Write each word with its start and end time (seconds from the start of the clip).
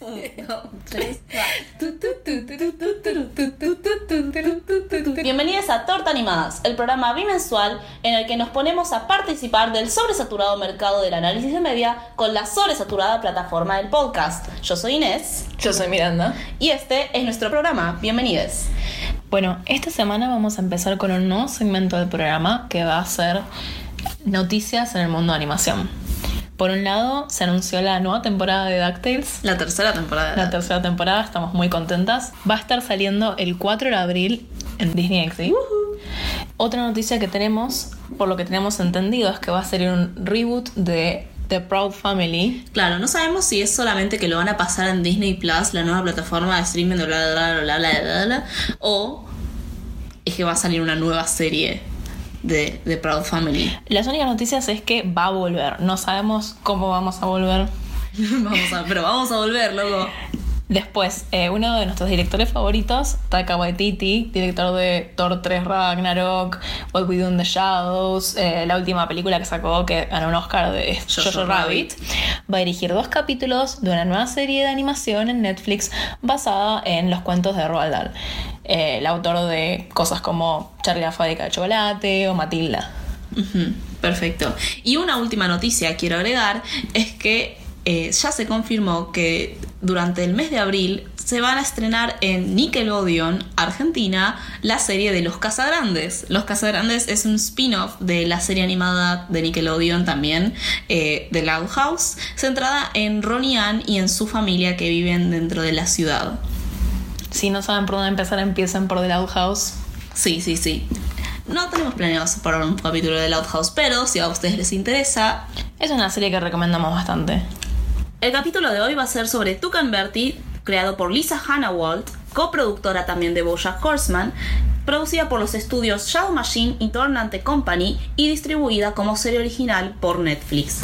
Bienvenidos 5.22 5.68
a 5.68 5.84
Torta 5.84 6.10
Animadas, 6.10 6.62
el 6.64 6.74
programa 6.74 7.12
bimensual 7.12 7.78
en 8.02 8.14
el 8.14 8.26
que 8.26 8.38
nos 8.38 8.48
ponemos 8.48 8.94
a 8.94 9.06
participar 9.06 9.74
del 9.74 9.90
sobresaturado 9.90 10.56
mercado 10.56 11.02
del 11.02 11.12
análisis 11.12 11.52
de 11.52 11.60
media 11.60 11.98
con 12.16 12.32
la 12.32 12.46
sobresaturada 12.46 13.20
plataforma 13.20 13.76
del 13.76 13.88
podcast. 13.88 14.46
Yo 14.62 14.74
soy 14.74 14.94
Inés. 14.94 15.44
Yo 15.58 15.74
soy 15.74 15.88
Miranda. 15.88 16.34
Y 16.58 16.70
este 16.70 17.10
es 17.12 17.22
nuestro 17.24 17.50
programa. 17.50 17.98
Bienvenidos. 18.00 18.68
Bueno, 19.28 19.58
esta 19.66 19.90
semana 19.90 20.30
vamos 20.30 20.56
a 20.58 20.62
empezar 20.62 20.96
con 20.96 21.10
un 21.10 21.28
nuevo 21.28 21.48
segmento 21.48 21.98
del 21.98 22.08
programa 22.08 22.68
que 22.70 22.84
va 22.84 23.00
a 23.00 23.04
ser 23.04 23.42
noticias 24.24 24.94
en 24.94 25.02
el 25.02 25.08
mundo 25.08 25.34
de 25.34 25.36
animación. 25.36 26.09
Por 26.60 26.72
un 26.72 26.84
lado, 26.84 27.24
se 27.30 27.44
anunció 27.44 27.80
la 27.80 28.00
nueva 28.00 28.20
temporada 28.20 28.66
de 28.66 28.80
DuckTales. 28.80 29.38
La 29.44 29.56
tercera 29.56 29.94
temporada. 29.94 30.36
La 30.36 30.50
tercera 30.50 30.82
temporada, 30.82 31.22
estamos 31.22 31.54
muy 31.54 31.70
contentas. 31.70 32.34
Va 32.48 32.56
a 32.56 32.58
estar 32.58 32.82
saliendo 32.82 33.34
el 33.38 33.56
4 33.56 33.88
de 33.88 33.96
abril 33.96 34.46
en 34.76 34.94
Disney 34.94 35.26
XD. 35.26 35.54
Otra 36.58 36.82
noticia 36.82 37.18
que 37.18 37.28
tenemos, 37.28 37.92
por 38.18 38.28
lo 38.28 38.36
que 38.36 38.44
tenemos 38.44 38.78
entendido, 38.78 39.30
es 39.30 39.38
que 39.38 39.50
va 39.50 39.60
a 39.60 39.64
ser 39.64 39.90
un 39.90 40.14
reboot 40.14 40.68
de 40.74 41.28
The 41.48 41.62
Proud 41.62 41.92
Family. 41.92 42.66
Claro, 42.74 42.98
no 42.98 43.08
sabemos 43.08 43.46
si 43.46 43.62
es 43.62 43.74
solamente 43.74 44.18
que 44.18 44.28
lo 44.28 44.36
van 44.36 44.50
a 44.50 44.58
pasar 44.58 44.90
en 44.90 45.02
Disney 45.02 45.32
Plus, 45.32 45.72
la 45.72 45.82
nueva 45.82 46.02
plataforma 46.02 46.56
de 46.56 46.64
streaming 46.64 46.96
de 46.96 47.06
bla 47.06 47.32
bla 47.32 47.52
bla 47.52 47.62
bla 47.62 47.78
bla 47.78 48.00
bla, 48.02 48.26
bla 48.26 48.44
o 48.80 49.24
es 50.26 50.34
que 50.34 50.44
va 50.44 50.52
a 50.52 50.56
salir 50.56 50.82
una 50.82 50.94
nueva 50.94 51.26
serie 51.26 51.80
de, 52.42 52.80
de 52.84 52.96
Proud 52.96 53.22
Family. 53.22 53.76
Las 53.88 54.06
únicas 54.06 54.26
noticias 54.26 54.68
es 54.68 54.80
que 54.80 55.02
va 55.02 55.26
a 55.26 55.30
volver. 55.30 55.80
No 55.80 55.96
sabemos 55.96 56.56
cómo 56.62 56.88
vamos 56.88 57.22
a 57.22 57.26
volver. 57.26 57.68
vamos 58.18 58.72
a, 58.72 58.84
pero 58.84 59.02
vamos 59.02 59.30
a 59.32 59.36
volver, 59.36 59.74
loco. 59.74 60.08
Después, 60.70 61.26
eh, 61.32 61.50
uno 61.50 61.80
de 61.80 61.84
nuestros 61.84 62.08
directores 62.08 62.48
favoritos, 62.48 63.16
Taika 63.28 63.56
Waititi, 63.56 64.30
director 64.32 64.72
de 64.76 65.12
Thor 65.16 65.42
3 65.42 65.64
Ragnarok, 65.64 66.60
What 66.94 67.08
We 67.08 67.18
Do 67.18 67.28
in 67.28 67.38
the 67.38 67.42
Shadows, 67.42 68.36
eh, 68.36 68.66
la 68.66 68.76
última 68.76 69.08
película 69.08 69.40
que 69.40 69.46
sacó 69.46 69.84
que 69.84 70.04
ganó 70.04 70.28
un 70.28 70.34
Oscar 70.36 70.70
de 70.70 70.96
Jojo, 71.12 71.44
Rabbit, 71.44 71.94
va 72.48 72.58
a 72.58 72.60
dirigir 72.60 72.94
dos 72.94 73.08
capítulos 73.08 73.82
de 73.82 73.90
una 73.90 74.04
nueva 74.04 74.28
serie 74.28 74.62
de 74.62 74.68
animación 74.68 75.28
en 75.28 75.42
Netflix 75.42 75.90
basada 76.22 76.80
en 76.84 77.10
los 77.10 77.22
cuentos 77.22 77.56
de 77.56 77.66
Roald 77.66 77.90
Dahl, 77.90 78.12
eh, 78.64 78.98
el 78.98 79.06
autor 79.06 79.48
de 79.48 79.88
cosas 79.92 80.20
como 80.20 80.74
Charlie 80.82 81.02
la 81.02 81.26
de 81.26 81.50
chocolate 81.50 82.28
o 82.28 82.34
Matilda. 82.34 82.90
Perfecto. 84.00 84.54
Y 84.82 84.96
una 84.96 85.16
última 85.18 85.46
noticia 85.46 85.96
quiero 85.96 86.16
agregar 86.16 86.62
es 86.94 87.12
que 87.12 87.58
eh, 87.84 88.10
ya 88.12 88.32
se 88.32 88.46
confirmó 88.46 89.12
que 89.12 89.58
durante 89.80 90.24
el 90.24 90.34
mes 90.34 90.50
de 90.50 90.58
abril 90.58 91.08
se 91.16 91.40
van 91.40 91.58
a 91.58 91.60
estrenar 91.60 92.16
en 92.20 92.54
Nickelodeon, 92.54 93.44
Argentina, 93.56 94.38
la 94.62 94.78
serie 94.78 95.12
de 95.12 95.22
Los 95.22 95.38
Casagrandes. 95.38 96.26
Los 96.28 96.44
Casagrandes 96.44 97.08
es 97.08 97.24
un 97.24 97.36
spin-off 97.36 97.94
de 98.00 98.26
la 98.26 98.40
serie 98.40 98.64
animada 98.64 99.26
de 99.28 99.42
Nickelodeon 99.42 100.04
también, 100.04 100.54
eh, 100.88 101.28
de 101.30 101.42
Loud 101.42 101.68
House, 101.68 102.16
centrada 102.34 102.90
en 102.94 103.22
Ronnie 103.22 103.58
Ann 103.58 103.82
y 103.86 103.98
en 103.98 104.08
su 104.08 104.26
familia 104.26 104.76
que 104.76 104.88
viven 104.88 105.30
dentro 105.30 105.62
de 105.62 105.72
la 105.72 105.86
ciudad. 105.86 106.40
Si 107.30 107.50
no 107.50 107.62
saben 107.62 107.86
por 107.86 107.96
dónde 107.96 108.08
empezar, 108.08 108.38
empiecen 108.38 108.88
por 108.88 109.00
The 109.00 109.08
Loud 109.08 109.28
House. 109.28 109.74
Sí, 110.14 110.40
sí, 110.40 110.56
sí. 110.56 110.88
No 111.46 111.68
tenemos 111.68 111.94
planeado 111.94 112.26
separar 112.26 112.62
un 112.62 112.76
capítulo 112.76 113.18
de 113.18 113.28
Loud 113.28 113.46
House, 113.46 113.70
pero 113.70 114.06
si 114.06 114.18
a 114.18 114.28
ustedes 114.28 114.56
les 114.56 114.72
interesa... 114.72 115.46
Es 115.78 115.90
una 115.90 116.10
serie 116.10 116.30
que 116.30 116.40
recomendamos 116.40 116.92
bastante. 116.92 117.42
El 118.20 118.32
capítulo 118.32 118.70
de 118.70 118.80
hoy 118.80 118.94
va 118.94 119.04
a 119.04 119.06
ser 119.06 119.28
sobre 119.28 119.54
Tuck 119.54 119.76
and 119.76 119.90
Bertie, 119.90 120.40
creado 120.64 120.96
por 120.96 121.10
Lisa 121.10 121.40
Hannah-Walt, 121.44 122.10
coproductora 122.34 123.06
también 123.06 123.34
de 123.34 123.42
BoJack 123.42 123.84
Horseman, 123.84 124.32
producida 124.84 125.28
por 125.28 125.40
los 125.40 125.54
estudios 125.54 126.06
Shadow 126.06 126.32
Machine 126.32 126.76
y 126.78 126.88
Tornante 126.88 127.42
Company 127.42 127.98
y 128.16 128.28
distribuida 128.28 128.92
como 128.92 129.16
serie 129.16 129.38
original 129.38 129.94
por 130.00 130.18
Netflix. 130.18 130.82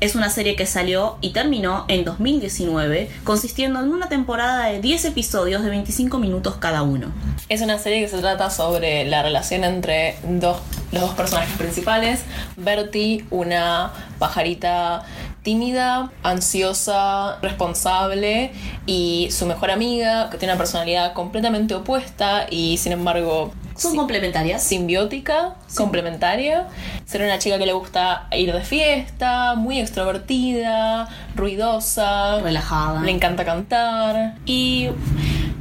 Es 0.00 0.14
una 0.14 0.28
serie 0.30 0.56
que 0.56 0.66
salió 0.66 1.16
y 1.20 1.30
terminó 1.30 1.84
en 1.88 2.04
2019, 2.04 3.10
consistiendo 3.24 3.80
en 3.80 3.90
una 3.90 4.08
temporada 4.08 4.66
de 4.66 4.80
10 4.80 5.06
episodios 5.06 5.62
de 5.62 5.70
25 5.70 6.18
minutos 6.18 6.56
cada 6.56 6.82
uno. 6.82 7.08
Es 7.48 7.62
una 7.62 7.78
serie 7.78 8.00
que 8.00 8.08
se 8.08 8.18
trata 8.18 8.50
sobre 8.50 9.04
la 9.04 9.22
relación 9.22 9.64
entre 9.64 10.16
dos, 10.24 10.58
los 10.92 11.00
dos 11.00 11.14
personajes 11.14 11.56
principales. 11.56 12.22
Bertie, 12.56 13.24
una 13.30 13.92
pajarita 14.18 15.04
tímida, 15.42 16.10
ansiosa, 16.22 17.38
responsable 17.40 18.52
y 18.86 19.28
su 19.30 19.46
mejor 19.46 19.70
amiga, 19.70 20.30
que 20.30 20.38
tiene 20.38 20.54
una 20.54 20.58
personalidad 20.58 21.12
completamente 21.12 21.74
opuesta 21.74 22.46
y 22.50 22.78
sin 22.78 22.92
embargo 22.92 23.52
son 23.76 23.96
complementarias. 23.96 24.62
Simbiótica, 24.62 25.56
complementaria. 25.76 26.68
Ser 27.04 27.22
una 27.22 27.38
chica 27.38 27.58
que 27.58 27.66
le 27.66 27.72
gusta 27.72 28.28
ir 28.32 28.52
de 28.52 28.62
fiesta, 28.62 29.54
muy 29.54 29.80
extrovertida, 29.80 31.08
ruidosa, 31.34 32.40
relajada. 32.40 33.00
Le 33.02 33.10
encanta 33.10 33.44
cantar. 33.44 34.36
Y 34.46 34.88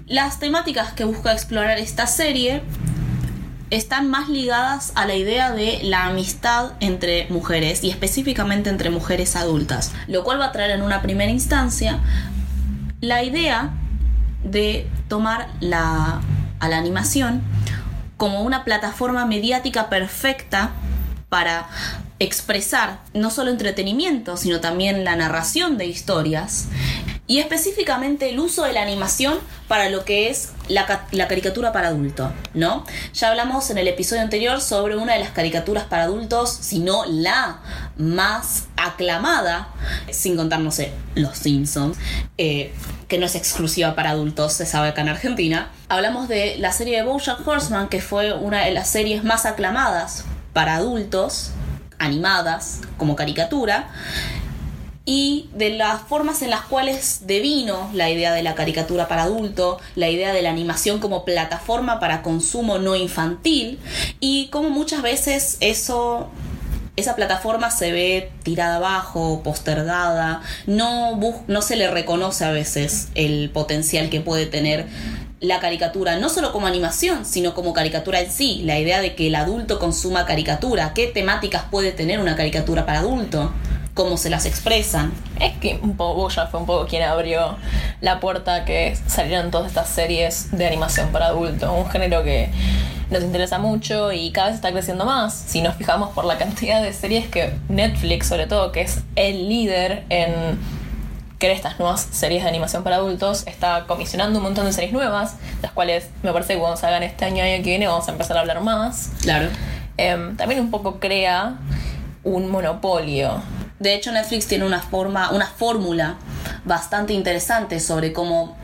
las 0.07 0.39
temáticas 0.39 0.93
que 0.93 1.05
busca 1.05 1.33
explorar 1.33 1.79
esta 1.79 2.07
serie 2.07 2.61
están 3.69 4.09
más 4.09 4.29
ligadas 4.29 4.91
a 4.95 5.07
la 5.07 5.15
idea 5.15 5.51
de 5.51 5.79
la 5.83 6.05
amistad 6.05 6.73
entre 6.79 7.27
mujeres 7.29 7.83
y 7.83 7.89
específicamente 7.89 8.69
entre 8.69 8.91
mujeres 8.91 9.35
adultas, 9.35 9.91
lo 10.07 10.23
cual 10.23 10.39
va 10.39 10.45
a 10.45 10.51
traer 10.51 10.71
en 10.71 10.83
una 10.83 11.01
primera 11.01 11.31
instancia 11.31 11.99
la 13.01 13.23
idea 13.23 13.71
de 14.43 14.87
tomar 15.07 15.47
la, 15.59 16.21
a 16.59 16.69
la 16.69 16.77
animación 16.77 17.41
como 18.23 18.41
una 18.43 18.63
plataforma 18.63 19.25
mediática 19.25 19.89
perfecta 19.89 20.71
para 21.27 21.67
expresar 22.19 23.01
no 23.13 23.29
solo 23.29 23.51
entretenimiento, 23.51 24.37
sino 24.37 24.61
también 24.61 25.03
la 25.03 25.17
narración 25.17 25.77
de 25.77 25.87
historias 25.87 26.69
y 27.27 27.39
específicamente 27.39 28.29
el 28.29 28.39
uso 28.39 28.63
de 28.63 28.71
la 28.71 28.81
animación 28.81 29.39
para 29.67 29.89
lo 29.89 30.05
que 30.05 30.29
es 30.29 30.53
la, 30.69 30.85
caricatura 31.27 31.73
para 31.73 31.89
adulto, 31.89 32.31
¿no? 32.53 32.85
Ya 33.13 33.29
hablamos 33.29 33.69
en 33.71 33.77
el 33.77 33.89
episodio 33.89 34.21
anterior 34.21 34.61
sobre 34.61 34.95
una 34.95 35.15
de 35.15 35.19
las 35.19 35.31
caricaturas 35.31 35.83
para 35.83 36.03
adultos, 36.03 36.49
si 36.49 36.79
no 36.79 37.03
la 37.05 37.59
más 37.97 38.67
aclamada, 38.77 39.67
sin 40.11 40.37
contar, 40.37 40.61
no 40.61 40.71
sé, 40.71 40.93
Los 41.15 41.39
Simpsons, 41.39 41.97
eh, 42.37 42.73
que 43.13 43.19
no 43.19 43.27
es 43.27 43.35
exclusiva 43.35 43.93
para 43.93 44.09
adultos, 44.09 44.53
se 44.53 44.65
sabe 44.65 44.87
acá 44.87 45.01
en 45.01 45.09
Argentina. 45.09 45.69
Hablamos 45.87 46.27
de 46.27 46.55
la 46.57 46.71
serie 46.71 46.97
de 46.97 47.03
Bojack 47.03 47.47
Horseman, 47.47 47.87
que 47.87 48.01
fue 48.01 48.33
una 48.33 48.65
de 48.65 48.71
las 48.71 48.89
series 48.89 49.23
más 49.23 49.45
aclamadas 49.45 50.25
para 50.51 50.77
adultos, 50.77 51.51
animadas 51.99 52.81
como 52.97 53.15
caricatura 53.15 53.91
y 55.05 55.47
de 55.53 55.77
las 55.77 56.01
formas 56.01 56.41
en 56.41 56.49
las 56.49 56.61
cuales 56.61 57.27
devino 57.27 57.91
la 57.93 58.09
idea 58.09 58.33
de 58.33 58.41
la 58.41 58.55
caricatura 58.55 59.07
para 59.07 59.25
adulto, 59.25 59.79
la 59.93 60.09
idea 60.09 60.33
de 60.33 60.41
la 60.41 60.49
animación 60.49 60.97
como 60.97 61.23
plataforma 61.23 61.99
para 61.99 62.23
consumo 62.23 62.79
no 62.79 62.95
infantil 62.95 63.77
y 64.21 64.47
cómo 64.47 64.71
muchas 64.71 65.03
veces 65.03 65.57
eso 65.59 66.31
esa 66.95 67.15
plataforma 67.15 67.71
se 67.71 67.91
ve 67.91 68.31
tirada 68.43 68.75
abajo, 68.75 69.41
postergada, 69.43 70.41
no, 70.67 71.19
no 71.47 71.61
se 71.61 71.75
le 71.75 71.89
reconoce 71.89 72.45
a 72.45 72.51
veces 72.51 73.09
el 73.15 73.49
potencial 73.49 74.09
que 74.09 74.21
puede 74.21 74.45
tener 74.45 74.85
la 75.39 75.59
caricatura, 75.59 76.17
no 76.17 76.29
solo 76.29 76.53
como 76.53 76.67
animación, 76.67 77.25
sino 77.25 77.53
como 77.53 77.73
caricatura 77.73 78.21
en 78.21 78.31
sí, 78.31 78.61
la 78.63 78.79
idea 78.79 79.01
de 79.01 79.15
que 79.15 79.27
el 79.27 79.35
adulto 79.35 79.79
consuma 79.79 80.25
caricatura, 80.25 80.93
qué 80.93 81.07
temáticas 81.07 81.63
puede 81.69 81.91
tener 81.91 82.19
una 82.19 82.35
caricatura 82.35 82.85
para 82.85 82.99
adulto 82.99 83.51
cómo 83.93 84.17
se 84.17 84.29
las 84.29 84.45
expresan. 84.45 85.13
Es 85.39 85.53
que 85.57 85.79
un 85.81 85.95
poco 85.95 86.29
ya 86.29 86.47
fue 86.47 86.59
un 86.59 86.65
poco 86.65 86.87
quien 86.87 87.03
abrió 87.03 87.57
la 88.01 88.19
puerta 88.19 88.65
que 88.65 88.97
salieran 89.07 89.51
todas 89.51 89.67
estas 89.67 89.89
series 89.89 90.51
de 90.51 90.65
animación 90.65 91.11
para 91.11 91.27
adultos, 91.27 91.69
un 91.75 91.89
género 91.89 92.23
que 92.23 92.49
nos 93.09 93.23
interesa 93.23 93.59
mucho 93.59 94.11
y 94.11 94.31
cada 94.31 94.47
vez 94.47 94.55
está 94.55 94.71
creciendo 94.71 95.05
más. 95.05 95.33
Si 95.33 95.61
nos 95.61 95.75
fijamos 95.75 96.09
por 96.09 96.25
la 96.25 96.37
cantidad 96.37 96.81
de 96.81 96.93
series 96.93 97.27
que 97.27 97.53
Netflix, 97.69 98.27
sobre 98.27 98.47
todo, 98.47 98.71
que 98.71 98.81
es 98.81 99.01
el 99.15 99.49
líder 99.49 100.03
en 100.09 100.59
crear 101.37 101.55
estas 101.55 101.77
nuevas 101.79 102.07
series 102.11 102.43
de 102.43 102.49
animación 102.49 102.83
para 102.83 102.97
adultos, 102.97 103.45
está 103.47 103.85
comisionando 103.85 104.39
un 104.39 104.43
montón 104.43 104.65
de 104.65 104.73
series 104.73 104.93
nuevas, 104.93 105.35
las 105.61 105.71
cuales 105.71 106.09
me 106.23 106.31
parece 106.31 106.53
que 106.53 106.59
cuando 106.59 106.77
salgan 106.77 107.03
este 107.03 107.25
año 107.25 107.37
y 107.37 107.41
año 107.41 107.63
que 107.63 107.69
viene 107.69 107.87
vamos 107.87 108.07
a 108.07 108.11
empezar 108.11 108.37
a 108.37 108.41
hablar 108.41 108.61
más. 108.61 109.11
Claro. 109.21 109.49
Em, 109.97 110.35
también 110.37 110.61
un 110.61 110.71
poco 110.71 110.99
crea 110.99 111.57
un 112.23 112.49
monopolio 112.49 113.41
de 113.83 113.95
hecho, 113.95 114.13
Netflix 114.13 114.47
tiene 114.47 114.65
una 114.65 114.79
forma, 114.79 115.31
una 115.31 115.45
fórmula 115.45 116.15
bastante 116.63 117.11
interesante 117.11 117.81
sobre 117.81 118.13
cómo 118.13 118.55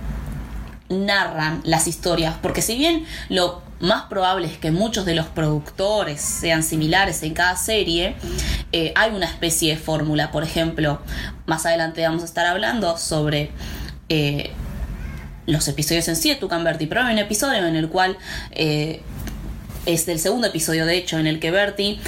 narran 0.88 1.60
las 1.66 1.88
historias, 1.88 2.36
porque 2.42 2.62
si 2.62 2.78
bien 2.78 3.06
lo 3.28 3.62
más 3.80 4.04
probable 4.04 4.48
es 4.48 4.58
que 4.58 4.72
muchos 4.72 5.06
de 5.06 5.16
los 5.16 5.28
productores 5.28 6.20
sean 6.20 6.64
similares 6.64 7.24
en 7.24 7.34
cada 7.34 7.56
serie, 7.56 8.16
eh, 8.72 8.92
hay 8.96 9.12
una 9.12 9.26
especie 9.26 9.76
de 9.76 9.78
fórmula. 9.80 10.32
Por 10.32 10.44
ejemplo, 10.44 11.02
más 11.46 11.66
adelante 11.66 12.02
vamos 12.02 12.22
a 12.22 12.26
estar 12.26 12.46
hablando 12.46 12.98
sobre 12.98 13.52
eh, 14.10 14.52
los 15.46 15.68
episodios 15.68 16.08
en 16.08 16.16
sí 16.16 16.30
de 16.30 16.36
Tucan 16.36 16.64
Bertie, 16.64 16.88
pero 16.88 17.02
hay 17.02 17.14
un 17.14 17.20
episodio 17.20 17.66
en 17.66 17.76
el 17.76 17.90
cual 17.90 18.18
eh, 18.52 19.02
es 19.86 20.08
el 20.08 20.20
segundo 20.20 20.48
episodio, 20.48 20.86
de 20.86 20.98
hecho, 20.98 21.18
en 21.18 21.28
el 21.28 21.40
que 21.40 21.52
Bertie 21.52 22.00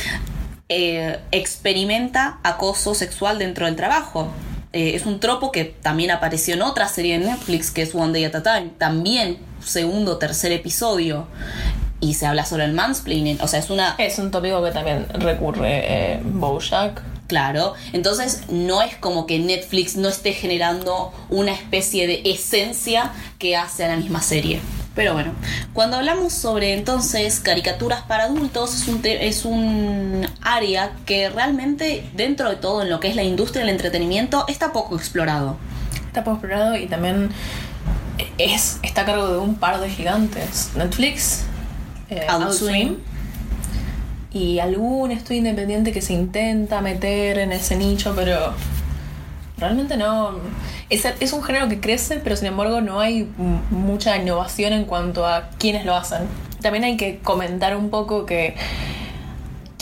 experimenta 1.32 2.40
acoso 2.44 2.96
sexual 2.96 3.40
dentro 3.40 3.66
del 3.66 3.76
trabajo. 3.76 4.32
Es 4.72 5.06
un 5.06 5.20
tropo 5.20 5.52
que 5.52 5.66
también 5.66 6.12
apareció 6.12 6.54
en 6.54 6.62
otra 6.62 6.88
serie 6.88 7.20
de 7.20 7.26
Netflix 7.26 7.72
que 7.72 7.82
es 7.82 7.94
One 7.94 8.14
Day 8.14 8.24
at 8.24 8.36
a 8.36 8.42
Time. 8.42 8.72
También 8.78 9.38
segundo, 9.64 10.18
tercer 10.18 10.52
episodio. 10.52 11.28
Y 12.00 12.16
se 12.16 12.26
habla 12.26 12.46
sobre 12.46 12.66
el 12.66 12.74
mansplaining. 12.74 13.40
O 13.42 13.48
sea, 13.48 13.60
es 13.60 13.70
una. 13.70 13.96
Es 13.98 14.18
un 14.18 14.32
tópico 14.32 14.64
que 14.64 14.72
también 14.72 15.08
recurre 15.14 16.16
eh, 16.16 16.22
Bojack. 16.24 17.02
Claro. 17.28 17.76
Entonces, 17.94 18.42
no 18.50 18.82
es 18.82 18.96
como 18.98 19.26
que 19.26 19.40
Netflix 19.40 19.96
no 19.96 20.10
esté 20.10 20.34
generando 20.34 21.14
una 21.30 21.54
especie 21.54 22.06
de 22.08 22.22
esencia 22.26 23.12
que 23.40 23.56
hace 23.56 23.86
a 23.86 23.88
la 23.88 23.96
misma 23.96 24.22
serie. 24.22 24.60
Pero 24.96 25.14
bueno, 25.14 25.32
cuando 25.72 25.96
hablamos 25.98 26.34
sobre 26.34 26.74
entonces 26.74 27.40
caricaturas 27.40 28.02
para 28.02 28.26
adultos, 28.26 28.76
es 28.76 28.88
un, 28.90 29.02
es 29.06 29.46
un 29.46 30.28
área 30.42 30.92
que 31.06 31.30
realmente 31.30 32.10
dentro 32.14 32.50
de 32.50 32.58
todo 32.58 32.82
en 32.82 32.90
lo 32.90 33.00
que 33.00 33.08
es 33.08 33.16
la 33.16 33.24
industria 33.24 33.62
del 33.62 33.70
entretenimiento 33.70 34.44
está 34.50 34.74
poco 34.74 34.98
explorado. 34.98 35.56
Está 36.08 36.26
poco 36.26 36.38
explorado 36.38 36.76
y 36.76 36.88
también 36.88 37.30
es, 38.38 38.80
está 38.84 39.02
a 39.02 39.06
cargo 39.06 39.28
de 39.28 39.38
un 39.38 39.56
par 39.56 39.80
de 39.80 39.90
gigantes. 39.90 40.72
Netflix, 40.76 41.46
eh, 42.10 42.28
y 44.34 44.60
algún 44.60 45.12
estudio 45.12 45.40
independiente 45.40 45.92
que 45.92 46.02
se 46.02 46.14
intenta 46.14 46.82
meter 46.82 47.38
en 47.38 47.52
ese 47.52 47.76
nicho, 47.76 48.14
pero 48.16 48.54
realmente 49.58 49.98
no. 49.98 50.36
Es, 50.90 51.06
es 51.06 51.34
un 51.34 51.44
género 51.44 51.68
que 51.70 51.80
crece, 51.80 52.18
pero 52.18 52.36
sin 52.36 52.48
embargo 52.48 52.82
no 52.82 53.00
hay 53.00 53.30
mucha 53.70 54.18
innovación 54.18 54.74
en 54.74 54.86
cuanto 54.86 55.26
a 55.26 55.50
quiénes 55.58 55.86
lo 55.86 55.96
hacen. 55.96 56.24
También 56.62 56.84
hay 56.84 56.98
que 56.98 57.20
comentar 57.20 57.76
un 57.76 57.90
poco 57.90 58.26
que 58.26 58.56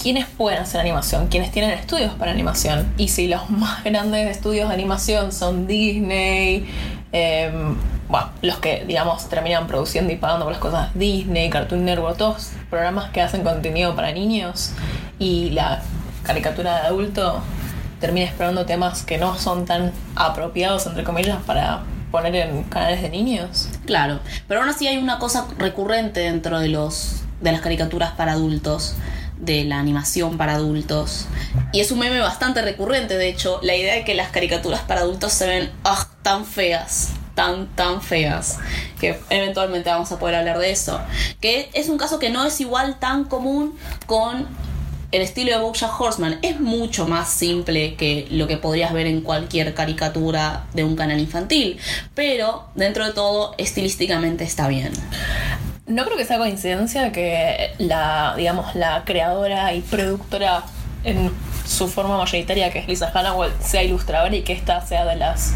quiénes 0.01 0.25
pueden 0.25 0.59
hacer 0.59 0.80
animación, 0.80 1.27
quiénes 1.27 1.51
tienen 1.51 1.71
estudios 1.71 2.13
para 2.13 2.31
animación. 2.31 2.92
Y 2.97 3.09
si 3.09 3.27
los 3.27 3.50
más 3.51 3.83
grandes 3.83 4.30
estudios 4.30 4.69
de 4.69 4.74
animación 4.74 5.31
son 5.31 5.68
Disney, 5.68 6.68
em, 7.11 7.75
los 8.41 8.57
que, 8.57 8.85
digamos, 8.85 9.29
terminan 9.29 9.67
produciendo 9.67 10.11
y 10.11 10.15
pagando 10.15 10.45
por 10.45 10.53
las 10.53 10.61
cosas 10.61 10.89
Disney, 10.94 11.50
Cartoon 11.50 11.85
Network, 11.85 12.17
todos 12.17 12.51
programas 12.69 13.11
que 13.11 13.21
hacen 13.21 13.44
contenido 13.44 13.95
para 13.95 14.11
niños 14.11 14.71
y 15.19 15.51
la 15.51 15.81
caricatura 16.23 16.81
de 16.81 16.88
adulto 16.88 17.41
termina 18.00 18.25
explorando 18.25 18.65
temas 18.65 19.03
que 19.03 19.17
no 19.17 19.38
son 19.38 19.65
tan 19.65 19.91
apropiados, 20.15 20.85
entre 20.88 21.03
comillas, 21.03 21.38
para 21.45 21.83
poner 22.11 22.35
en 22.35 22.63
canales 22.63 23.01
de 23.01 23.09
niños. 23.09 23.69
Claro, 23.85 24.19
pero 24.47 24.61
aún 24.61 24.69
así 24.69 24.88
hay 24.88 24.97
una 24.97 25.19
cosa 25.19 25.47
recurrente 25.57 26.21
dentro 26.21 26.59
de 26.59 26.69
los 26.69 27.23
de 27.41 27.51
las 27.51 27.61
caricaturas 27.61 28.11
para 28.11 28.33
adultos, 28.33 28.95
de 29.39 29.63
la 29.63 29.80
animación 29.80 30.38
para 30.38 30.56
adultos. 30.56 31.25
Y 31.74 31.80
es 31.80 31.91
un 31.91 32.00
meme 32.00 32.19
bastante 32.19 32.62
recurrente, 32.62 33.18
de 33.18 33.30
hecho, 33.30 33.59
la 33.63 33.75
idea 33.75 33.95
de 33.95 34.03
que 34.03 34.13
las 34.13 34.30
caricaturas 34.30 34.81
para 34.81 35.01
adultos 35.01 35.33
se 35.33 35.47
ven 35.47 35.71
ah, 35.83 36.07
tan 36.21 36.45
feas, 36.45 37.12
tan 37.36 37.68
tan 37.75 38.01
feas, 38.01 38.57
que 39.00 39.19
eventualmente 39.30 39.89
vamos 39.89 40.12
a 40.12 40.19
poder 40.19 40.36
hablar 40.36 40.59
de 40.59 40.71
eso. 40.71 41.00
Que 41.41 41.69
es 41.74 41.89
un 41.89 41.97
caso 41.97 42.19
que 42.19 42.30
no 42.30 42.45
es 42.45 42.59
igual 42.62 43.00
tan 43.00 43.24
común 43.24 43.75
con 44.06 44.47
el 45.12 45.24
estilo 45.24 45.51
de 45.51 45.57
BoJack 45.57 46.00
Horseman 46.00 46.38
es 46.44 46.59
mucho 46.59 47.07
más 47.07 47.31
simple 47.31 47.95
que 47.95 48.27
lo 48.30 48.47
que 48.47 48.57
podrías 48.57 48.94
ver 48.94 49.07
en 49.07 49.21
cualquier 49.21 49.74
caricatura 49.74 50.68
de 50.75 50.83
un 50.83 50.95
canal 50.95 51.19
infantil, 51.19 51.80
pero 52.13 52.68
dentro 52.75 53.06
de 53.07 53.13
todo 53.13 53.56
estilísticamente 53.57 54.44
está 54.44 54.68
bien. 54.68 54.92
No 55.89 56.06
creo 56.06 56.18
que 56.18 56.25
sea 56.25 56.38
coincidencia 56.38 57.12
que 57.12 57.71
la, 57.80 58.36
digamos, 58.38 58.75
la 58.75 59.03
creadora 59.06 59.74
y 59.74 59.81
productora 59.81 60.62
en 61.03 61.31
su 61.65 61.88
forma 61.88 62.15
mayoritaria, 62.15 62.71
que 62.71 62.77
es 62.77 62.88
Lisa 62.88 63.12
Hannawell, 63.12 63.51
sea 63.59 63.81
ilustradora 63.81 64.36
y 64.36 64.44
que 64.44 64.53
esta 64.53 64.86
sea 64.86 65.03
de 65.06 65.15
las 65.15 65.56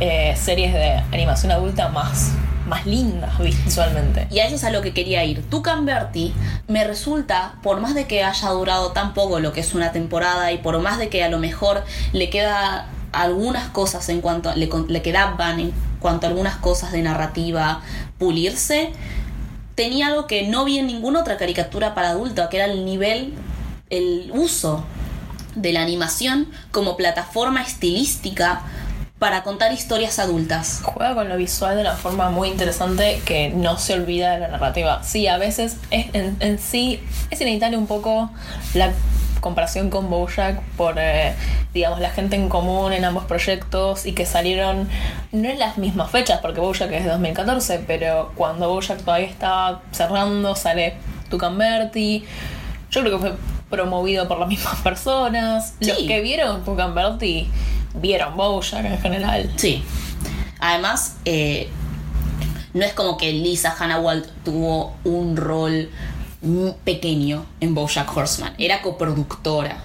eh, 0.00 0.34
series 0.36 0.74
de 0.74 0.94
animación 1.12 1.52
adulta 1.52 1.88
más, 1.90 2.32
más 2.66 2.86
lindas 2.86 3.38
visualmente. 3.38 4.26
Y 4.32 4.40
a 4.40 4.46
eso 4.46 4.56
es 4.56 4.64
a 4.64 4.70
lo 4.70 4.82
que 4.82 4.92
quería 4.92 5.22
ir. 5.22 5.48
Tucan 5.48 5.86
Bertie 5.86 6.32
me 6.66 6.82
resulta, 6.82 7.54
por 7.62 7.78
más 7.78 7.94
de 7.94 8.06
que 8.08 8.24
haya 8.24 8.48
durado 8.48 8.90
tan 8.90 9.14
poco 9.14 9.38
lo 9.38 9.52
que 9.52 9.60
es 9.60 9.74
una 9.74 9.92
temporada 9.92 10.50
y 10.50 10.58
por 10.58 10.80
más 10.80 10.98
de 10.98 11.08
que 11.08 11.22
a 11.22 11.28
lo 11.28 11.38
mejor 11.38 11.84
le 12.12 12.30
queda 12.30 12.88
algunas 13.12 13.68
cosas 13.68 14.08
en 14.08 14.20
cuanto 14.20 14.52
le, 14.56 14.68
le 14.88 15.02
quedaban 15.02 15.60
en 15.60 15.72
cuanto 16.00 16.26
a 16.26 16.30
algunas 16.30 16.56
cosas 16.56 16.90
de 16.90 17.02
narrativa 17.02 17.80
pulirse, 18.18 18.92
tenía 19.76 20.08
algo 20.08 20.26
que 20.26 20.48
no 20.48 20.64
vi 20.64 20.78
en 20.78 20.88
ninguna 20.88 21.20
otra 21.20 21.36
caricatura 21.36 21.94
para 21.94 22.10
adultos, 22.10 22.48
que 22.48 22.56
era 22.56 22.66
el 22.66 22.84
nivel, 22.84 23.34
el 23.90 24.30
uso 24.34 24.84
de 25.54 25.72
la 25.72 25.82
animación 25.82 26.48
como 26.72 26.96
plataforma 26.96 27.62
estilística 27.62 28.62
para 29.18 29.42
contar 29.42 29.72
historias 29.72 30.18
adultas. 30.18 30.80
Juega 30.84 31.14
con 31.14 31.28
lo 31.28 31.36
visual 31.36 31.74
de 31.76 31.80
una 31.82 31.94
forma 31.94 32.30
muy 32.30 32.48
interesante 32.48 33.20
que 33.24 33.48
no 33.50 33.78
se 33.78 33.94
olvida 33.94 34.32
de 34.32 34.40
la 34.40 34.48
narrativa. 34.48 35.02
Sí, 35.02 35.26
a 35.26 35.38
veces 35.38 35.78
es, 35.90 36.06
en, 36.12 36.36
en 36.40 36.58
sí 36.58 37.00
es 37.30 37.40
inevitable 37.40 37.78
un 37.78 37.86
poco 37.86 38.30
la 38.74 38.92
comparación 39.40 39.90
con 39.90 40.10
Bojack 40.10 40.60
por, 40.76 40.96
eh, 40.98 41.34
digamos, 41.72 42.00
la 42.00 42.10
gente 42.10 42.36
en 42.36 42.48
común 42.48 42.92
en 42.92 43.04
ambos 43.04 43.24
proyectos 43.24 44.04
y 44.04 44.12
que 44.12 44.26
salieron 44.26 44.88
no 45.32 45.48
en 45.48 45.58
las 45.58 45.78
mismas 45.78 46.10
fechas, 46.10 46.40
porque 46.40 46.60
Bojack 46.60 46.90
es 46.92 47.04
de 47.04 47.10
2014, 47.10 47.84
pero 47.86 48.32
cuando 48.34 48.68
Bojack 48.68 48.98
todavía 49.02 49.28
estaba 49.28 49.82
cerrando 49.92 50.54
sale 50.56 50.94
Tucan 51.30 51.56
Bertie. 51.56 52.24
Yo 52.90 53.00
creo 53.02 53.18
que 53.18 53.28
fue 53.28 53.36
promovido 53.70 54.28
por 54.28 54.38
las 54.38 54.48
mismas 54.48 54.76
personas. 54.82 55.74
Los 55.80 55.96
Sí. 55.98 56.06
que 56.06 56.20
vieron 56.20 56.64
Tucan 56.64 56.94
Bertie 56.94 57.48
vieron 58.00 58.36
Bojack 58.36 58.84
en 58.84 58.98
general. 58.98 59.50
Sí. 59.56 59.82
Además, 60.58 61.16
eh, 61.24 61.68
no 62.74 62.84
es 62.84 62.92
como 62.92 63.16
que 63.16 63.32
Lisa 63.32 63.74
Hannawald 63.78 64.26
tuvo 64.44 64.94
un 65.04 65.36
rol 65.36 65.90
pequeño 66.84 67.46
en 67.60 67.74
BoJack 67.74 68.16
Horseman. 68.16 68.54
Era 68.58 68.82
coproductora. 68.82 69.78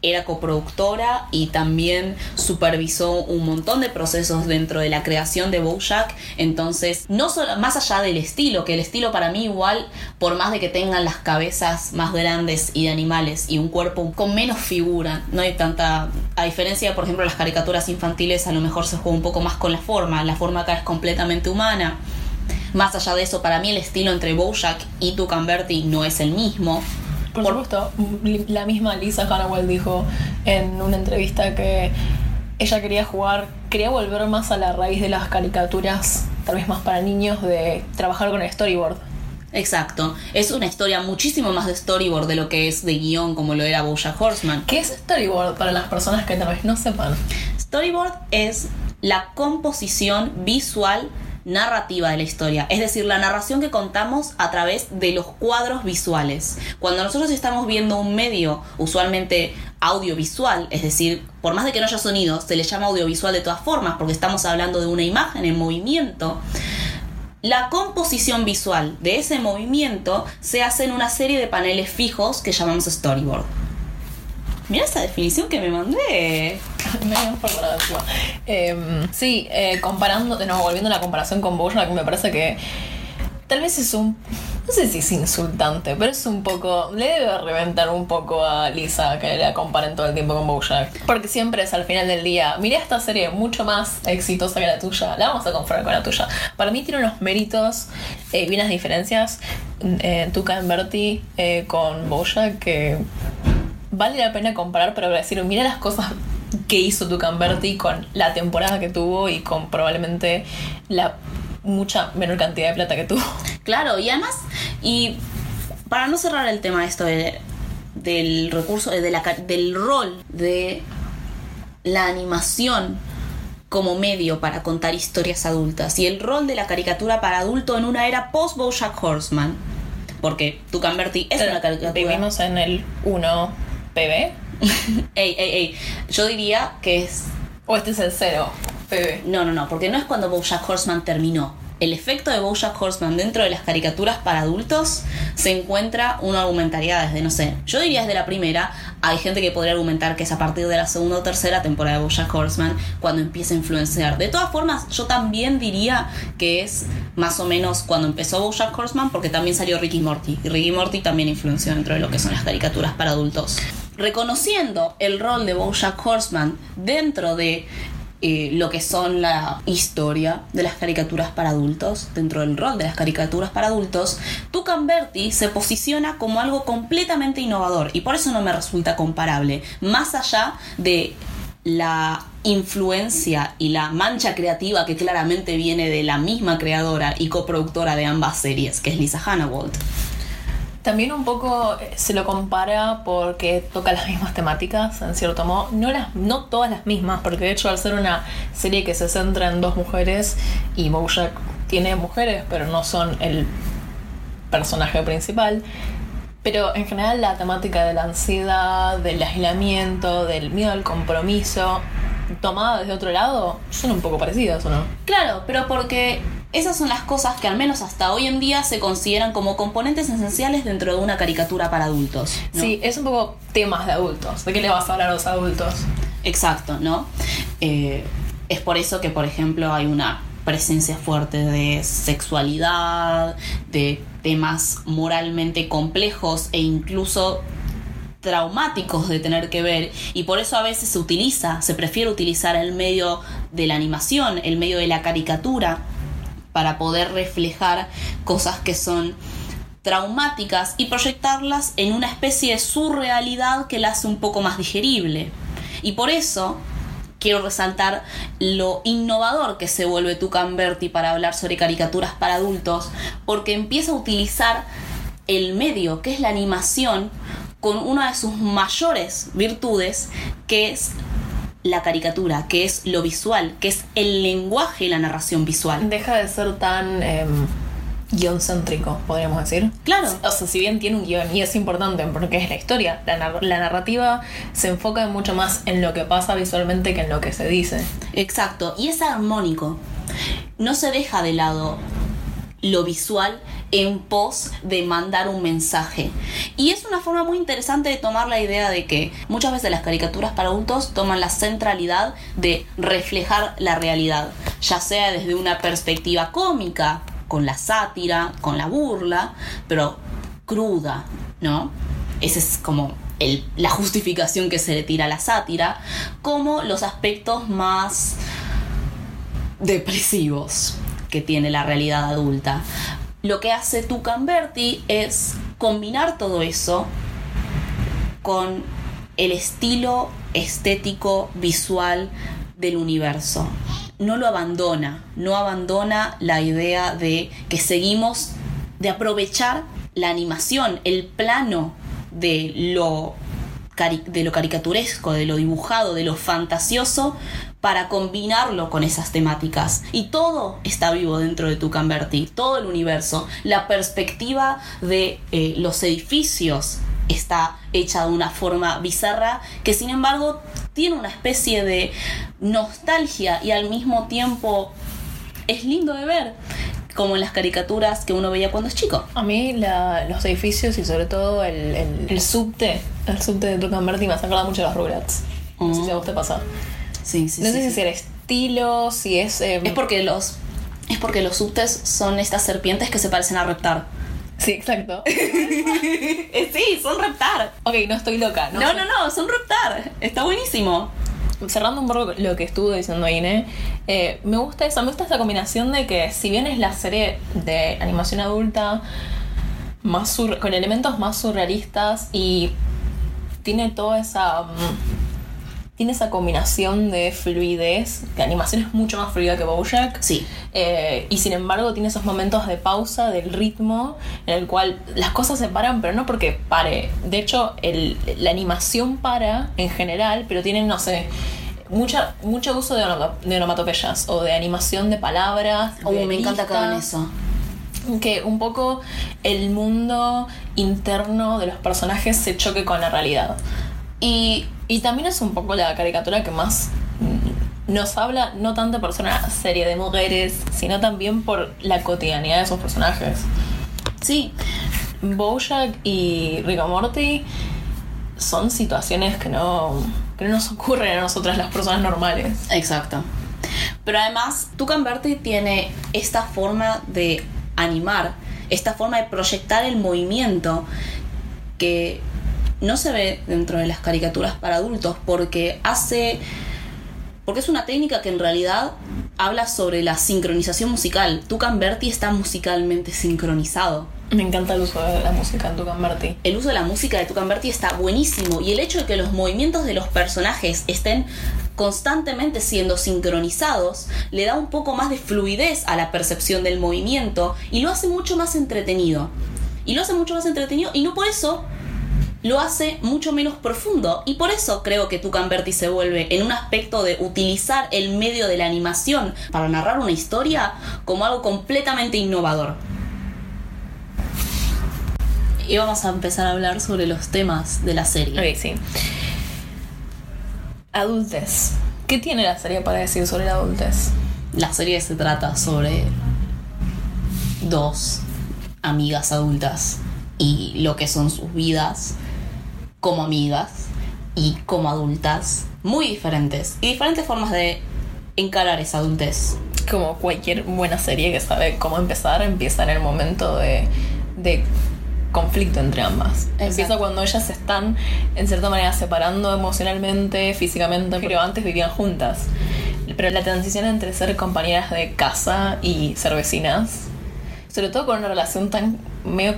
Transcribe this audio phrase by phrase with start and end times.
[0.00, 6.14] Era coproductora y también supervisó un montón de procesos dentro de la creación de BoJack.
[6.36, 9.88] Entonces, no solo más allá del estilo, que el estilo para mí igual,
[10.18, 14.12] por más de que tengan las cabezas más grandes y de animales y un cuerpo
[14.14, 18.60] con menos figura, no hay tanta a diferencia, por ejemplo, las caricaturas infantiles a lo
[18.60, 21.98] mejor se juega un poco más con la forma, la forma acá es completamente humana.
[22.74, 26.20] Más allá de eso, para mí el estilo entre BoJack y Tucan Bertie no es
[26.20, 26.82] el mismo.
[27.32, 27.90] Por, supuesto,
[28.24, 30.04] li- la misma Lisa Hannawell dijo
[30.44, 31.90] en una entrevista que
[32.58, 36.80] ella quería jugar, quería volver más a la raíz de las caricaturas, tal vez más
[36.80, 38.96] para niños, de trabajar con el storyboard.
[39.52, 40.14] Exacto.
[40.34, 43.62] Es una historia muchísimo más de storyboard de lo que es de guion como lo
[43.62, 44.64] era BoJack Horseman.
[44.66, 47.14] ¿Qué es storyboard para las personas que tal vez no sepan?
[47.58, 48.68] Storyboard es
[49.00, 51.08] la composición visual
[51.44, 55.84] narrativa de la historia, es decir, la narración que contamos a través de los cuadros
[55.84, 56.58] visuales.
[56.78, 61.86] Cuando nosotros estamos viendo un medio, usualmente audiovisual, es decir, por más de que no
[61.86, 65.44] haya sonido, se le llama audiovisual de todas formas, porque estamos hablando de una imagen
[65.44, 66.40] en movimiento.
[67.40, 72.50] La composición visual de ese movimiento se hace en una serie de paneles fijos que
[72.50, 73.67] llamamos storyboard.
[74.68, 76.58] Mira esa definición que me mandé.
[77.04, 77.18] Me.
[78.46, 82.56] Em, sí, eh, comparando, volviendo a la comparación con Bojack, me parece que
[83.46, 84.16] tal vez es un,
[84.66, 86.90] no sé si es insultante, pero es un poco.
[86.94, 91.06] Le debe reventar un poco a Lisa que la comparen todo el tiempo con Bojack.
[91.06, 92.56] Porque siempre es al final del día.
[92.58, 95.16] Miré esta serie mucho más exitosa que la tuya.
[95.16, 96.28] La vamos a comparar con la tuya.
[96.56, 97.86] Para mí tiene unos méritos
[98.32, 99.40] eh, y unas diferencias.
[99.80, 100.68] Eh, Tuca en
[101.36, 102.98] eh, con Bojack que
[103.90, 106.12] vale la pena comparar, pero decir, mira las cosas
[106.66, 110.44] que hizo Tuca en Bertie con la temporada que tuvo y con probablemente
[110.88, 111.16] la
[111.62, 113.22] mucha menor cantidad de plata que tuvo.
[113.64, 114.34] Claro, y además,
[114.80, 115.16] y
[115.90, 117.38] para no cerrar el tema esto de-
[117.94, 120.82] del recurso, de la, ca- del rol de
[121.84, 122.96] la animación
[123.68, 127.84] como medio para contar historias adultas y el rol de la caricatura para adulto en
[127.84, 129.54] una era post Bojack Horseman,
[130.22, 131.92] porque Tu Bertie es una caricatura.
[131.92, 133.50] Vivimos en el 1
[133.98, 134.32] PB.
[135.16, 135.74] Ey, ey, ey.
[136.08, 137.24] Yo diría que es
[137.66, 138.48] O este es el 0
[138.90, 139.26] PB.
[139.26, 141.54] No, no, no, porque no es cuando Bojack Horseman terminó.
[141.80, 145.02] El efecto de Bojack Horseman dentro de las caricaturas para adultos
[145.36, 149.52] se encuentra, uno argumentaría desde, no sé, yo diría desde la primera, hay gente que
[149.52, 152.76] podría argumentar que es a partir de la segunda o tercera temporada de Bojack Horseman
[152.98, 154.18] cuando empieza a influenciar.
[154.18, 159.10] De todas formas, yo también diría que es más o menos cuando empezó Bojack Horseman
[159.10, 160.36] porque también salió Ricky Morty.
[160.42, 163.58] Y Ricky Morty también influenció dentro de lo que son las caricaturas para adultos.
[163.98, 167.66] Reconociendo el rol de Bojack Horseman dentro de
[168.20, 172.84] eh, lo que son la historia de las caricaturas para adultos, dentro del rol de
[172.84, 174.20] las caricaturas para adultos,
[174.52, 179.64] Tucan Bertie se posiciona como algo completamente innovador y por eso no me resulta comparable,
[179.80, 181.16] más allá de
[181.64, 187.96] la influencia y la mancha creativa que claramente viene de la misma creadora y coproductora
[187.96, 189.74] de ambas series, que es Lisa Hannawalt.
[190.88, 195.68] También un poco eh, se lo compara porque toca las mismas temáticas, en cierto modo.
[195.70, 199.06] No, las, no todas las mismas, porque de hecho al ser una serie que se
[199.10, 200.38] centra en dos mujeres
[200.76, 201.32] y Bojack
[201.66, 203.46] tiene mujeres, pero no son el
[204.50, 205.62] personaje principal.
[206.42, 211.82] Pero en general la temática de la ansiedad, del aislamiento, del miedo al compromiso,
[212.40, 214.84] tomada desde otro lado, son un poco parecidas, ¿o no?
[215.04, 216.20] Claro, pero porque
[216.52, 220.08] esas son las cosas que al menos hasta hoy en día se consideran como componentes
[220.08, 222.38] esenciales dentro de una caricatura para adultos.
[222.54, 222.60] ¿no?
[222.60, 224.44] Sí, es un poco temas de adultos.
[224.44, 225.74] ¿De qué le vas a hablar a los adultos?
[226.24, 227.06] Exacto, ¿no?
[227.60, 228.04] Eh,
[228.48, 233.36] es por eso que, por ejemplo, hay una presencia fuerte de sexualidad,
[233.70, 237.42] de temas moralmente complejos e incluso
[238.20, 242.56] traumáticos de tener que ver y por eso a veces se utiliza, se prefiere utilizar
[242.56, 243.20] el medio
[243.52, 245.78] de la animación, el medio de la caricatura
[246.52, 247.88] para poder reflejar
[248.24, 249.14] cosas que son
[249.82, 255.30] traumáticas y proyectarlas en una especie de surrealidad que la hace un poco más digerible.
[255.82, 256.58] Y por eso
[257.20, 258.04] quiero resaltar
[258.40, 262.90] lo innovador que se vuelve Tucan Berti para hablar sobre caricaturas para adultos,
[263.24, 264.64] porque empieza a utilizar
[265.26, 267.10] el medio, que es la animación,
[267.60, 270.08] con una de sus mayores virtudes,
[270.46, 270.90] que es
[271.64, 275.90] la caricatura, que es lo visual, que es el lenguaje y la narración visual.
[275.90, 277.46] Deja de ser tan em,
[278.12, 279.70] guioncéntrico, podríamos decir.
[279.84, 280.08] Claro.
[280.22, 283.18] O sea, si bien tiene un guion y es importante porque es la historia, la,
[283.18, 284.22] nar- la narrativa
[284.52, 287.84] se enfoca mucho más en lo que pasa visualmente que en lo que se dice.
[288.14, 289.78] Exacto, y es armónico.
[290.58, 291.76] No se deja de lado
[292.62, 296.10] lo visual en pos de mandar un mensaje.
[296.56, 299.82] Y es una forma muy interesante de tomar la idea de que muchas veces las
[299.82, 306.32] caricaturas para adultos toman la centralidad de reflejar la realidad, ya sea desde una perspectiva
[306.32, 309.34] cómica, con la sátira, con la burla,
[309.68, 309.98] pero
[310.46, 311.04] cruda,
[311.40, 311.70] ¿no?
[312.20, 312.94] Esa es como
[313.56, 315.80] la justificación que se le tira a la sátira,
[316.22, 318.16] como los aspectos más
[319.60, 320.74] depresivos
[321.10, 322.62] que tiene la realidad adulta.
[323.28, 326.86] Lo que hace Tucan Berti es combinar todo eso
[328.22, 328.64] con
[329.18, 332.08] el estilo estético visual
[332.56, 333.46] del universo.
[333.98, 338.30] No lo abandona, no abandona la idea de que seguimos
[338.78, 341.74] de aprovechar la animación, el plano
[342.10, 343.14] de lo
[344.06, 347.14] de lo caricaturesco, de lo dibujado, de lo fantasioso,
[347.60, 349.82] para combinarlo con esas temáticas.
[349.92, 353.26] Y todo está vivo dentro de Tucan Berti, todo el universo.
[353.44, 360.40] La perspectiva de eh, los edificios está hecha de una forma bizarra que sin embargo
[360.74, 361.90] tiene una especie de
[362.40, 364.70] nostalgia y al mismo tiempo
[365.46, 366.34] es lindo de ver,
[366.94, 369.04] como en las caricaturas que uno veía cuando es chico.
[369.14, 373.58] A mí la- los edificios y sobre todo el, el, el subte, el subte de
[373.58, 375.22] Tucumberti me hace acordar mucho de los Rugrats.
[375.58, 376.40] No sé si a vos te pasa.
[377.08, 379.40] Sí, sí, no sí, sé si es el estilo, si es...
[379.40, 380.36] em, Es porque los
[380.90, 383.86] es porque los subtes son estas serpientes que se parecen a reptar.
[384.38, 385.02] Sí, exacto.
[386.30, 387.52] Eh, sí, son Reptar.
[387.64, 388.60] ok, no estoy loca, ¿no?
[388.60, 389.90] No, no, no, son Reptar.
[390.00, 390.90] Está buenísimo.
[391.48, 393.46] cerrando un poco lo que estuvo diciendo Ine,
[393.86, 397.18] eh, me gusta eso, me gusta esta combinación de que si bien es la serie
[397.34, 398.82] de animación adulta
[399.82, 402.50] más sur- con elementos más surrealistas y
[403.42, 404.97] tiene toda esa mm,
[405.78, 410.02] tiene esa combinación de fluidez, que animación es mucho más fluida que Bojack.
[410.02, 410.26] Sí.
[410.52, 415.10] Eh, y sin embargo tiene esos momentos de pausa del ritmo en el cual las
[415.10, 416.90] cosas se paran, pero no porque pare.
[417.04, 421.06] De hecho, el- la animación para en general, pero tienen, no sé,
[421.70, 422.82] mucha, mucho uso de,
[423.28, 425.74] de onomatopeyas o de animación de palabras.
[425.84, 427.08] Oh, de me encanta que hagan eso.
[428.00, 428.80] Que un poco
[429.22, 433.36] el mundo interno de los personajes se choque con la realidad.
[434.00, 436.70] Y, y también es un poco la caricatura que más
[437.68, 442.38] nos habla, no tanto por ser una serie de mujeres, sino también por la cotidianidad
[442.38, 443.20] de esos personajes.
[444.00, 444.32] Sí,
[445.02, 447.24] Bojack y Rick Morty
[448.16, 449.82] son situaciones que no,
[450.16, 452.46] que no nos ocurren a nosotras las personas normales.
[452.50, 453.04] exacto.
[453.84, 457.24] Pero además, Tucan Berti tiene esta forma de
[457.56, 458.14] animar,
[458.50, 460.64] esta forma de proyectar el movimiento
[461.58, 462.00] que
[462.60, 466.20] no se ve dentro de las caricaturas para adultos porque hace
[467.24, 468.72] porque es una técnica que en realidad
[469.18, 471.20] habla sobre la sincronización musical.
[471.28, 473.86] Tucan Berti está musicalmente sincronizado.
[474.10, 476.16] Me encanta el uso de la música en Tucan Berti.
[476.24, 478.96] el uso de la música de Tucan Berti está buenísimo y el hecho de que
[478.96, 481.04] los movimientos de los personajes estén
[481.54, 487.34] constantemente siendo sincronizados le da un poco más de fluidez a la percepción del movimiento
[487.50, 489.10] y lo hace mucho más entretenido.
[489.66, 491.44] Y lo hace mucho más entretenido y no por eso
[492.22, 496.24] lo hace mucho menos profundo y por eso creo que Tucan Berti se vuelve en
[496.24, 501.22] un aspecto de utilizar el medio de la animación para narrar una historia como algo
[501.22, 502.56] completamente innovador.
[505.46, 508.18] Y vamos a empezar a hablar sobre los temas de la serie.
[508.18, 508.54] Ok, sí.
[510.72, 511.52] Adultez.
[511.86, 513.90] ¿Qué tiene la serie para decir sobre la adultez?
[514.34, 515.84] La serie se trata sobre
[517.42, 518.00] dos
[518.60, 519.78] amigas adultas
[520.18, 521.94] y lo que son sus vidas
[522.80, 523.66] como amigas
[524.14, 527.60] y como adultas muy diferentes y diferentes formas de
[528.16, 529.36] encarar esa adultez.
[529.70, 533.68] Como cualquier buena serie que sabe cómo empezar, empieza en el momento de,
[534.16, 534.42] de
[535.12, 536.28] conflicto entre ambas.
[536.38, 537.76] Empieza cuando ellas se están,
[538.14, 542.26] en cierta manera, separando emocionalmente, físicamente, pero antes vivían juntas.
[542.96, 546.84] Pero la transición entre ser compañeras de casa y ser vecinas,
[547.48, 549.36] sobre todo con una relación tan medio,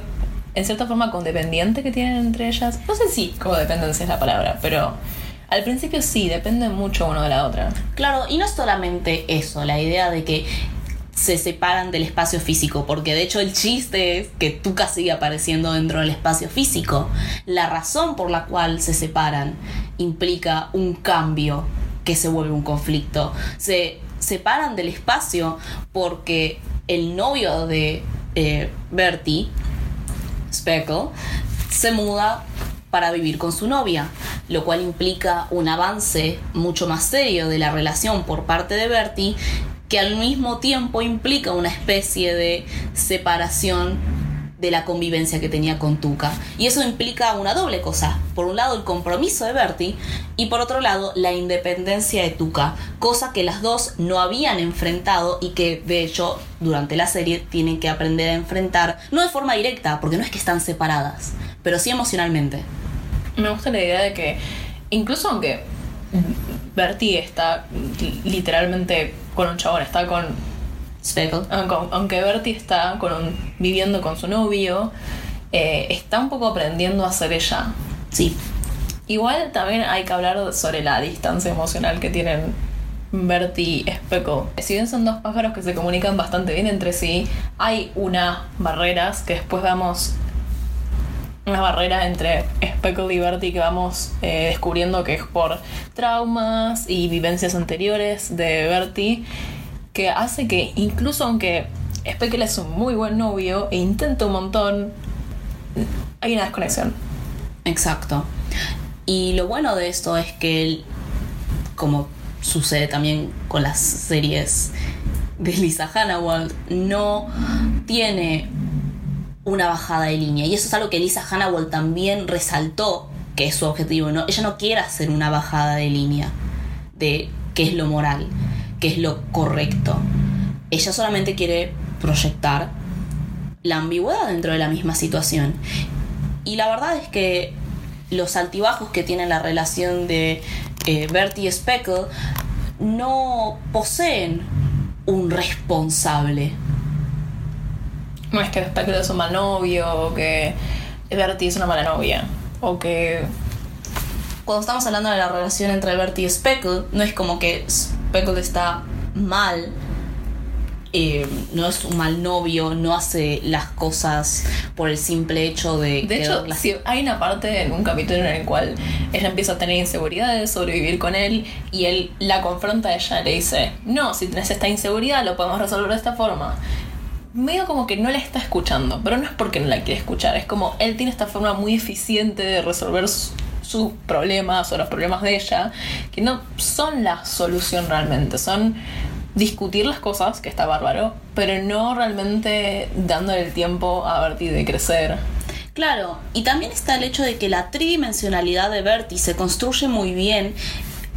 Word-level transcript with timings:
en 0.55 0.65
cierta 0.65 0.87
forma, 0.87 1.11
condependiente 1.11 1.83
que 1.83 1.93
tienen 1.93 2.17
entre 2.17 2.49
ellas. 2.49 2.81
No 2.87 2.95
sé 2.95 3.09
si 3.09 3.29
codependencia 3.39 4.05
es 4.05 4.09
la 4.09 4.19
palabra, 4.19 4.59
pero 4.61 4.95
al 5.49 5.65
principio 5.65 6.03
sí, 6.03 6.29
depende 6.29 6.69
mucho 6.69 7.09
uno 7.09 7.23
de 7.23 7.29
la 7.29 7.47
otra. 7.47 7.71
Claro, 7.95 8.25
y 8.29 8.39
no 8.39 8.45
es 8.45 8.53
solamente 8.53 9.25
eso, 9.29 9.65
la 9.65 9.81
idea 9.81 10.11
de 10.11 10.25
que 10.25 10.47
se 11.15 11.37
separan 11.37 11.91
del 11.91 12.03
espacio 12.03 12.41
físico, 12.41 12.87
porque 12.87 13.13
de 13.15 13.23
hecho 13.23 13.41
el 13.41 13.53
chiste 13.53 14.21
es 14.21 14.29
que 14.39 14.51
Tuca 14.51 14.89
sigue 14.89 15.13
apareciendo 15.13 15.73
dentro 15.73 16.01
del 16.01 16.09
espacio 16.09 16.49
físico. 16.49 17.11
La 17.45 17.69
razón 17.69 18.17
por 18.17 18.31
la 18.31 18.47
cual 18.47 18.81
se 18.81 18.95
separan 18.95 19.55
implica 19.99 20.71
un 20.73 20.95
cambio 20.95 21.65
que 22.05 22.17
se 22.17 22.29
vuelve 22.29 22.53
un 22.53 22.63
conflicto. 22.63 23.35
Se 23.59 23.99
separan 24.19 24.77
del 24.77 24.89
espacio 24.89 25.59
porque 25.93 26.59
el 26.89 27.17
novio 27.17 27.67
de 27.67 28.03
eh, 28.35 28.71
Bertie, 28.91 29.49
Speckle, 30.53 31.09
se 31.71 31.93
muda 31.93 32.45
para 32.91 33.13
vivir 33.13 33.39
con 33.39 33.53
su 33.53 33.69
novia, 33.69 34.09
lo 34.49 34.65
cual 34.65 34.81
implica 34.81 35.47
un 35.51 35.69
avance 35.69 36.39
mucho 36.55 36.87
más 36.87 37.05
serio 37.05 37.49
de 37.49 37.59
la 37.59 37.71
relación 37.71 38.25
por 38.25 38.45
parte 38.45 38.75
de 38.75 38.89
Bertie, 38.89 39.37
que 39.89 39.99
al 39.99 40.17
mismo 40.17 40.59
tiempo 40.59 41.03
implica 41.03 41.53
una 41.53 41.69
especie 41.69 42.35
de 42.35 42.67
separación 42.95 43.99
de 44.61 44.71
la 44.71 44.85
convivencia 44.85 45.41
que 45.41 45.49
tenía 45.49 45.79
con 45.79 45.97
Tuca. 45.97 46.33
Y 46.59 46.67
eso 46.67 46.83
implica 46.83 47.35
una 47.35 47.55
doble 47.55 47.81
cosa. 47.81 48.19
Por 48.35 48.47
un 48.47 48.57
lado 48.57 48.77
el 48.77 48.85
compromiso 48.85 49.45
de 49.45 49.53
Bertie 49.53 49.97
y 50.37 50.47
por 50.47 50.61
otro 50.61 50.81
lado 50.81 51.13
la 51.17 51.33
independencia 51.33 52.23
de 52.23 52.31
Tuca, 52.31 52.77
cosa 52.99 53.33
que 53.33 53.43
las 53.43 53.63
dos 53.63 53.95
no 53.99 54.21
habían 54.21 54.59
enfrentado 54.59 55.39
y 55.41 55.51
que 55.51 55.83
de 55.85 56.05
hecho 56.05 56.39
durante 56.61 56.97
la 56.97 57.07
serie 57.07 57.39
tienen 57.39 57.81
que 57.81 57.89
aprender 57.89 58.31
a 58.31 58.35
enfrentar, 58.35 58.99
no 59.11 59.23
de 59.23 59.29
forma 59.29 59.55
directa, 59.55 60.01
porque 60.01 60.17
no 60.17 60.23
es 60.23 60.31
que 60.31 60.39
están 60.39 60.61
separadas, 60.61 61.33
pero 61.63 61.79
sí 61.79 61.91
emocionalmente. 61.91 62.63
Me 63.37 63.49
gusta 63.49 63.71
la 63.71 63.79
idea 63.79 64.03
de 64.03 64.13
que, 64.13 64.39
incluso 64.91 65.31
aunque 65.31 65.65
Bertie 66.75 67.19
está 67.19 67.67
literalmente 68.25 69.15
con 69.35 69.49
un 69.49 69.57
chabón, 69.57 69.83
está 69.83 70.07
con. 70.07 70.50
Speckle. 71.05 71.43
Aunque, 71.51 71.75
aunque 71.93 72.21
Bertie 72.23 72.57
está 72.57 72.97
con 72.99 73.13
un- 73.13 73.55
viviendo 73.59 74.01
con 74.01 74.17
su 74.17 74.29
novio, 74.29 74.93
eh, 75.53 75.87
está 75.91 76.19
un 76.19 76.29
poco 76.29 76.49
aprendiendo 76.49 77.05
a 77.05 77.13
ser 77.13 77.33
ella. 77.33 77.67
Sí, 78.11 78.37
Igual 79.07 79.51
también 79.51 79.81
hay 79.83 80.05
que 80.05 80.13
hablar 80.13 80.53
sobre 80.53 80.85
la 80.85 81.01
distancia 81.01 81.51
emocional 81.51 81.99
que 81.99 82.11
tienen 82.11 82.55
Bertie 83.11 83.83
y 83.85 83.91
Speckle. 83.91 84.43
Si 84.59 84.75
bien 84.75 84.87
son 84.87 85.05
dos 85.05 85.17
pájaros 85.17 85.53
que 85.53 85.63
se 85.65 85.75
comunican 85.75 86.17
bastante 86.17 86.55
bien 86.55 86.69
entre 86.69 86.93
sí, 86.93 87.27
hay 87.59 87.91
unas 87.97 88.39
barreras 88.59 89.23
que 89.23 89.35
después 89.35 89.65
vamos 89.65 90.15
una 91.47 91.61
barrera 91.61 92.07
entre 92.07 92.45
Speckle 92.65 93.13
y 93.13 93.19
Bertie 93.19 93.53
que 93.53 93.59
vamos 93.59 94.13
eh, 94.23 94.51
descubriendo 94.51 95.03
que 95.03 95.15
es 95.15 95.25
por 95.25 95.59
traumas 95.95 96.89
y 96.89 97.09
vivencias 97.09 97.57
anteriores 97.57 98.37
de 98.37 98.69
Bertie, 98.69 99.25
que 99.93 100.11
hace 100.11 100.47
que 100.47 100.73
incluso 100.77 101.25
aunque 101.25 101.67
Speckle 102.09 102.45
es 102.45 102.57
un 102.59 102.71
muy 102.71 102.95
buen 102.95 103.19
novio 103.19 103.69
e 103.71 103.77
intenta 103.77 104.27
un 104.27 104.33
montón, 104.33 104.93
hay 106.21 106.35
una 106.35 106.45
desconexión. 106.45 106.95
Exacto. 107.65 108.25
Y 109.07 109.35
lo 109.35 109.47
bueno 109.47 109.75
de 109.77 109.89
esto 109.89 110.17
es 110.17 110.33
que, 110.33 110.63
él, 110.63 110.85
como 111.77 112.09
sucede 112.41 112.89
también 112.89 113.31
con 113.49 113.63
las 113.63 113.79
series 113.79 114.73
de 115.39 115.53
Lisa 115.53 115.91
Hannawald, 115.93 116.53
no 116.71 117.27
tiene 117.87 118.49
una 119.45 119.69
bajada 119.69 120.05
de 120.07 120.17
línea. 120.17 120.47
Y 120.47 120.55
eso 120.55 120.69
es 120.69 120.75
algo 120.75 120.91
que 120.91 120.99
Lisa 120.99 121.23
Hannawald 121.29 121.71
también 121.71 122.29
resaltó, 122.29 123.11
que 123.37 123.47
es 123.47 123.57
su 123.57 123.67
objetivo. 123.67 124.11
¿no? 124.11 124.25
Ella 124.29 124.43
no 124.43 124.59
quiere 124.59 124.81
hacer 124.81 125.11
una 125.11 125.31
bajada 125.31 125.77
de 125.77 125.91
línea 125.91 126.31
de 126.97 127.29
qué 127.55 127.65
es 127.65 127.75
lo 127.75 127.87
moral, 127.87 128.27
qué 128.81 128.89
es 128.89 128.99
lo 128.99 129.23
correcto. 129.31 129.97
Ella 130.71 130.93
solamente 130.93 131.35
quiere 131.35 131.73
proyectar 132.01 132.71
la 133.63 133.77
ambigüedad 133.77 134.29
dentro 134.29 134.53
de 134.53 134.59
la 134.59 134.69
misma 134.69 134.95
situación. 134.95 135.55
Y 136.45 136.57
la 136.57 136.69
verdad 136.69 136.97
es 136.97 137.09
que 137.09 137.53
los 138.11 138.37
altibajos 138.37 138.91
que 138.91 139.03
tiene 139.03 139.27
la 139.27 139.39
relación 139.39 140.09
de 140.09 140.43
eh, 140.87 141.07
Bertie 141.13 141.47
y 141.47 141.53
Speckle 141.53 142.07
no 142.79 143.59
poseen 143.73 144.41
un 145.07 145.31
responsable. 145.31 146.53
No 148.33 148.41
es 148.41 148.49
que 148.51 148.65
Speckle 148.65 149.01
es 149.01 149.11
un 149.11 149.19
mal 149.19 149.33
novio, 149.33 149.87
o 149.93 150.15
que 150.15 150.55
Bertie 151.11 151.49
es 151.49 151.57
una 151.57 151.67
mala 151.67 151.83
novia, 151.83 152.25
o 152.61 152.79
que 152.79 153.25
Cuando 154.45 154.61
estamos 154.61 154.87
hablando 154.87 155.11
de 155.11 155.19
la 155.19 155.29
relación 155.29 155.71
entre 155.71 155.97
Bertie 155.97 156.27
y 156.27 156.31
Speckle, 156.31 156.85
no 156.93 157.03
es 157.03 157.13
como 157.13 157.39
que 157.39 157.65
Speckle 158.11 158.41
está 158.41 158.83
mal, 159.15 159.69
eh, 160.93 161.25
no 161.55 161.69
es 161.69 161.85
un 161.85 161.97
mal 161.97 162.21
novio, 162.23 162.75
no 162.75 162.95
hace 162.97 163.41
las 163.45 163.67
cosas 163.67 164.45
por 164.75 164.89
el 164.89 164.99
simple 164.99 165.47
hecho 165.47 165.79
de... 165.79 166.03
De 166.03 166.23
hecho, 166.23 166.45
sí, 166.57 166.75
hay 166.85 167.01
una 167.03 167.21
parte 167.21 167.63
en 167.63 167.71
un 167.71 167.85
capítulo 167.85 168.19
en 168.19 168.27
el 168.27 168.45
cual 168.45 168.75
ella 169.13 169.29
empieza 169.29 169.53
a 169.53 169.59
tener 169.59 169.77
inseguridades 169.77 170.51
sobre 170.51 170.73
vivir 170.73 170.99
con 170.99 171.15
él 171.15 171.47
y 171.71 171.85
él 171.85 172.11
la 172.19 172.43
confronta 172.43 172.89
a 172.89 172.95
ella 172.97 173.21
y 173.21 173.25
le 173.25 173.35
dice, 173.35 173.71
no, 173.85 174.15
si 174.15 174.27
tenés 174.27 174.51
esta 174.51 174.67
inseguridad 174.69 175.25
lo 175.25 175.37
podemos 175.37 175.61
resolver 175.61 175.89
de 175.91 175.97
esta 175.97 176.15
forma. 176.15 176.57
Medio 177.33 177.65
como 177.67 177.87
que 177.87 177.97
no 177.97 178.11
la 178.11 178.19
está 178.19 178.41
escuchando, 178.41 179.01
pero 179.05 179.17
no 179.17 179.23
es 179.23 179.31
porque 179.31 179.61
no 179.61 179.69
la 179.69 179.85
quiere 179.85 180.01
escuchar, 180.01 180.37
es 180.37 180.47
como 180.47 180.75
él 180.81 180.97
tiene 180.97 181.13
esta 181.13 181.27
forma 181.29 181.53
muy 181.53 181.75
eficiente 181.77 182.43
de 182.43 182.63
resolver 182.63 183.07
su- 183.07 183.31
sus 183.63 183.93
problemas 184.07 184.73
o 184.73 184.79
los 184.79 184.89
problemas 184.89 185.23
de 185.23 185.37
ella, 185.37 185.73
que 186.13 186.21
no 186.21 186.41
son 186.57 187.05
la 187.05 187.25
solución 187.25 187.89
realmente, 187.89 188.39
son 188.39 188.75
discutir 189.35 189.87
las 189.87 190.01
cosas, 190.01 190.41
que 190.41 190.49
está 190.49 190.67
bárbaro, 190.67 191.15
pero 191.35 191.63
no 191.63 191.95
realmente 191.95 192.89
dándole 192.97 193.47
el 193.47 193.53
tiempo 193.53 194.07
a 194.07 194.21
Bertie 194.21 194.51
de 194.51 194.65
crecer. 194.65 195.19
Claro, 195.75 196.19
y 196.35 196.43
también 196.43 196.73
está 196.73 196.97
el 196.97 197.05
hecho 197.05 197.23
de 197.23 197.37
que 197.39 197.49
la 197.49 197.71
tridimensionalidad 197.71 198.71
de 198.71 198.83
Bertie 198.83 199.19
se 199.19 199.37
construye 199.37 199.89
muy 199.89 200.15
bien 200.15 200.55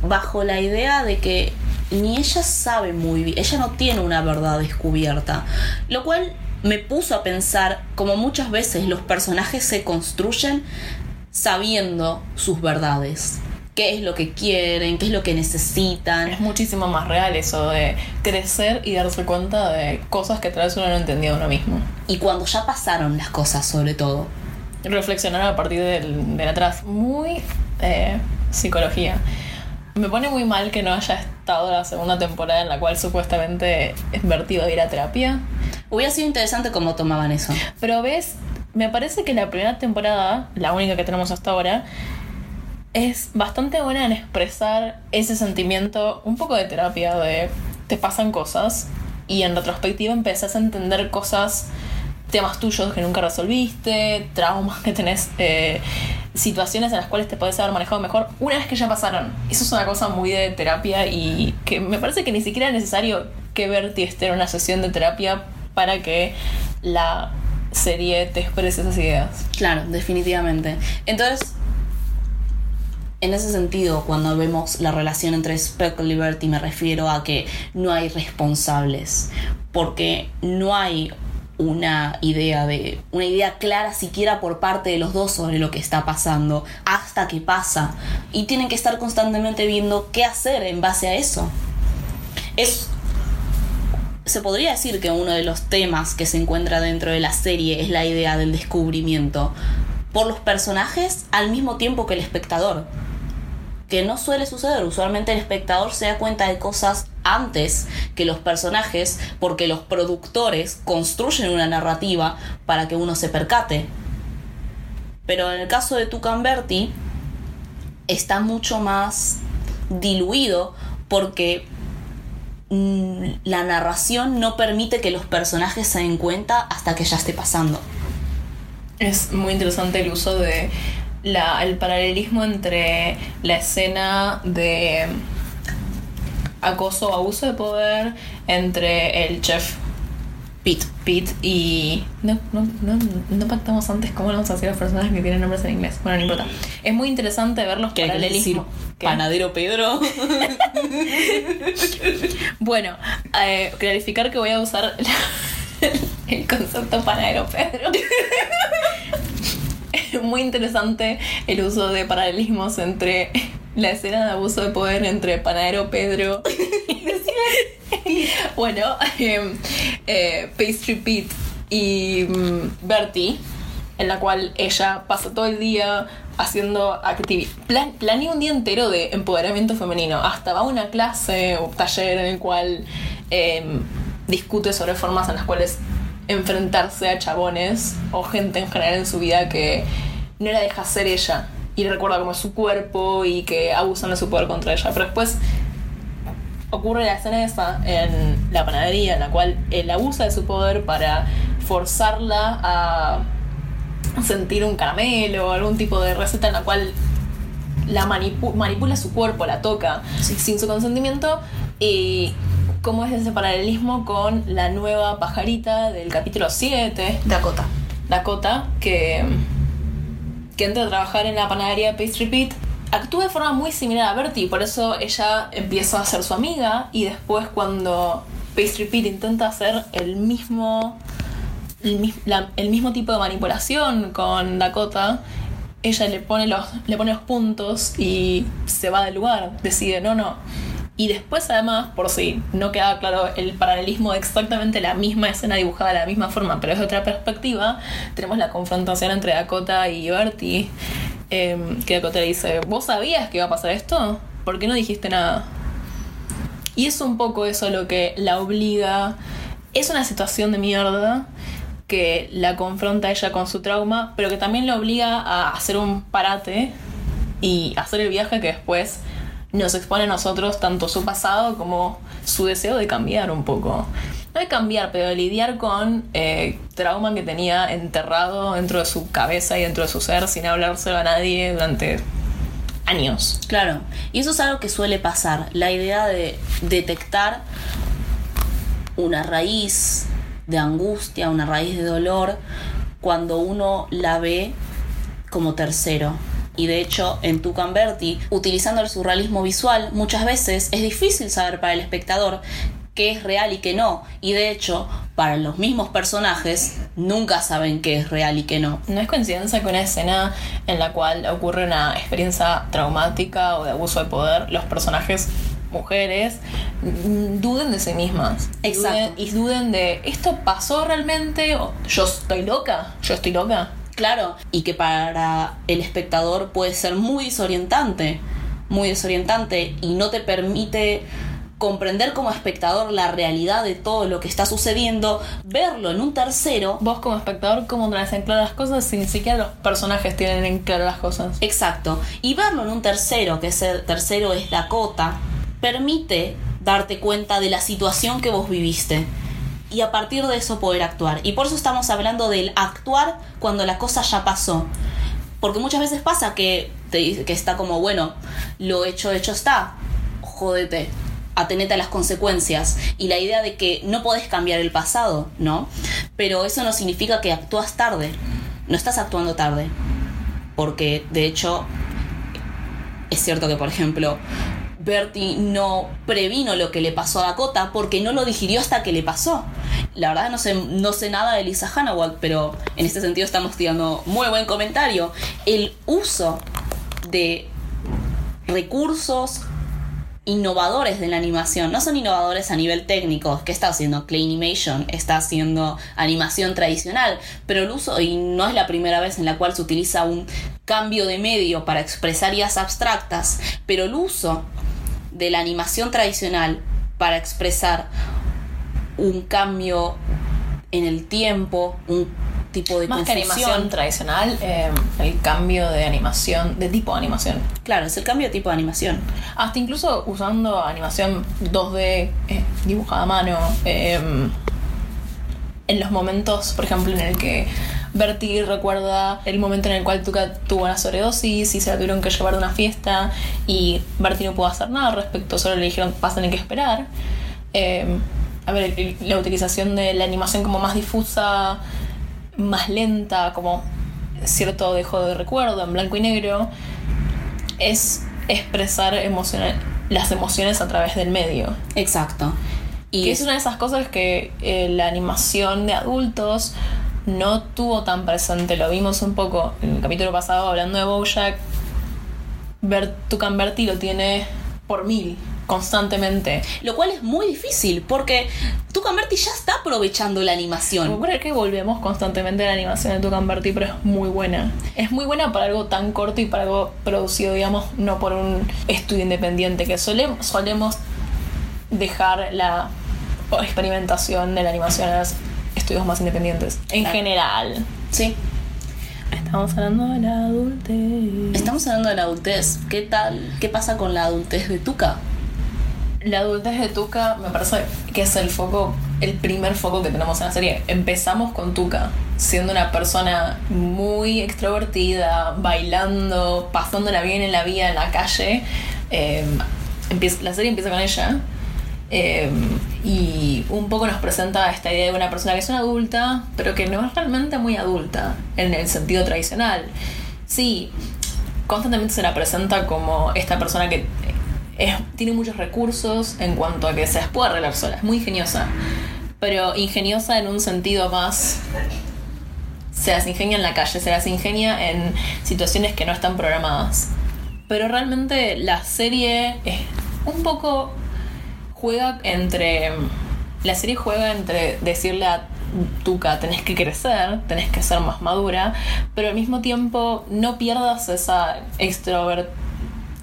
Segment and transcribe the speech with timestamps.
[0.03, 1.53] bajo la idea de que
[1.91, 5.45] ni ella sabe muy bien, ella no tiene una verdad descubierta,
[5.89, 10.63] lo cual me puso a pensar como muchas veces los personajes se construyen
[11.33, 13.39] sabiendo sus verdades,
[13.75, 16.29] qué es lo que quieren, qué es lo que necesitan.
[16.29, 20.77] Es muchísimo más real eso de crecer y darse cuenta de cosas que tal vez
[20.77, 21.79] uno no entendía uno mismo.
[22.07, 24.27] Y cuando ya pasaron las cosas sobre todo.
[24.83, 26.83] Reflexionar a partir del, del atrás.
[26.83, 27.41] Muy
[27.81, 28.19] eh,
[28.51, 29.17] psicología.
[29.95, 33.95] Me pone muy mal que no haya estado la segunda temporada en la cual supuestamente
[34.49, 35.39] iba a ir a terapia.
[35.89, 37.53] Hubiera sido interesante cómo tomaban eso.
[37.79, 38.35] Pero ves,
[38.73, 41.85] me parece que la primera temporada, la única que tenemos hasta ahora,
[42.93, 47.49] es bastante buena en expresar ese sentimiento, un poco de terapia, de
[47.87, 48.87] te pasan cosas
[49.27, 51.69] y en retrospectiva empezás a entender cosas,
[52.31, 55.81] temas tuyos que nunca resolviste, traumas que tenés, eh,
[56.33, 59.33] situaciones en las cuales te podés haber manejado mejor una vez que ya pasaron.
[59.49, 62.73] Eso es una cosa muy de terapia y que me parece que ni siquiera es
[62.73, 65.43] necesario que Bertie esté en una sesión de terapia
[65.75, 66.33] para que
[66.81, 67.31] la
[67.83, 69.45] serie te exprese esas ideas.
[69.57, 70.77] Claro, definitivamente.
[71.05, 71.53] Entonces,
[73.21, 77.45] en ese sentido, cuando vemos la relación entre Speckle y Bertie, me refiero a que
[77.73, 79.29] no hay responsables,
[79.71, 81.11] porque no hay
[81.57, 85.77] una idea de una idea clara siquiera por parte de los dos sobre lo que
[85.77, 87.95] está pasando hasta que pasa
[88.31, 91.49] y tienen que estar constantemente viendo qué hacer en base a eso.
[92.57, 92.87] Es
[94.25, 97.81] se podría decir que uno de los temas que se encuentra dentro de la serie
[97.81, 99.53] es la idea del descubrimiento
[100.13, 102.85] por los personajes al mismo tiempo que el espectador.
[103.89, 108.37] Que no suele suceder, usualmente el espectador se da cuenta de cosas antes que los
[108.37, 113.87] personajes porque los productores construyen una narrativa para que uno se percate.
[115.25, 116.91] Pero en el caso de Tucan Bertie
[118.07, 119.39] está mucho más
[119.89, 120.73] diluido
[121.07, 121.65] porque
[123.43, 127.79] la narración no permite que los personajes se den cuenta hasta que ya esté pasando.
[128.99, 130.69] Es muy interesante el uso de
[131.23, 135.07] la, el paralelismo entre la escena de
[136.61, 138.13] acoso o abuso de poder
[138.47, 139.75] entre el chef
[140.63, 140.85] Pete.
[141.03, 142.05] Pete y...
[142.21, 142.97] No, no, no,
[143.29, 145.99] no pactamos antes cómo vamos a hacer los personajes que tienen nombres en inglés.
[146.03, 146.45] Bueno, no importa.
[146.83, 148.55] Es muy interesante ver los ¿Qué querés decir?
[148.57, 148.65] paralelismos.
[148.99, 149.99] Panadero Pedro.
[152.59, 152.95] Bueno,
[153.45, 155.89] eh, clarificar que voy a usar la-
[156.33, 157.91] el concepto panadero Pedro.
[160.21, 163.31] Muy interesante el uso de paralelismos entre
[163.75, 166.43] la escena de abuso de poder entre panadero Pedro
[168.05, 169.53] y bueno, eh,
[170.07, 171.33] eh, Pastry Pete
[171.69, 173.37] y mm, Bertie,
[173.97, 177.51] en la cual ella pasa todo el día haciendo actividad.
[177.67, 180.17] Plan, planea un día entero de empoderamiento femenino.
[180.21, 182.85] Hasta va a una clase o taller en el cual
[183.31, 183.63] eh,
[184.27, 185.79] discute sobre formas en las cuales
[186.27, 189.83] enfrentarse a chabones o gente en general en su vida que
[190.39, 191.47] no la deja ser ella.
[191.75, 194.91] Y recuerda como su cuerpo y que abusan de su poder contra ella.
[194.93, 195.37] Pero después
[196.69, 200.85] ocurre la escena esa en la panadería en la cual él abusa de su poder
[200.85, 201.27] para
[201.65, 203.19] forzarla a
[204.25, 206.91] sentir un caramelo o algún tipo de receta en la cual
[207.87, 211.39] la manipu- manipula su cuerpo, la toca sin su consentimiento
[211.79, 212.33] y
[212.83, 217.65] cómo es ese paralelismo con la nueva pajarita del capítulo 7, Dakota.
[218.09, 219.23] Dakota, que,
[220.57, 222.55] que entra a trabajar en la panadería de Pastry Pete,
[222.91, 226.89] actúa de forma muy similar a Bertie, por eso ella empieza a ser su amiga
[226.91, 228.23] y después cuando
[228.55, 230.97] Pastry Pete intenta hacer el mismo
[231.83, 235.21] el, la- el mismo tipo de manipulación con Dakota.
[235.85, 240.15] Ella le pone, los, le pone los puntos y se va del lugar, decide, no,
[240.15, 240.35] no.
[240.95, 245.55] Y después, además, por si no queda claro el paralelismo de exactamente la misma escena
[245.55, 247.79] dibujada de la misma forma, pero es de otra perspectiva,
[248.13, 250.69] tenemos la confrontación entre Dakota y Bertie.
[251.29, 254.19] em, que Dakota le dice, ¿vos sabías que iba a pasar esto?
[254.45, 255.45] ¿Por qué no dijiste nada?
[256.75, 259.15] Y es un poco eso lo que la obliga.
[259.73, 261.25] Es una situación de mierda
[261.87, 266.03] que la confronta ella con su trauma, pero que también la obliga a hacer un
[266.03, 266.71] parate
[267.41, 268.99] y hacer el viaje que después
[269.53, 273.85] nos expone a nosotros tanto su pasado como su deseo de cambiar un poco.
[274.33, 279.11] No de cambiar, pero de lidiar con eh, trauma que tenía enterrado dentro de su
[279.11, 281.99] cabeza y dentro de su ser sin hablárselo a nadie durante
[282.87, 283.39] años.
[283.47, 287.41] Claro, y eso es algo que suele pasar, la idea de detectar
[288.95, 290.07] una raíz
[290.47, 292.39] de angustia, una raíz de dolor,
[293.01, 294.51] cuando uno la ve
[295.29, 296.17] como tercero.
[296.55, 301.59] Y de hecho, en Tucan Berti, utilizando el surrealismo visual, muchas veces es difícil saber
[301.59, 302.41] para el espectador
[302.93, 304.03] qué es real y qué no.
[304.21, 308.79] Y de hecho, para los mismos personajes, nunca saben qué es real y qué no.
[308.87, 310.33] No es coincidencia que una escena
[310.67, 315.29] en la cual ocurre una experiencia traumática o de abuso de poder, los personajes
[315.71, 316.35] mujeres
[316.83, 318.47] mm, duden de sí mismas.
[318.61, 318.95] Exacto.
[318.95, 321.55] Duden- y duden de, ¿esto pasó realmente?
[321.55, 322.93] ¿O yo estoy loca?
[323.01, 323.71] ¿Yo estoy loca?
[324.03, 328.19] Claro, y que para el espectador puede ser muy desorientante,
[328.67, 331.03] muy desorientante y no te permite
[331.57, 336.79] comprender como espectador la realidad de todo lo que está sucediendo, verlo en un tercero.
[336.81, 340.43] Vos como espectador, ¿cómo tenés en claro las cosas si ni siquiera los personajes tienen
[340.43, 341.37] en claro las cosas?
[341.39, 342.01] Exacto.
[342.21, 345.17] Y verlo en un tercero, que ese tercero es Dakota,
[345.61, 349.07] permite darte cuenta de la situación que vos viviste.
[349.73, 351.19] Y a partir de eso poder actuar.
[351.23, 354.67] Y por eso estamos hablando del actuar cuando la cosa ya pasó.
[355.39, 358.13] Porque muchas veces pasa que, te, que está como, bueno,
[358.59, 359.73] lo hecho, hecho está.
[360.21, 360.89] Jódete.
[361.35, 362.77] Atenete a las consecuencias.
[362.99, 365.67] Y la idea de que no podés cambiar el pasado, ¿no?
[366.15, 368.11] Pero eso no significa que actúas tarde.
[368.67, 369.67] No estás actuando tarde.
[370.55, 371.65] Porque, de hecho,
[373.09, 374.19] es cierto que, por ejemplo,
[374.83, 378.91] Bertie no previno lo que le pasó a Dakota porque no lo digirió hasta que
[378.91, 379.45] le pasó.
[379.95, 383.55] La verdad no sé, no sé nada de Lisa Hannawalt, pero en este sentido estamos
[383.55, 385.11] tirando muy buen comentario.
[385.45, 386.39] El uso
[387.09, 387.47] de
[388.47, 389.41] recursos
[390.25, 391.71] innovadores de la animación.
[391.71, 397.63] No son innovadores a nivel técnico, que está haciendo Claymation, está haciendo animación tradicional, pero
[397.63, 400.25] el uso, y no es la primera vez en la cual se utiliza un
[400.65, 404.43] cambio de medio para expresar ideas abstractas, pero el uso
[405.13, 406.59] de la animación tradicional
[406.97, 407.87] para expresar
[408.97, 409.95] un cambio
[410.71, 412.07] en el tiempo, un
[412.51, 417.37] tipo de Más que animación tradicional, eh, el cambio de animación, de tipo de animación.
[417.63, 418.99] Claro, es el cambio de tipo de animación.
[419.35, 422.11] Hasta incluso usando animación 2D eh,
[422.65, 423.37] dibujada a mano.
[423.65, 424.29] eh,
[425.67, 427.47] en los momentos, por ejemplo, en el que
[427.93, 432.01] Bertie recuerda el momento en el cual Tuca tuvo una sobredosis y se la tuvieron
[432.01, 433.11] que llevar a una fiesta
[433.45, 436.37] y Bertie no pudo hacer nada al respecto, solo le dijeron vas a tener que
[436.37, 436.87] esperar.
[437.53, 437.85] Eh,
[438.45, 441.59] a ver, el- la utilización de la animación como más difusa,
[442.35, 443.63] más lenta, como
[444.25, 446.49] cierto dejo de recuerdo en blanco y negro,
[447.59, 449.55] es expresar emociona-
[449.89, 451.53] las emociones a través del medio.
[451.75, 452.33] Exacto.
[452.89, 456.53] Y Que es una de esas cosas que eh, la animación de adultos
[457.05, 458.57] no tuvo tan presente.
[458.57, 461.37] Lo vimos un poco en el capítulo pasado hablando de Bojack.
[462.61, 464.25] Bert, Tucan lo tiene
[464.67, 466.41] por mil, constantemente.
[466.61, 468.29] Lo cual es muy difícil porque
[468.71, 471.01] Tucan Berti ya está aprovechando la animación.
[471.01, 474.51] Creer que volvemos constantemente a la animación de Tucan Bertie, pero es muy buena.
[474.75, 478.47] Es muy buena para algo tan corto y para algo producido, digamos, no por un
[478.67, 480.77] estudio independiente, que solemos, solemos
[481.69, 482.69] dejar la
[483.41, 485.15] experimentación de la animación a los
[485.63, 486.59] estudios más independientes.
[486.71, 486.97] En Claro.
[486.97, 487.65] general.
[487.91, 488.15] Sí.
[489.11, 491.35] Estamos hablando de la adultez.
[491.35, 492.59] Estamos hablando de la adultez.
[492.69, 493.33] ¿Qué tal?
[493.39, 494.97] ¿Qué pasa con la adultez de Tuca?
[496.01, 497.61] La adultez de Tuca me parece
[497.93, 500.61] que es el foco, el primer foco que tenemos en la serie.
[500.67, 507.75] Empezamos con Tuca, siendo una persona muy extrovertida, bailando, pasándola bien en la vida, en
[507.75, 508.43] la calle.
[508.91, 509.23] Eh,
[509.89, 511.19] empieza- la serie empieza con ella.
[511.95, 512.29] Eh,
[512.83, 516.55] y un poco nos presenta esta idea de una persona que es una adulta, pero
[516.55, 519.65] que no es realmente muy adulta en el sentido tradicional.
[520.25, 520.71] Sí,
[521.47, 523.85] constantemente se la presenta como esta persona que
[524.57, 528.47] es- tiene muchos recursos en cuanto a que se puede arreglar sola, es muy ingeniosa.
[529.19, 531.37] pero ingeniosa en un sentido más
[532.73, 536.89] se las ingenia en la calle, se las ingenia en situaciones que no están programadas.
[537.47, 539.59] Pero realmente la serie es
[540.05, 540.73] un poco
[541.63, 542.73] juega entre
[543.45, 545.27] la serie juega entre decirle a
[545.85, 548.53] Tuca, tenés que crecer, tenés que ser más madura,
[548.95, 552.29] pero al mismo tiempo no pierdas esa extrovert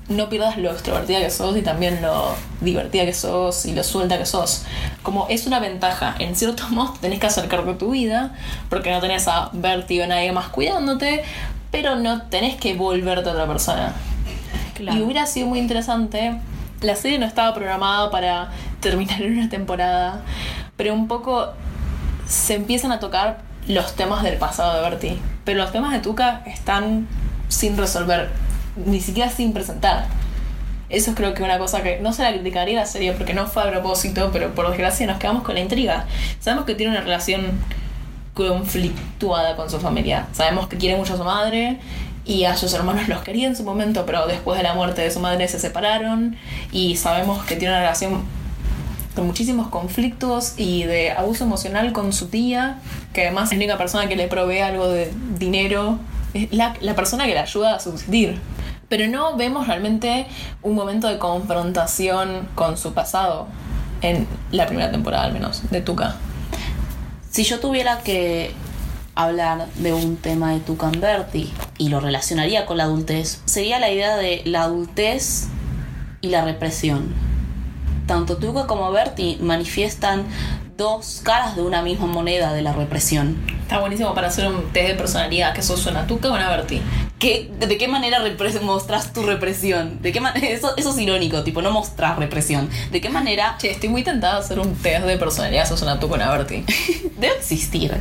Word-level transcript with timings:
no 0.08 0.28
pierdas 0.28 0.58
lo 0.58 0.72
extrovertida 0.72 1.20
que 1.20 1.30
sos 1.30 1.56
y 1.56 1.62
también 1.62 2.02
lo 2.02 2.34
divertida 2.60 3.06
que 3.06 3.14
sos 3.14 3.64
y 3.64 3.72
lo 3.72 3.82
suelta 3.82 4.18
que 4.18 4.26
sos. 4.26 4.64
Como 5.02 5.26
es 5.30 5.46
una 5.46 5.58
ventaja, 5.58 6.14
en 6.18 6.36
cierto 6.36 6.68
modo 6.70 6.92
tenés 7.00 7.18
que 7.18 7.28
acercar 7.28 7.64
de 7.64 7.74
tu 7.74 7.92
vida 7.92 8.34
porque 8.68 8.90
no 8.90 9.00
tenés 9.00 9.26
a 9.26 9.48
vértigo 9.54 10.06
nadie 10.06 10.32
más 10.32 10.48
cuidándote, 10.48 11.22
pero 11.70 11.96
no 11.96 12.22
tenés 12.22 12.56
que 12.56 12.74
volverte 12.74 13.30
otra 13.30 13.46
persona. 13.46 13.94
Y 14.80 15.00
hubiera 15.00 15.24
sido 15.24 15.46
muy 15.46 15.58
interesante. 15.58 16.40
La 16.82 16.96
serie 16.96 17.18
no 17.18 17.26
estaba 17.26 17.54
programada 17.54 18.10
para 18.10 18.50
terminar 18.80 19.20
en 19.22 19.32
una 19.38 19.48
temporada, 19.48 20.22
pero 20.76 20.94
un 20.94 21.08
poco 21.08 21.52
se 22.26 22.54
empiezan 22.54 22.92
a 22.92 23.00
tocar 23.00 23.38
los 23.66 23.94
temas 23.94 24.22
del 24.22 24.38
pasado 24.38 24.76
de 24.76 24.88
Bertie. 24.88 25.18
Pero 25.44 25.58
los 25.58 25.72
temas 25.72 25.92
de 25.92 25.98
Tuca 25.98 26.42
están 26.46 27.06
sin 27.48 27.76
resolver 27.76 28.30
ni 28.76 29.00
siquiera 29.00 29.30
sin 29.30 29.52
presentar. 29.52 30.06
Eso 30.88 31.10
es 31.10 31.16
creo 31.16 31.34
que 31.34 31.42
una 31.42 31.58
cosa 31.58 31.82
que 31.82 32.00
no 32.00 32.12
se 32.12 32.22
la 32.22 32.32
criticaría 32.32 32.80
la 32.80 32.86
serie 32.86 33.12
porque 33.12 33.34
no 33.34 33.46
fue 33.46 33.62
a 33.62 33.70
propósito, 33.70 34.30
pero 34.32 34.54
por 34.54 34.68
desgracia 34.68 35.06
nos 35.06 35.18
quedamos 35.18 35.42
con 35.42 35.54
la 35.54 35.60
intriga. 35.60 36.06
Sabemos 36.40 36.64
que 36.64 36.74
tiene 36.74 36.92
una 36.92 37.00
relación 37.00 37.60
conflictuada 38.34 39.54
con 39.54 39.70
su 39.70 39.78
familia. 39.78 40.26
Sabemos 40.32 40.66
que 40.66 40.78
quiere 40.78 40.96
mucho 40.96 41.14
a 41.14 41.16
su 41.16 41.24
madre 41.24 41.78
y 42.24 42.44
a 42.44 42.56
sus 42.56 42.72
hermanos 42.74 43.08
los 43.08 43.22
quería 43.22 43.46
en 43.48 43.56
su 43.56 43.64
momento, 43.64 44.06
pero 44.06 44.26
después 44.26 44.58
de 44.58 44.62
la 44.62 44.74
muerte 44.74 45.02
de 45.02 45.10
su 45.10 45.20
madre 45.20 45.48
se 45.48 45.58
separaron 45.58 46.36
y 46.72 46.96
sabemos 46.96 47.44
que 47.44 47.56
tiene 47.56 47.74
una 47.74 47.80
relación 47.80 48.22
con 49.14 49.26
muchísimos 49.26 49.68
conflictos 49.68 50.54
y 50.56 50.84
de 50.84 51.10
abuso 51.10 51.44
emocional 51.44 51.92
con 51.92 52.12
su 52.12 52.28
tía, 52.28 52.78
que 53.12 53.22
además 53.22 53.50
es 53.50 53.58
la 53.58 53.64
única 53.64 53.78
persona 53.78 54.08
que 54.08 54.16
le 54.16 54.28
provee 54.28 54.60
algo 54.60 54.88
de 54.88 55.12
dinero, 55.38 55.98
es 56.34 56.52
la, 56.52 56.74
la 56.80 56.94
persona 56.94 57.26
que 57.26 57.32
le 57.32 57.40
ayuda 57.40 57.74
a 57.74 57.80
subsistir 57.80 58.38
pero 58.90 59.06
no 59.06 59.36
vemos 59.36 59.68
realmente 59.68 60.26
un 60.62 60.74
momento 60.74 61.06
de 61.06 61.18
confrontación 61.18 62.48
con 62.56 62.76
su 62.76 62.92
pasado 62.92 63.46
en 64.02 64.26
la 64.50 64.66
primera 64.66 64.90
temporada 64.90 65.24
al 65.24 65.32
menos 65.32 65.70
de 65.70 65.80
Tuca. 65.80 66.16
Si 67.30 67.44
yo 67.44 67.60
tuviera 67.60 68.00
que 68.00 68.52
hablar 69.22 69.66
de 69.76 69.92
un 69.92 70.16
tema 70.16 70.52
de 70.52 70.60
Tuca 70.60 70.90
Berti 70.90 71.52
y 71.78 71.88
lo 71.88 72.00
relacionaría 72.00 72.66
con 72.66 72.76
la 72.76 72.84
adultez, 72.84 73.40
sería 73.44 73.78
la 73.78 73.90
idea 73.90 74.16
de 74.16 74.42
la 74.44 74.62
adultez 74.62 75.48
y 76.20 76.28
la 76.28 76.44
represión. 76.44 77.14
Tanto 78.06 78.36
Tuca 78.36 78.66
como 78.66 78.90
Berti 78.90 79.38
manifiestan 79.40 80.26
dos 80.76 81.20
caras 81.22 81.56
de 81.56 81.62
una 81.62 81.82
misma 81.82 82.06
moneda 82.06 82.52
de 82.52 82.62
la 82.62 82.72
represión. 82.72 83.36
Está 83.62 83.78
buenísimo 83.78 84.14
para 84.14 84.28
hacer 84.28 84.48
un 84.48 84.72
test 84.72 84.88
de 84.88 84.94
personalidad, 84.94 85.54
que 85.54 85.62
sos 85.62 85.86
una 85.86 86.06
Tuca 86.06 86.28
o 86.28 86.34
una 86.34 86.48
Berti. 86.48 86.80
¿De 87.20 87.76
qué 87.78 87.86
manera 87.86 88.18
mostras 88.62 89.12
tu 89.12 89.22
represión? 89.22 90.00
¿De 90.00 90.10
qué 90.10 90.20
eso, 90.42 90.74
eso 90.76 90.90
es 90.90 90.98
irónico, 90.98 91.44
tipo, 91.44 91.60
no 91.60 91.70
mostras 91.70 92.18
represión. 92.18 92.70
¿De 92.90 93.00
qué 93.00 93.10
manera...? 93.10 93.56
Che, 93.58 93.70
estoy 93.70 93.90
muy 93.90 94.02
tentada 94.02 94.36
a 94.36 94.38
hacer 94.38 94.58
un 94.58 94.74
test 94.74 95.04
de 95.04 95.18
personalidad, 95.18 95.68
sos 95.68 95.82
una 95.82 96.00
Tuca 96.00 96.14
o 96.14 96.16
una 96.16 96.30
Berti. 96.30 96.64
Debe 97.18 97.36
existir. 97.36 97.94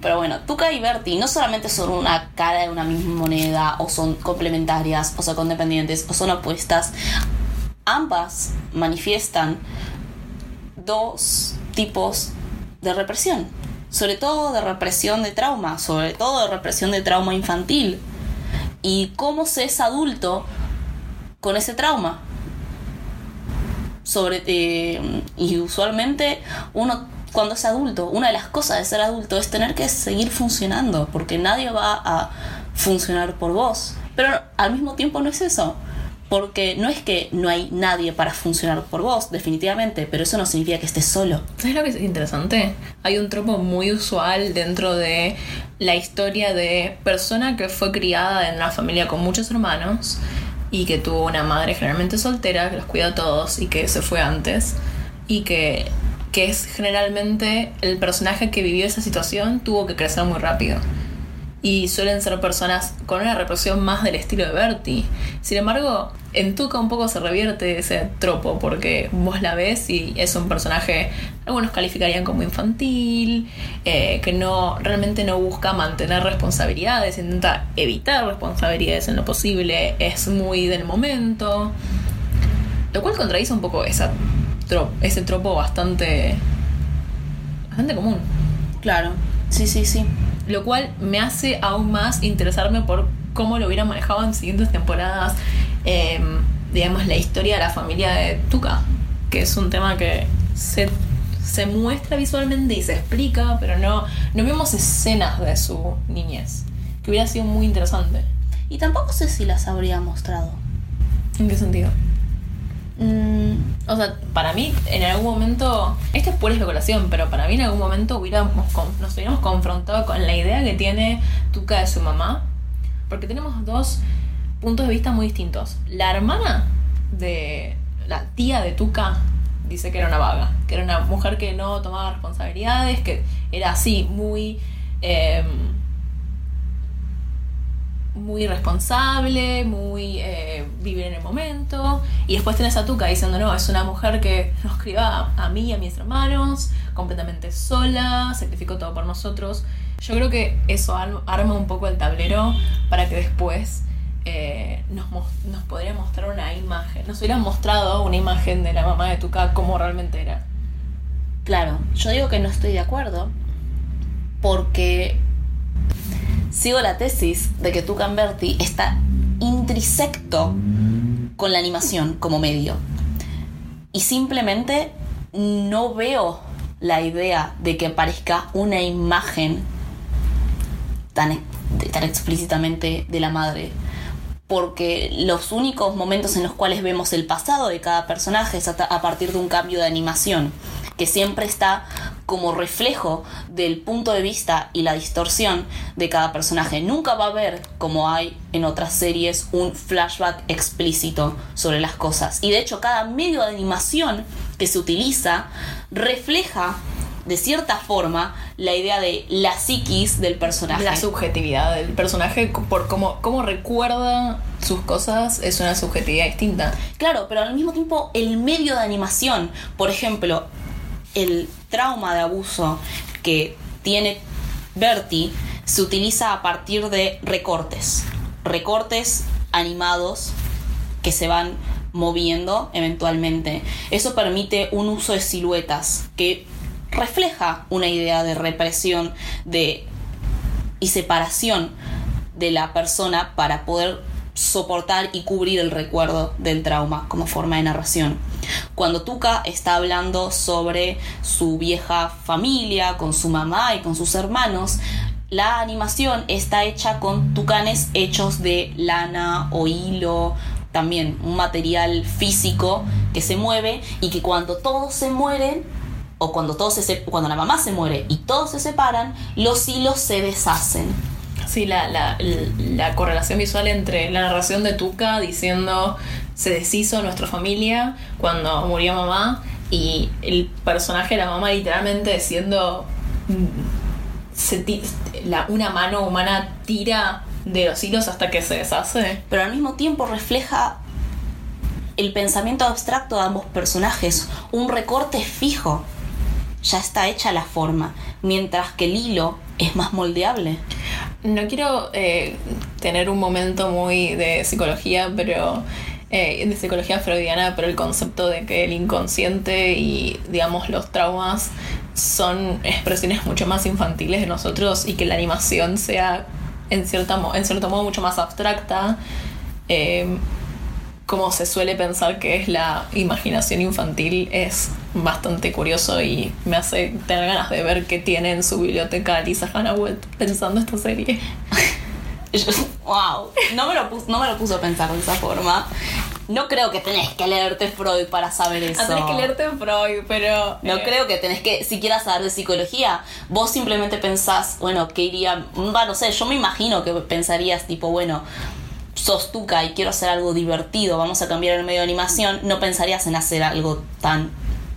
Pero 0.00 0.16
bueno, 0.16 0.40
Tuca 0.40 0.72
y 0.72 0.80
Berti 0.80 1.16
no 1.16 1.28
solamente 1.28 1.68
son 1.68 1.90
una 1.90 2.30
cara 2.34 2.62
de 2.62 2.70
una 2.70 2.84
misma 2.84 3.14
moneda, 3.14 3.76
o 3.78 3.88
son 3.88 4.14
complementarias, 4.14 5.14
o 5.16 5.22
son 5.22 5.34
condependientes, 5.34 6.06
o 6.08 6.14
son 6.14 6.30
opuestas. 6.30 6.92
Ambas 7.84 8.50
manifiestan 8.72 9.58
dos 10.76 11.54
tipos 11.74 12.30
de 12.80 12.94
represión 12.94 13.46
sobre 13.94 14.16
todo 14.16 14.52
de 14.52 14.60
represión 14.60 15.22
de 15.22 15.30
trauma, 15.30 15.78
sobre 15.78 16.14
todo 16.14 16.42
de 16.42 16.50
represión 16.50 16.90
de 16.90 17.00
trauma 17.00 17.32
infantil. 17.32 18.00
Y 18.82 19.12
cómo 19.14 19.46
se 19.46 19.62
es 19.62 19.78
adulto 19.78 20.44
con 21.38 21.56
ese 21.56 21.74
trauma. 21.74 22.18
Sobre, 24.02 24.42
eh, 24.46 25.22
y 25.36 25.58
usualmente 25.58 26.42
uno 26.72 27.06
cuando 27.34 27.54
es 27.54 27.64
adulto, 27.64 28.08
una 28.08 28.28
de 28.28 28.32
las 28.32 28.46
cosas 28.46 28.78
de 28.78 28.84
ser 28.84 29.00
adulto 29.00 29.36
es 29.36 29.48
tener 29.48 29.74
que 29.74 29.88
seguir 29.88 30.30
funcionando, 30.30 31.08
porque 31.12 31.36
nadie 31.36 31.68
va 31.68 32.00
a 32.02 32.30
funcionar 32.74 33.34
por 33.34 33.52
vos. 33.52 33.94
Pero 34.14 34.40
al 34.56 34.72
mismo 34.72 34.94
tiempo 34.94 35.20
no 35.20 35.28
es 35.28 35.42
eso. 35.42 35.76
Porque 36.30 36.74
no 36.76 36.88
es 36.88 37.00
que 37.00 37.28
no 37.32 37.48
hay 37.48 37.68
nadie 37.70 38.12
para 38.12 38.32
funcionar 38.32 38.84
por 38.84 39.02
vos, 39.02 39.30
definitivamente, 39.30 40.08
pero 40.10 40.22
eso 40.22 40.38
no 40.38 40.46
significa 40.46 40.78
que 40.78 40.86
estés 40.86 41.04
solo. 41.04 41.42
¿Sabes 41.58 41.74
lo 41.74 41.82
que 41.82 41.90
es 41.90 42.00
interesante? 42.00 42.74
Hay 43.02 43.18
un 43.18 43.28
tropo 43.28 43.58
muy 43.58 43.92
usual 43.92 44.54
dentro 44.54 44.94
de 44.94 45.36
la 45.80 45.96
historia 45.96 46.54
de 46.54 46.96
persona 47.04 47.56
que 47.56 47.68
fue 47.68 47.92
criada 47.92 48.48
en 48.48 48.56
una 48.56 48.70
familia 48.70 49.06
con 49.06 49.20
muchos 49.20 49.50
hermanos 49.50 50.18
y 50.70 50.86
que 50.86 50.98
tuvo 50.98 51.26
una 51.26 51.42
madre 51.42 51.74
generalmente 51.74 52.16
soltera 52.16 52.70
que 52.70 52.76
los 52.76 52.86
cuida 52.86 53.08
a 53.08 53.14
todos 53.14 53.58
y 53.58 53.66
que 53.66 53.86
se 53.86 54.02
fue 54.02 54.20
antes 54.20 54.74
y 55.28 55.42
que, 55.42 55.86
que 56.34 56.50
es 56.50 56.66
generalmente 56.66 57.70
el 57.80 57.96
personaje 57.96 58.50
que 58.50 58.60
vivió 58.60 58.84
esa 58.84 59.00
situación 59.00 59.60
tuvo 59.60 59.86
que 59.86 59.94
crecer 59.94 60.24
muy 60.24 60.40
rápido 60.40 60.80
y 61.62 61.86
suelen 61.86 62.20
ser 62.20 62.40
personas 62.40 62.92
con 63.06 63.22
una 63.22 63.36
represión 63.36 63.84
más 63.84 64.02
del 64.02 64.16
estilo 64.16 64.44
de 64.44 64.52
Bertie. 64.52 65.04
Sin 65.42 65.58
embargo, 65.58 66.12
en 66.32 66.56
Tuca 66.56 66.80
un 66.80 66.88
poco 66.88 67.06
se 67.06 67.20
revierte 67.20 67.78
ese 67.78 68.08
tropo 68.18 68.58
porque 68.58 69.08
vos 69.12 69.42
la 69.42 69.54
ves 69.54 69.88
y 69.88 70.12
es 70.16 70.34
un 70.34 70.48
personaje, 70.48 71.12
algunos 71.46 71.70
calificarían 71.70 72.24
como 72.24 72.42
infantil, 72.42 73.48
eh, 73.84 74.20
que 74.20 74.32
no 74.32 74.76
realmente 74.80 75.22
no 75.22 75.38
busca 75.38 75.72
mantener 75.72 76.24
responsabilidades, 76.24 77.16
intenta 77.16 77.66
evitar 77.76 78.26
responsabilidades 78.26 79.06
en 79.06 79.14
lo 79.14 79.24
posible, 79.24 79.94
es 80.00 80.26
muy 80.26 80.66
del 80.66 80.84
momento, 80.84 81.70
lo 82.92 83.02
cual 83.02 83.16
contradice 83.16 83.52
un 83.52 83.60
poco 83.60 83.84
esa 83.84 84.10
ese 85.00 85.22
tropo 85.22 85.54
bastante, 85.54 86.36
bastante 87.68 87.94
común. 87.94 88.18
Claro, 88.80 89.10
sí, 89.50 89.66
sí, 89.66 89.84
sí 89.84 90.04
lo 90.46 90.64
cual 90.64 90.90
me 91.00 91.20
hace 91.20 91.58
aún 91.62 91.90
más 91.90 92.22
interesarme 92.22 92.82
por 92.82 93.08
cómo 93.32 93.58
lo 93.58 93.66
hubiera 93.66 93.84
manejado 93.84 94.24
en 94.24 94.34
siguientes 94.34 94.70
temporadas, 94.70 95.34
em, 95.84 96.38
digamos, 96.72 97.06
la 97.06 97.16
historia 97.16 97.54
de 97.54 97.62
la 97.62 97.70
familia 97.70 98.12
de 98.12 98.34
Tuca, 98.50 98.82
que 99.30 99.42
es 99.42 99.56
un 99.56 99.70
tema 99.70 99.96
que 99.96 100.26
se, 100.54 100.88
muestra 101.66 102.16
visualmente 102.16 102.74
y 102.74 102.82
se 102.82 102.94
explica, 102.94 103.58
pero 103.60 103.78
no, 103.78 104.04
no 104.34 104.44
vemos 104.44 104.74
escenas 104.74 105.40
de 105.40 105.56
su 105.56 105.94
niñez, 106.08 106.64
que 107.02 107.10
hubiera 107.10 107.26
sido 107.26 107.44
muy 107.44 107.64
interesante. 107.64 108.24
Y 108.68 108.78
tampoco 108.78 109.12
sé 109.12 109.28
si 109.28 109.44
las 109.44 109.68
habría 109.68 110.00
mostrado. 110.00 110.50
¿En 111.38 111.48
qué 111.48 111.56
sentido? 111.56 111.90
Mm, 112.96 113.54
o 113.88 113.96
sea, 113.96 114.14
para 114.32 114.52
mí, 114.52 114.72
en 114.86 115.02
algún 115.02 115.24
momento, 115.24 115.96
esto 116.12 116.30
es 116.30 116.36
pura 116.36 116.54
especulación, 116.54 117.08
pero 117.10 117.28
para 117.28 117.48
mí 117.48 117.54
en 117.54 117.62
algún 117.62 117.80
momento 117.80 118.18
hubiéramos, 118.18 118.54
nos 119.00 119.14
hubiéramos 119.14 119.40
confrontado 119.40 120.06
con 120.06 120.24
la 120.24 120.36
idea 120.36 120.62
que 120.62 120.74
tiene 120.74 121.20
Tuca 121.52 121.80
de 121.80 121.86
su 121.86 122.00
mamá, 122.00 122.44
porque 123.08 123.26
tenemos 123.26 123.64
dos 123.64 124.00
puntos 124.60 124.86
de 124.86 124.92
vista 124.92 125.12
muy 125.12 125.26
distintos. 125.26 125.76
La 125.88 126.10
hermana 126.12 126.66
de 127.10 127.76
la 128.06 128.26
tía 128.34 128.60
de 128.60 128.72
Tuca 128.72 129.18
dice 129.68 129.90
que 129.90 129.98
era 129.98 130.08
una 130.08 130.18
vaga, 130.18 130.52
que 130.68 130.74
era 130.74 130.84
una 130.84 131.00
mujer 131.00 131.36
que 131.36 131.52
no 131.52 131.82
tomaba 131.82 132.12
responsabilidades, 132.12 133.00
que 133.00 133.24
era 133.50 133.72
así, 133.72 134.08
muy... 134.10 134.60
Eh, 135.02 135.44
muy 138.14 138.46
responsable, 138.46 139.64
muy 139.64 140.20
eh, 140.20 140.66
vivir 140.80 141.06
en 141.06 141.14
el 141.14 141.22
momento. 141.22 142.02
Y 142.26 142.34
después 142.34 142.56
tenés 142.56 142.76
a 142.76 142.86
Tuca 142.86 143.06
diciendo, 143.06 143.38
no, 143.38 143.54
es 143.54 143.68
una 143.68 143.84
mujer 143.84 144.20
que 144.20 144.52
nos 144.62 144.78
crió 144.78 145.00
a, 145.00 145.48
mí 145.52 145.62
y 145.62 145.72
a 145.72 145.78
mis 145.78 145.96
hermanos, 145.98 146.70
completamente 146.94 147.50
sola, 147.52 148.32
sacrificó 148.34 148.78
todo 148.78 148.94
por 148.94 149.06
nosotros. 149.06 149.64
Yo 150.00 150.14
creo 150.14 150.30
que 150.30 150.58
eso 150.68 150.96
arma 150.96 151.54
un 151.54 151.66
poco 151.66 151.88
el 151.88 151.98
tablero 151.98 152.54
para 152.88 153.08
que 153.08 153.16
después 153.16 153.82
eh, 154.24 154.84
nos, 154.90 155.06
nos 155.46 155.62
podría 155.64 155.94
mostrar 155.94 156.30
una 156.30 156.54
imagen, 156.54 157.06
nos 157.06 157.18
hubieran 157.18 157.40
mostrado 157.40 158.02
una 158.04 158.16
imagen 158.16 158.62
de 158.62 158.72
la 158.72 158.86
mamá 158.86 159.08
de 159.08 159.16
Tuca 159.16 159.52
como 159.54 159.76
realmente 159.78 160.20
era. 160.20 160.44
Claro, 161.44 161.78
yo 161.94 162.10
digo 162.10 162.28
que 162.28 162.38
no 162.38 162.48
estoy 162.48 162.72
de 162.72 162.80
acuerdo 162.80 163.28
porque 164.40 165.18
sigo 166.54 166.80
la 166.80 166.96
tesis 166.96 167.60
de 167.60 167.72
que 167.72 167.82
Tucan 167.82 168.16
Berti 168.16 168.56
está 168.60 168.98
intrisecto 169.40 170.54
con 171.36 171.52
la 171.52 171.58
animación 171.58 172.14
como 172.14 172.38
medio. 172.38 172.76
Y 173.92 174.00
simplemente 174.00 174.92
no 175.32 175.94
veo 175.94 176.40
la 176.80 177.00
idea 177.00 177.54
de 177.60 177.76
que 177.76 177.86
aparezca 177.86 178.48
una 178.54 178.80
imagen 178.80 179.62
tan, 181.12 181.40
tan 181.92 182.04
explícitamente 182.04 183.06
de 183.08 183.20
la 183.20 183.30
madre. 183.30 183.72
Porque 184.46 185.10
los 185.16 185.52
únicos 185.52 185.96
momentos 185.96 186.36
en 186.36 186.42
los 186.42 186.52
cuales 186.52 186.82
vemos 186.82 187.12
el 187.12 187.26
pasado 187.26 187.68
de 187.68 187.80
cada 187.80 188.06
personaje 188.06 188.58
es 188.58 188.68
a 188.68 189.02
partir 189.02 189.32
de 189.32 189.38
un 189.38 189.48
cambio 189.48 189.80
de 189.80 189.86
animación, 189.86 190.52
que 190.96 191.06
siempre 191.06 191.46
está 191.46 191.86
como 192.26 192.52
reflejo 192.52 193.24
del 193.48 193.80
punto 193.80 194.12
de 194.12 194.22
vista 194.22 194.70
y 194.72 194.82
la 194.82 194.94
distorsión 194.94 195.66
de 195.96 196.08
cada 196.08 196.32
personaje. 196.32 196.80
Nunca 196.80 197.14
va 197.14 197.26
a 197.26 197.28
haber, 197.28 197.62
como 197.78 198.08
hay 198.08 198.36
en 198.52 198.64
otras 198.64 198.92
series, 198.92 199.48
un 199.52 199.74
flashback 199.74 200.42
explícito 200.48 201.36
sobre 201.54 201.80
las 201.80 201.92
cosas. 201.92 202.38
Y 202.42 202.50
de 202.50 202.58
hecho, 202.58 202.80
cada 202.80 203.04
medio 203.04 203.42
de 203.42 203.48
animación 203.48 204.24
que 204.58 204.66
se 204.66 204.78
utiliza 204.78 205.46
refleja 205.90 206.76
de 207.26 207.36
cierta 207.36 207.76
forma 207.76 208.34
la 208.56 208.74
idea 208.74 209.00
de 209.00 209.24
la 209.28 209.56
psiquis 209.58 210.20
del 210.20 210.34
personaje. 210.36 210.84
La 210.84 210.96
subjetividad 210.96 211.74
del 211.74 211.92
personaje 211.92 212.52
por 212.68 212.86
cómo, 212.86 213.18
cómo 213.22 213.42
recuerda 213.42 214.42
sus 214.62 214.80
cosas 214.80 215.40
es 215.40 215.60
una 215.60 215.74
subjetividad 215.74 216.26
distinta. 216.26 216.74
Claro, 216.98 217.26
pero 217.28 217.42
al 217.42 217.54
mismo 217.54 217.72
tiempo 217.72 218.10
el 218.14 218.36
medio 218.36 218.74
de 218.74 218.82
animación, 218.82 219.50
por 219.76 219.90
ejemplo, 219.90 220.44
el 221.14 221.48
trauma 221.70 222.14
de 222.14 222.20
abuso 222.20 222.78
que 223.22 223.56
tiene 223.82 224.18
Bertie 224.74 225.30
se 225.64 225.82
utiliza 225.82 226.32
a 226.32 226.42
partir 226.42 226.90
de 226.90 227.18
recortes. 227.22 228.04
Recortes 228.44 229.24
animados 229.52 230.32
que 231.02 231.12
se 231.12 231.28
van 231.28 231.52
moviendo 231.92 232.70
eventualmente. 232.74 233.62
Eso 233.90 234.14
permite 234.14 234.68
un 234.72 234.88
uso 234.88 235.12
de 235.12 235.20
siluetas 235.20 236.08
que 236.16 236.46
refleja 236.90 237.66
una 237.70 237.88
idea 237.88 238.22
de 238.24 238.34
represión 238.34 239.14
de, 239.44 239.84
y 240.80 240.88
separación 240.88 241.70
de 242.36 242.50
la 242.50 242.72
persona 242.72 243.32
para 243.36 243.64
poder 243.64 244.02
soportar 244.34 245.10
y 245.12 245.22
cubrir 245.22 245.60
el 245.60 245.70
recuerdo 245.70 246.34
del 246.38 246.62
trauma 246.62 247.06
como 247.08 247.26
forma 247.26 247.56
de 247.56 247.62
narración. 247.62 248.18
Cuando 248.74 249.02
Tuca 249.02 249.42
está 249.44 249.76
hablando 249.76 250.30
sobre 250.30 250.98
su 251.22 251.56
vieja 251.56 252.10
familia, 252.24 252.96
con 252.98 253.12
su 253.12 253.28
mamá 253.28 253.74
y 253.76 253.80
con 253.80 253.94
sus 253.94 254.14
hermanos, 254.14 254.78
la 255.30 255.60
animación 255.60 256.24
está 256.28 256.64
hecha 256.64 257.00
con 257.00 257.32
tucanes 257.34 257.88
hechos 257.94 258.42
de 258.42 258.72
lana 258.76 259.48
o 259.52 259.66
hilo, 259.66 260.34
también 260.72 261.18
un 261.22 261.36
material 261.36 262.04
físico 262.04 262.84
que 263.12 263.20
se 263.20 263.36
mueve 263.36 263.80
y 264.00 264.10
que 264.10 264.20
cuando 264.20 264.56
todos 264.56 264.92
se 264.92 265.10
mueren 265.10 265.64
o 266.18 266.32
cuando 266.32 266.56
todos 266.56 266.74
se 266.74 267.02
cuando 267.04 267.28
la 267.28 267.36
mamá 267.36 267.58
se 267.58 267.72
muere 267.72 268.06
y 268.08 268.16
todos 268.16 268.50
se 268.50 268.60
separan, 268.60 269.14
los 269.36 269.68
hilos 269.68 270.00
se 270.00 270.20
deshacen 270.20 271.13
Sí, 271.46 271.66
la, 271.66 271.88
la, 271.88 272.16
la, 272.18 272.94
correlación 272.94 273.38
visual 273.38 273.68
entre 273.68 274.10
la 274.10 274.22
narración 274.22 274.62
de 274.62 274.72
Tuca 274.72 275.20
diciendo 275.20 275.96
se 276.34 276.50
deshizo 276.50 277.02
nuestra 277.02 277.26
familia 277.26 277.96
cuando 278.18 278.66
murió 278.66 278.94
mamá 278.94 279.42
y 279.70 280.10
el 280.22 280.50
personaje 280.64 281.16
de 281.16 281.24
la 281.24 281.30
mamá 281.30 281.52
literalmente 281.52 282.14
diciendo 282.14 282.86
la, 285.24 285.46
una 285.48 285.70
mano 285.70 286.02
humana 286.02 286.56
tira 286.64 287.24
de 287.44 287.66
los 287.66 287.82
hilos 287.84 288.08
hasta 288.08 288.30
que 288.30 288.42
se 288.42 288.56
deshace. 288.56 289.22
Pero 289.30 289.42
al 289.42 289.52
mismo 289.52 289.74
tiempo 289.74 290.06
refleja 290.06 290.78
el 291.96 292.12
pensamiento 292.12 292.64
abstracto 292.64 293.16
de 293.16 293.22
ambos 293.22 293.44
personajes, 293.46 294.28
un 294.50 294.68
recorte 294.68 295.20
fijo. 295.20 295.84
Ya 296.62 296.78
está 296.78 297.08
hecha 297.08 297.30
la 297.32 297.42
forma, 297.42 297.94
mientras 298.22 298.72
que 298.72 298.86
el 298.86 298.96
hilo 298.96 299.38
es 299.58 299.76
más 299.76 299.92
moldeable. 299.92 300.58
No 301.24 301.48
quiero 301.48 301.88
eh, 301.94 302.36
tener 302.80 303.08
un 303.08 303.18
momento 303.18 303.70
muy 303.70 304.14
de 304.14 304.44
psicología, 304.44 305.10
pero 305.16 305.62
eh, 306.10 306.46
de 306.46 306.54
psicología 306.54 307.00
freudiana, 307.00 307.56
pero 307.56 307.66
el 307.66 307.74
concepto 307.74 308.28
de 308.28 308.44
que 308.44 308.64
el 308.64 308.74
inconsciente 308.74 309.72
y, 309.72 310.20
digamos, 310.28 310.68
los 310.68 310.92
traumas 310.92 311.50
son 311.94 312.60
expresiones 312.62 313.24
mucho 313.24 313.46
más 313.46 313.64
infantiles 313.64 314.20
de 314.20 314.26
nosotros 314.26 314.86
y 314.86 314.94
que 314.94 315.06
la 315.06 315.14
animación 315.14 315.78
sea, 315.78 316.26
en, 316.68 316.86
cierta, 316.86 317.18
en 317.32 317.44
cierto 317.46 317.70
modo, 317.70 317.84
mucho 317.84 318.02
más 318.02 318.18
abstracta. 318.18 318.98
Eh, 319.70 320.18
como 321.06 321.32
se 321.32 321.46
suele 321.46 321.74
pensar 321.74 322.18
que 322.18 322.36
es 322.36 322.48
la 322.48 322.84
imaginación 322.92 323.62
infantil, 323.62 324.28
es 324.30 324.68
bastante 324.94 325.52
curioso 325.52 326.00
y 326.00 326.32
me 326.44 326.56
hace 326.56 326.94
tener 327.06 327.26
ganas 327.26 327.50
de 327.50 327.62
ver 327.62 327.86
qué 327.86 327.98
tiene 327.98 328.32
en 328.32 328.42
su 328.42 328.60
biblioteca 328.60 329.20
Lisa 329.20 329.50
Hanaway 329.52 329.96
pensando 330.18 330.60
esta 330.60 330.78
serie. 330.78 331.20
wow, 332.84 333.30
no 333.54 333.68
me, 333.68 333.74
lo 333.74 333.90
puso, 333.90 334.06
no 334.08 334.20
me 334.20 334.28
lo 334.28 334.36
puso 334.38 334.56
a 334.56 334.60
pensar 334.60 334.92
de 334.92 334.98
esa 334.98 335.14
forma. 335.14 335.66
No 336.26 336.48
creo 336.48 336.70
que 336.70 336.80
tenés 336.80 337.10
que 337.10 337.26
leerte 337.26 337.68
Freud 337.68 338.06
para 338.06 338.30
saber 338.30 338.62
eso. 338.62 338.80
Ah, 338.82 338.86
tenés 338.86 339.04
que 339.04 339.14
leerte 339.14 339.50
Freud, 339.50 340.04
pero. 340.08 340.58
No 340.62 340.76
eh, 340.76 340.82
creo 340.82 341.06
que 341.06 341.18
tenés 341.18 341.40
que 341.40 341.64
siquiera 341.64 342.00
saber 342.00 342.22
de 342.22 342.30
psicología. 342.30 343.02
Vos 343.28 343.50
simplemente 343.50 343.98
pensás, 343.98 344.56
bueno, 344.58 344.88
¿qué 344.88 345.02
iría? 345.02 345.44
Va, 345.56 345.84
no 345.84 345.94
sé, 345.94 346.10
yo 346.12 346.24
me 346.24 346.34
imagino 346.34 346.82
que 346.82 346.94
pensarías, 346.94 347.66
tipo, 347.66 347.90
bueno, 347.90 348.22
sos 348.94 349.32
tuca 349.32 349.64
y 349.64 349.74
quiero 349.74 349.90
hacer 349.90 350.08
algo 350.08 350.32
divertido, 350.32 350.96
vamos 350.96 351.20
a 351.20 351.28
cambiar 351.28 351.58
el 351.58 351.66
medio 351.66 351.80
de 351.80 351.84
animación, 351.84 352.40
no 352.44 352.58
pensarías 352.58 353.06
en 353.06 353.16
hacer 353.16 353.42
algo 353.42 353.82
tan 354.00 354.30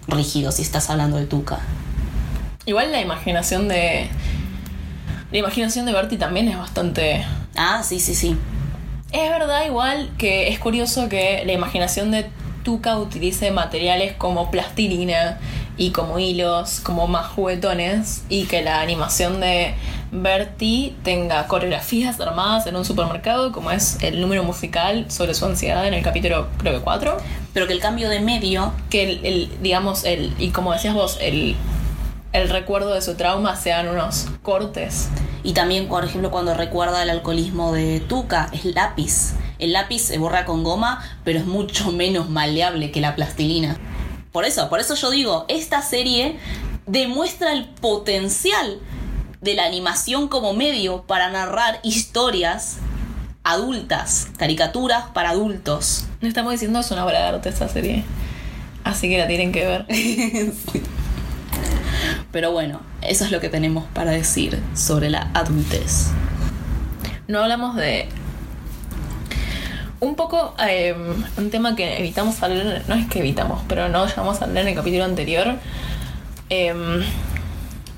rígido 0.08 0.52
si 0.52 0.62
estás 0.62 0.90
hablando 0.90 1.18
de 1.18 1.26
tuca. 1.26 1.60
Igual 2.66 2.92
la 2.92 3.02
imaginación 3.02 3.68
de. 3.68 4.10
La 5.32 5.38
imaginación 5.38 5.86
de 5.86 5.94
Bertie 5.94 6.18
también 6.18 6.48
es 6.48 6.58
bastante. 6.58 7.26
Ah, 7.56 7.82
sí, 7.84 8.00
sí, 8.00 8.16
sí. 8.16 8.38
Es 9.12 9.30
verdad, 9.30 9.66
igual 9.66 10.12
que 10.18 10.50
es 10.50 10.60
curioso 10.60 11.08
que 11.08 11.44
la 11.46 11.54
imaginación 11.54 12.12
de 12.12 12.30
Tuca 12.64 12.98
utilice 12.98 13.52
materiales 13.52 14.14
como 14.14 14.52
plastilina 14.52 15.40
y 15.78 15.92
como 15.92 16.20
hilos, 16.20 16.82
como 16.82 17.08
más 17.08 17.28
juguetones, 17.28 18.24
y 18.28 18.44
que 18.46 18.62
la 18.62 18.82
animación 18.82 19.40
de 19.40 19.74
Bertie 20.12 20.96
tenga 21.04 21.48
coreografías 21.48 22.20
armadas 22.22 22.66
en 22.66 22.76
un 22.76 22.86
supermercado, 22.86 23.52
como 23.52 23.72
es 23.72 23.98
el 24.02 24.22
número 24.22 24.44
musical 24.44 25.06
sobre 25.10 25.34
su 25.34 25.46
ansiedad 25.46 25.86
en 25.86 25.94
el 25.94 26.04
capítulo, 26.04 26.48
creo 26.58 26.76
que 26.76 26.82
4. 26.82 27.18
Pero 27.54 27.68
que 27.68 27.74
el 27.74 27.80
cambio 27.80 28.10
de 28.10 28.22
medio. 28.22 28.72
Que 28.90 29.20
el, 29.24 29.50
digamos, 29.62 30.06
el, 30.06 30.34
y 30.40 30.50
como 30.50 30.72
decías 30.72 30.94
vos, 30.94 31.18
el, 31.22 31.56
el 32.32 32.50
recuerdo 32.50 32.94
de 32.94 33.02
su 33.02 33.16
trauma 33.16 33.56
sean 33.56 33.90
unos 33.90 34.28
cortes. 34.44 35.10
Y 35.44 35.54
también, 35.54 35.88
por 35.88 36.06
ejemplo, 36.06 36.32
cuando 36.32 36.54
recuerda 36.54 37.04
el 37.04 37.10
alcoholismo 37.10 37.74
de 37.74 38.00
Tuca, 38.00 38.50
es 38.54 38.64
lápiz. 38.64 39.34
El 39.60 39.74
lápiz 39.74 40.04
se 40.04 40.18
borra 40.18 40.46
con 40.46 40.64
goma, 40.64 41.04
pero 41.26 41.40
es 41.40 41.46
mucho 41.46 41.92
menos 41.94 42.30
maleable 42.30 42.92
que 42.92 43.02
la 43.02 43.16
plastilina. 43.16 43.78
Por 44.32 44.46
eso, 44.46 44.70
por 44.70 44.80
eso 44.80 44.96
yo 44.96 45.10
digo, 45.10 45.46
esta 45.50 45.82
serie 45.82 46.38
demuestra 46.86 47.52
el 47.54 47.66
potencial 47.66 48.80
de 49.42 49.54
la 49.54 49.66
animación 49.66 50.28
como 50.28 50.54
medio 50.54 51.04
para 51.04 51.30
narrar 51.30 51.80
historias 51.84 52.78
adultas, 53.44 54.28
caricaturas 54.38 55.06
para 55.14 55.30
adultos. 55.30 56.06
No 56.22 56.28
estamos 56.28 56.52
diciendo 56.52 56.80
es 56.80 56.92
una 56.92 57.06
obra 57.06 57.20
de 57.20 57.26
arte 57.26 57.50
esta 57.50 57.70
serie. 57.70 58.04
Así 58.84 59.10
que 59.10 59.18
la 59.18 59.28
tienen 59.28 59.52
que 59.52 59.66
ver. 59.66 59.86
Pero 62.32 62.52
bueno, 62.52 62.82
eso 63.02 63.26
es 63.26 63.32
lo 63.32 63.40
que 63.40 63.50
tenemos 63.50 63.86
para 63.94 64.12
decir 64.12 64.62
sobre 64.76 65.10
la 65.10 65.30
adultez. 65.34 66.08
No 67.28 67.40
hablamos 67.40 67.76
de 67.76 68.10
un 70.00 70.16
poco 70.16 70.54
em, 70.60 71.24
un 71.38 71.50
tema 71.50 71.76
que 71.76 71.98
evitamos 71.98 72.42
hablar, 72.44 72.84
no 72.88 72.96
es 72.96 73.08
que 73.08 73.20
evitamos, 73.20 73.62
pero 73.68 73.90
no 73.90 74.06
llegamos 74.06 74.42
a 74.42 74.46
hablar 74.46 74.64
en 74.64 74.70
el 74.70 74.76
capítulo 74.76 75.06
anterior. 75.06 75.56
Em, 76.50 77.02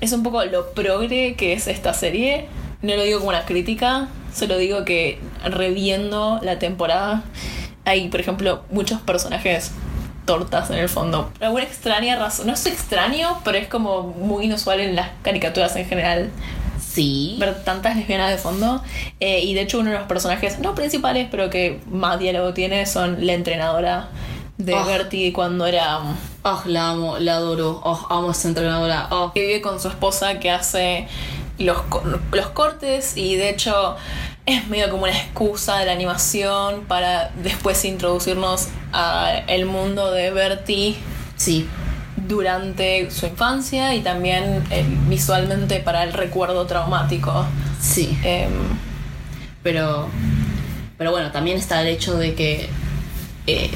es 0.00 0.12
un 0.12 0.22
poco 0.22 0.44
lo 0.44 0.72
progre 0.72 1.34
que 1.34 1.52
es 1.52 1.66
esta 1.66 1.94
serie. 1.94 2.46
No 2.82 2.96
lo 2.96 3.02
digo 3.02 3.18
como 3.18 3.30
una 3.30 3.44
crítica, 3.44 4.08
solo 4.34 4.56
digo 4.56 4.84
que 4.84 5.18
reviendo 5.44 6.40
la 6.42 6.58
temporada 6.58 7.22
hay, 7.84 8.08
por 8.08 8.20
ejemplo, 8.20 8.62
muchos 8.70 9.00
personajes 9.00 9.72
tortas 10.24 10.70
en 10.70 10.78
el 10.78 10.88
fondo. 10.88 11.30
Por 11.34 11.44
alguna 11.44 11.64
extraña 11.64 12.16
razón. 12.16 12.46
No 12.46 12.52
es 12.52 12.64
extraño, 12.66 13.40
pero 13.44 13.58
es 13.58 13.68
como 13.68 14.02
muy 14.02 14.44
inusual 14.44 14.80
en 14.80 14.96
las 14.96 15.08
caricaturas 15.22 15.74
en 15.76 15.86
general. 15.86 16.30
Sí. 16.80 17.36
Ver 17.38 17.62
tantas 17.64 17.96
lesbianas 17.96 18.30
de 18.30 18.38
fondo. 18.38 18.82
Eh, 19.18 19.40
y 19.40 19.54
de 19.54 19.62
hecho, 19.62 19.80
uno 19.80 19.90
de 19.90 19.98
los 19.98 20.06
personajes, 20.06 20.58
no 20.58 20.74
principales, 20.74 21.28
pero 21.30 21.50
que 21.50 21.80
más 21.90 22.18
diálogo 22.18 22.54
tiene, 22.54 22.86
son 22.86 23.26
la 23.26 23.32
entrenadora 23.32 24.08
de 24.64 24.74
oh. 24.74 24.84
Bertie 24.84 25.32
cuando 25.32 25.66
era. 25.66 25.98
Oh, 26.42 26.62
la 26.66 26.90
amo, 26.90 27.18
la 27.18 27.36
adoro. 27.36 27.80
Oh, 27.84 28.06
amo 28.10 28.28
a 28.28 28.32
esa 28.32 28.48
entrenadora. 28.48 29.08
Oh. 29.10 29.32
Que 29.32 29.40
vive 29.46 29.60
con 29.60 29.80
su 29.80 29.88
esposa 29.88 30.38
que 30.38 30.50
hace 30.50 31.08
los, 31.58 31.78
los 32.32 32.46
cortes 32.48 33.16
y 33.16 33.36
de 33.36 33.50
hecho 33.50 33.96
es 34.46 34.66
medio 34.68 34.90
como 34.90 35.02
una 35.04 35.16
excusa 35.16 35.78
de 35.78 35.86
la 35.86 35.92
animación 35.92 36.84
para 36.88 37.30
después 37.42 37.84
introducirnos 37.84 38.68
al 38.92 39.64
mundo 39.66 40.10
de 40.10 40.30
Bertie. 40.30 40.96
Sí. 41.36 41.66
durante 42.28 43.10
su 43.10 43.26
infancia 43.26 43.94
y 43.94 44.02
también 44.02 44.62
eh, 44.70 44.84
visualmente 45.08 45.80
para 45.80 46.04
el 46.04 46.12
recuerdo 46.12 46.66
traumático. 46.66 47.46
Sí. 47.80 48.18
Em, 48.22 48.52
Pero, 49.62 50.08
pero 50.98 51.10
bueno, 51.10 51.30
también 51.32 51.56
está 51.58 51.80
el 51.80 51.88
hecho 51.88 52.16
de 52.16 52.34
que 52.34 52.68
eh, 53.46 53.70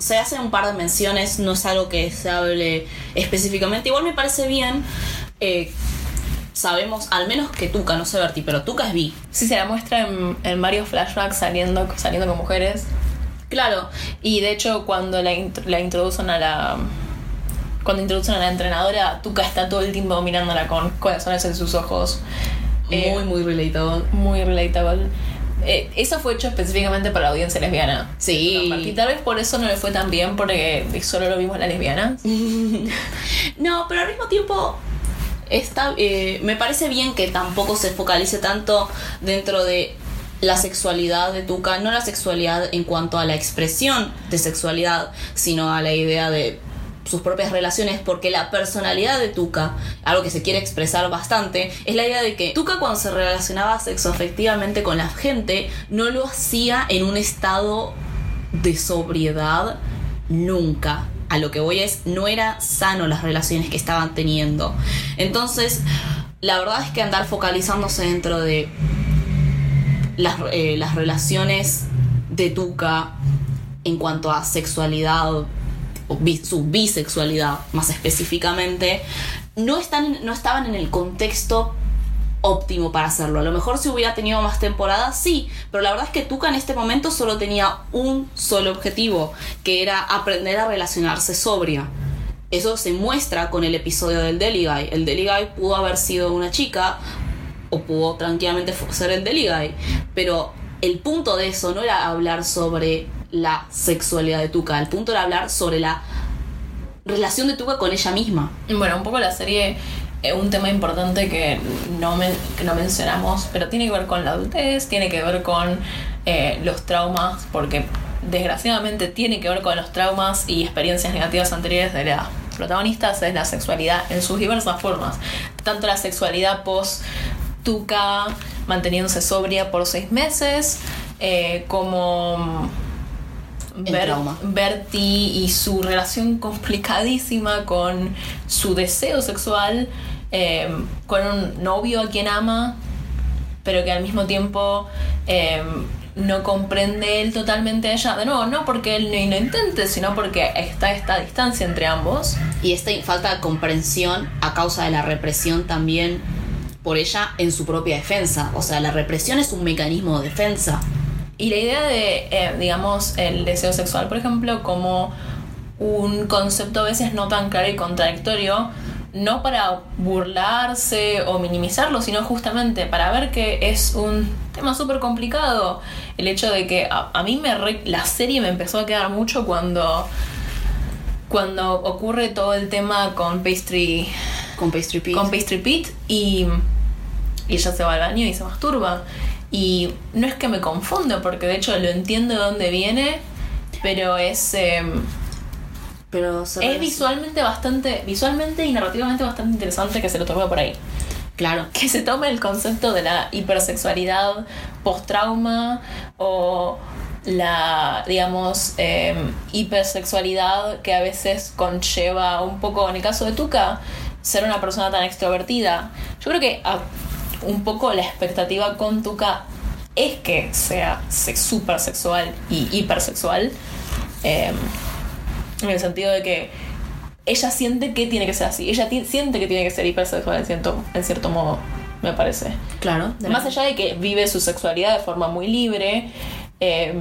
se 0.00 0.18
hacen 0.18 0.40
un 0.40 0.50
par 0.50 0.66
de 0.66 0.72
menciones, 0.72 1.38
no 1.38 1.52
es 1.52 1.64
algo 1.66 1.88
que 1.88 2.10
se 2.10 2.28
hable 2.28 2.88
específicamente. 3.14 3.88
Igual 3.90 4.02
me 4.02 4.12
parece 4.14 4.48
bien. 4.48 4.82
eh, 5.38 5.72
sabemos, 6.52 7.08
al 7.10 7.26
menos 7.28 7.50
que 7.50 7.68
Tuca, 7.68 7.96
no 7.96 8.04
sé 8.04 8.18
Berti, 8.18 8.42
pero 8.42 8.62
Tuca 8.64 8.88
es 8.88 8.92
bi. 8.92 9.14
sí, 9.30 9.46
se 9.46 9.56
la 9.56 9.64
muestra 9.66 10.00
en, 10.08 10.36
en 10.42 10.60
varios 10.60 10.88
flashbacks 10.88 11.36
saliendo, 11.38 11.88
saliendo 11.96 12.26
con 12.28 12.36
mujeres. 12.36 12.84
Claro, 13.48 13.88
Y 14.22 14.40
de 14.40 14.50
hecho, 14.52 14.84
cuando 14.86 15.22
la, 15.22 15.32
int- 15.32 15.64
la 15.66 15.80
introducen 15.80 16.28
a 16.30 16.38
la. 16.38 16.76
Cuando 17.82 18.02
introducen 18.02 18.34
a 18.34 18.38
la 18.38 18.50
entrenadora, 18.50 19.22
Tuca 19.22 19.42
está 19.42 19.68
todo 19.68 19.80
el 19.80 19.92
tiempo 19.92 20.20
mirándola 20.22 20.66
con 20.68 20.90
corazones 20.98 21.44
en 21.46 21.56
sus 21.56 21.74
ojos. 21.74 22.20
Eh, 22.90 23.12
muy, 23.14 23.24
muy 23.24 23.42
relatable. 23.42 24.04
muy 24.12 24.44
relatable. 24.44 25.06
Eh, 25.66 25.90
eso 25.96 26.20
fue 26.20 26.34
hecho 26.34 26.48
específicamente 26.48 27.10
para 27.10 27.26
la 27.26 27.30
audiencia 27.32 27.60
lesbiana. 27.60 28.10
Sí. 28.18 28.72
Y 28.84 28.92
tal 28.92 29.08
vez 29.08 29.20
por 29.20 29.38
eso 29.38 29.58
no 29.58 29.66
le 29.66 29.76
fue 29.76 29.90
tan 29.90 30.10
bien, 30.10 30.36
porque 30.36 30.86
solo 31.02 31.28
lo 31.28 31.36
vimos 31.36 31.58
las 31.58 31.68
lesbianas. 31.68 32.20
No, 33.56 33.86
pero 33.88 34.02
al 34.02 34.08
mismo 34.08 34.26
tiempo 34.26 34.78
está, 35.50 35.94
eh, 35.96 36.40
me 36.42 36.56
parece 36.56 36.88
bien 36.88 37.14
que 37.14 37.28
tampoco 37.28 37.76
se 37.76 37.90
focalice 37.90 38.38
tanto 38.38 38.88
dentro 39.20 39.64
de 39.64 39.94
la 40.40 40.56
sexualidad 40.56 41.32
de 41.32 41.42
Tuca, 41.42 41.78
no 41.78 41.90
la 41.90 42.00
sexualidad 42.00 42.68
en 42.72 42.84
cuanto 42.84 43.18
a 43.18 43.26
la 43.26 43.34
expresión 43.34 44.12
de 44.30 44.38
sexualidad, 44.38 45.12
sino 45.34 45.72
a 45.72 45.82
la 45.82 45.92
idea 45.92 46.30
de 46.30 46.58
sus 47.04 47.22
propias 47.22 47.50
relaciones, 47.50 48.00
porque 48.00 48.30
la 48.30 48.50
personalidad 48.50 49.18
de 49.18 49.28
Tuca, 49.28 49.76
algo 50.04 50.22
que 50.22 50.30
se 50.30 50.42
quiere 50.42 50.58
expresar 50.58 51.08
bastante, 51.10 51.72
es 51.84 51.94
la 51.94 52.06
idea 52.06 52.22
de 52.22 52.36
que 52.36 52.52
Tuca 52.54 52.78
cuando 52.78 52.98
se 52.98 53.10
relacionaba 53.10 53.78
sexoafectivamente 53.80 54.82
con 54.82 54.96
la 54.96 55.08
gente, 55.08 55.70
no 55.88 56.10
lo 56.10 56.26
hacía 56.26 56.84
en 56.88 57.04
un 57.04 57.16
estado 57.16 57.94
de 58.52 58.76
sobriedad 58.76 59.78
nunca. 60.28 61.06
A 61.28 61.38
lo 61.38 61.50
que 61.50 61.60
voy 61.60 61.78
es, 61.78 62.00
no 62.06 62.26
era 62.26 62.60
sano 62.60 63.06
las 63.06 63.22
relaciones 63.22 63.70
que 63.70 63.76
estaban 63.76 64.14
teniendo. 64.14 64.74
Entonces, 65.16 65.82
la 66.40 66.58
verdad 66.58 66.82
es 66.82 66.90
que 66.90 67.02
andar 67.02 67.26
focalizándose 67.26 68.04
dentro 68.04 68.40
de 68.40 68.68
las, 70.16 70.36
eh, 70.52 70.76
las 70.76 70.94
relaciones 70.96 71.84
de 72.30 72.50
Tuca 72.50 73.12
en 73.84 73.96
cuanto 73.96 74.30
a 74.30 74.44
sexualidad, 74.44 75.44
su 76.42 76.64
bisexualidad 76.64 77.60
más 77.72 77.90
específicamente, 77.90 79.02
no, 79.56 79.78
están, 79.78 80.24
no 80.24 80.32
estaban 80.32 80.66
en 80.66 80.74
el 80.74 80.90
contexto 80.90 81.74
óptimo 82.42 82.92
para 82.92 83.08
hacerlo. 83.08 83.40
A 83.40 83.42
lo 83.42 83.52
mejor 83.52 83.78
si 83.78 83.88
hubiera 83.88 84.14
tenido 84.14 84.40
más 84.42 84.58
temporadas, 84.58 85.18
sí, 85.18 85.48
pero 85.70 85.82
la 85.82 85.90
verdad 85.90 86.06
es 86.06 86.12
que 86.12 86.22
Tuca 86.22 86.48
en 86.48 86.54
este 86.54 86.74
momento 86.74 87.10
solo 87.10 87.38
tenía 87.38 87.78
un 87.92 88.30
solo 88.34 88.70
objetivo, 88.70 89.32
que 89.62 89.82
era 89.82 90.00
aprender 90.00 90.58
a 90.58 90.68
relacionarse 90.68 91.34
sobria. 91.34 91.88
Eso 92.50 92.76
se 92.76 92.92
muestra 92.92 93.50
con 93.50 93.62
el 93.62 93.74
episodio 93.74 94.20
del 94.20 94.38
Deli 94.38 94.66
Guy. 94.66 94.88
El 94.90 95.04
Deli 95.04 95.24
Guy 95.24 95.50
pudo 95.56 95.76
haber 95.76 95.96
sido 95.96 96.32
una 96.32 96.50
chica 96.50 96.98
o 97.70 97.82
pudo 97.82 98.16
tranquilamente 98.16 98.74
ser 98.90 99.10
el 99.12 99.22
Deli 99.22 99.48
Guy, 99.48 99.72
pero 100.14 100.52
el 100.80 100.98
punto 100.98 101.36
de 101.36 101.48
eso 101.48 101.74
no 101.74 101.82
era 101.82 102.08
hablar 102.08 102.44
sobre 102.44 103.06
la 103.32 103.66
sexualidad 103.70 104.38
de 104.38 104.48
Tuca, 104.48 104.78
el 104.80 104.88
punto 104.88 105.12
era 105.12 105.22
hablar 105.22 105.50
sobre 105.50 105.80
la 105.80 106.02
relación 107.04 107.48
de 107.48 107.54
Tuca 107.54 107.78
con 107.78 107.92
ella 107.92 108.10
misma. 108.12 108.50
Bueno, 108.68 108.96
un 108.96 109.02
poco 109.02 109.18
la 109.18 109.32
serie, 109.32 109.76
eh, 110.22 110.32
un 110.32 110.50
tema 110.50 110.68
importante 110.68 111.28
que 111.28 111.60
no, 111.98 112.16
no 112.64 112.74
mencionamos, 112.74 113.48
pero 113.52 113.68
tiene 113.68 113.86
que 113.86 113.92
ver 113.92 114.06
con 114.06 114.24
la 114.24 114.32
adultez, 114.32 114.88
tiene 114.88 115.08
que 115.08 115.22
ver 115.22 115.42
con 115.42 115.78
eh, 116.26 116.60
los 116.64 116.86
traumas, 116.86 117.46
porque 117.52 117.84
desgraciadamente 118.22 119.08
tiene 119.08 119.40
que 119.40 119.48
ver 119.48 119.62
con 119.62 119.76
los 119.76 119.92
traumas 119.92 120.44
y 120.48 120.64
experiencias 120.64 121.12
negativas 121.14 121.52
anteriores 121.52 121.92
de 121.94 122.04
las 122.04 122.26
protagonistas, 122.56 123.22
es 123.22 123.32
la 123.32 123.44
sexualidad 123.44 124.02
en 124.10 124.22
sus 124.22 124.38
diversas 124.38 124.80
formas. 124.80 125.16
Tanto 125.64 125.86
la 125.86 125.96
sexualidad 125.96 126.62
post 126.64 127.02
Tuca 127.64 128.26
manteniéndose 128.66 129.20
sobria 129.22 129.70
por 129.70 129.86
seis 129.86 130.10
meses, 130.12 130.78
eh, 131.18 131.64
como 131.68 132.68
El 133.86 134.00
trauma. 134.00 134.38
Bertie 134.42 135.00
y 135.00 135.48
su 135.48 135.82
relación 135.82 136.38
complicadísima 136.40 137.64
con 137.64 138.14
su 138.46 138.74
deseo 138.74 139.22
sexual, 139.22 139.88
eh, 140.32 140.68
con 141.06 141.26
un 141.26 141.62
novio 141.62 142.00
a 142.00 142.08
quien 142.08 142.28
ama, 142.28 142.76
pero 143.62 143.84
que 143.84 143.92
al 143.92 144.02
mismo 144.02 144.26
tiempo 144.26 144.86
eh, 145.26 145.62
no 146.14 146.42
comprende 146.42 147.22
él 147.22 147.32
totalmente 147.32 147.88
a 147.88 147.92
ella. 147.92 148.16
De 148.16 148.24
nuevo, 148.26 148.46
no 148.46 148.64
porque 148.64 148.96
él 148.96 149.04
no 149.04 149.30
lo 149.30 149.36
intente, 149.36 149.86
sino 149.86 150.14
porque 150.14 150.50
está 150.56 150.92
esta 150.92 151.18
distancia 151.20 151.66
entre 151.66 151.86
ambos. 151.86 152.36
Y 152.62 152.72
esta 152.72 152.90
falta 153.02 153.34
de 153.34 153.40
comprensión 153.40 154.28
a 154.40 154.54
causa 154.54 154.84
de 154.84 154.90
la 154.90 155.02
represión 155.02 155.64
también 155.64 156.20
por 156.82 156.96
ella 156.96 157.30
en 157.38 157.52
su 157.52 157.66
propia 157.66 157.96
defensa. 157.96 158.50
O 158.54 158.62
sea, 158.62 158.80
la 158.80 158.90
represión 158.90 159.38
es 159.38 159.52
un 159.52 159.64
mecanismo 159.64 160.20
de 160.20 160.28
defensa. 160.28 160.80
Y 161.40 161.48
la 161.48 161.56
idea 161.56 161.82
de, 161.82 162.28
eh, 162.30 162.54
digamos, 162.58 163.16
el 163.16 163.44
deseo 163.46 163.72
sexual, 163.72 164.08
por 164.08 164.18
ejemplo, 164.18 164.62
como 164.62 165.12
un 165.78 166.26
concepto 166.26 166.80
a 166.80 166.82
veces 166.82 167.14
no 167.14 167.28
tan 167.28 167.48
claro 167.48 167.66
y 167.68 167.76
contradictorio, 167.76 168.68
no 169.14 169.42
para 169.42 169.80
burlarse 169.96 171.22
o 171.22 171.38
minimizarlo, 171.38 172.02
sino 172.02 172.22
justamente 172.22 172.84
para 172.84 173.10
ver 173.10 173.30
que 173.30 173.70
es 173.70 173.94
un 173.94 174.28
tema 174.54 174.74
súper 174.74 174.98
complicado. 174.98 175.80
El 176.18 176.28
hecho 176.28 176.50
de 176.52 176.66
que 176.66 176.86
a, 176.90 177.08
a 177.14 177.22
mí 177.22 177.38
me 177.42 177.54
re- 177.56 177.80
la 177.86 178.04
serie 178.04 178.42
me 178.42 178.48
empezó 178.48 178.78
a 178.78 178.84
quedar 178.84 179.08
mucho 179.08 179.46
cuando, 179.46 180.06
cuando 181.28 181.72
ocurre 181.72 182.28
todo 182.28 182.52
el 182.52 182.68
tema 182.68 183.14
con 183.14 183.42
Pastry 183.42 184.06
Con 184.56 184.70
Pastry 184.70 185.00
Pete. 185.00 185.16
con 185.16 185.30
Pastry 185.30 185.58
Pete 185.58 185.90
y, 186.06 186.46
y 187.48 187.54
ella 187.54 187.72
se 187.72 187.82
va 187.82 187.94
al 187.94 188.00
baño 188.00 188.26
y 188.26 188.34
se 188.34 188.44
masturba. 188.44 189.04
Y 189.50 189.92
no 190.12 190.26
es 190.26 190.34
que 190.34 190.48
me 190.48 190.60
confundo, 190.60 191.22
porque 191.22 191.46
de 191.46 191.56
hecho 191.56 191.76
lo 191.78 191.88
entiendo 191.88 192.34
de 192.34 192.40
dónde 192.40 192.70
viene, 192.70 193.18
pero 193.82 194.16
es, 194.16 194.54
eh, 194.54 194.82
Pero 196.10 196.44
es 196.44 196.80
visualmente 196.80 197.42
bastante, 197.42 198.02
visualmente 198.06 198.64
y 198.64 198.72
narrativamente 198.72 199.24
bastante 199.24 199.52
interesante 199.54 200.00
que 200.00 200.08
se 200.08 200.18
lo 200.18 200.24
tome 200.24 200.46
por 200.46 200.58
ahí. 200.58 200.72
Claro. 201.36 201.66
Que 201.72 201.88
se 201.88 202.02
tome 202.02 202.28
el 202.28 202.38
concepto 202.38 202.92
de 202.92 203.02
la 203.02 203.28
hipersexualidad 203.32 204.46
post-trauma 204.84 205.80
o 206.18 206.78
la, 207.24 208.04
digamos, 208.06 208.74
eh, 208.76 209.14
hipersexualidad 209.52 210.80
que 210.82 210.94
a 210.94 211.00
veces 211.00 211.52
conlleva 211.56 212.42
un 212.42 212.60
poco, 212.60 212.88
en 212.88 212.96
el 212.96 213.02
caso 213.02 213.24
de 213.24 213.32
Tuca, 213.32 213.80
ser 214.22 214.44
una 214.44 214.60
persona 214.60 214.90
tan 214.90 215.02
extrovertida. 215.02 215.90
Yo 216.20 216.30
creo 216.30 216.40
que 216.40 216.62
un 217.42 217.64
poco 217.64 217.92
la 217.92 218.02
expectativa 218.02 218.76
con 218.76 219.02
Tuca 219.02 219.44
es 219.96 220.16
que 220.20 220.48
sea 220.52 221.02
se- 221.08 221.36
súper 221.36 221.78
sexual 221.80 222.32
y 222.50 222.68
hipersexual. 222.72 223.50
eh, 224.22 224.52
en 225.62 225.68
el 225.70 225.78
sentido 225.80 226.10
de 226.10 226.22
que 226.22 226.50
ella 227.26 227.50
siente 227.50 227.92
que 227.94 228.06
tiene 228.06 228.24
que 228.26 228.32
ser 228.34 228.46
así. 228.48 228.70
Ella 228.70 228.88
siente 229.04 229.38
que 229.38 229.46
tiene 229.46 229.62
que 229.64 229.70
ser 229.70 229.84
hipersexual 229.86 230.38
en 230.38 230.46
cierto, 230.46 230.82
en 230.94 231.04
cierto 231.04 231.28
modo, 231.28 231.58
me 232.02 232.12
parece. 232.14 232.52
Claro. 232.80 233.14
Más 233.28 233.44
allá 233.44 233.62
de 233.62 233.74
que 233.74 233.94
vive 233.94 234.26
su 234.26 234.40
sexualidad 234.40 234.96
de 234.96 235.04
forma 235.04 235.28
muy 235.28 235.46
libre, 235.48 236.10
eh, 236.60 236.94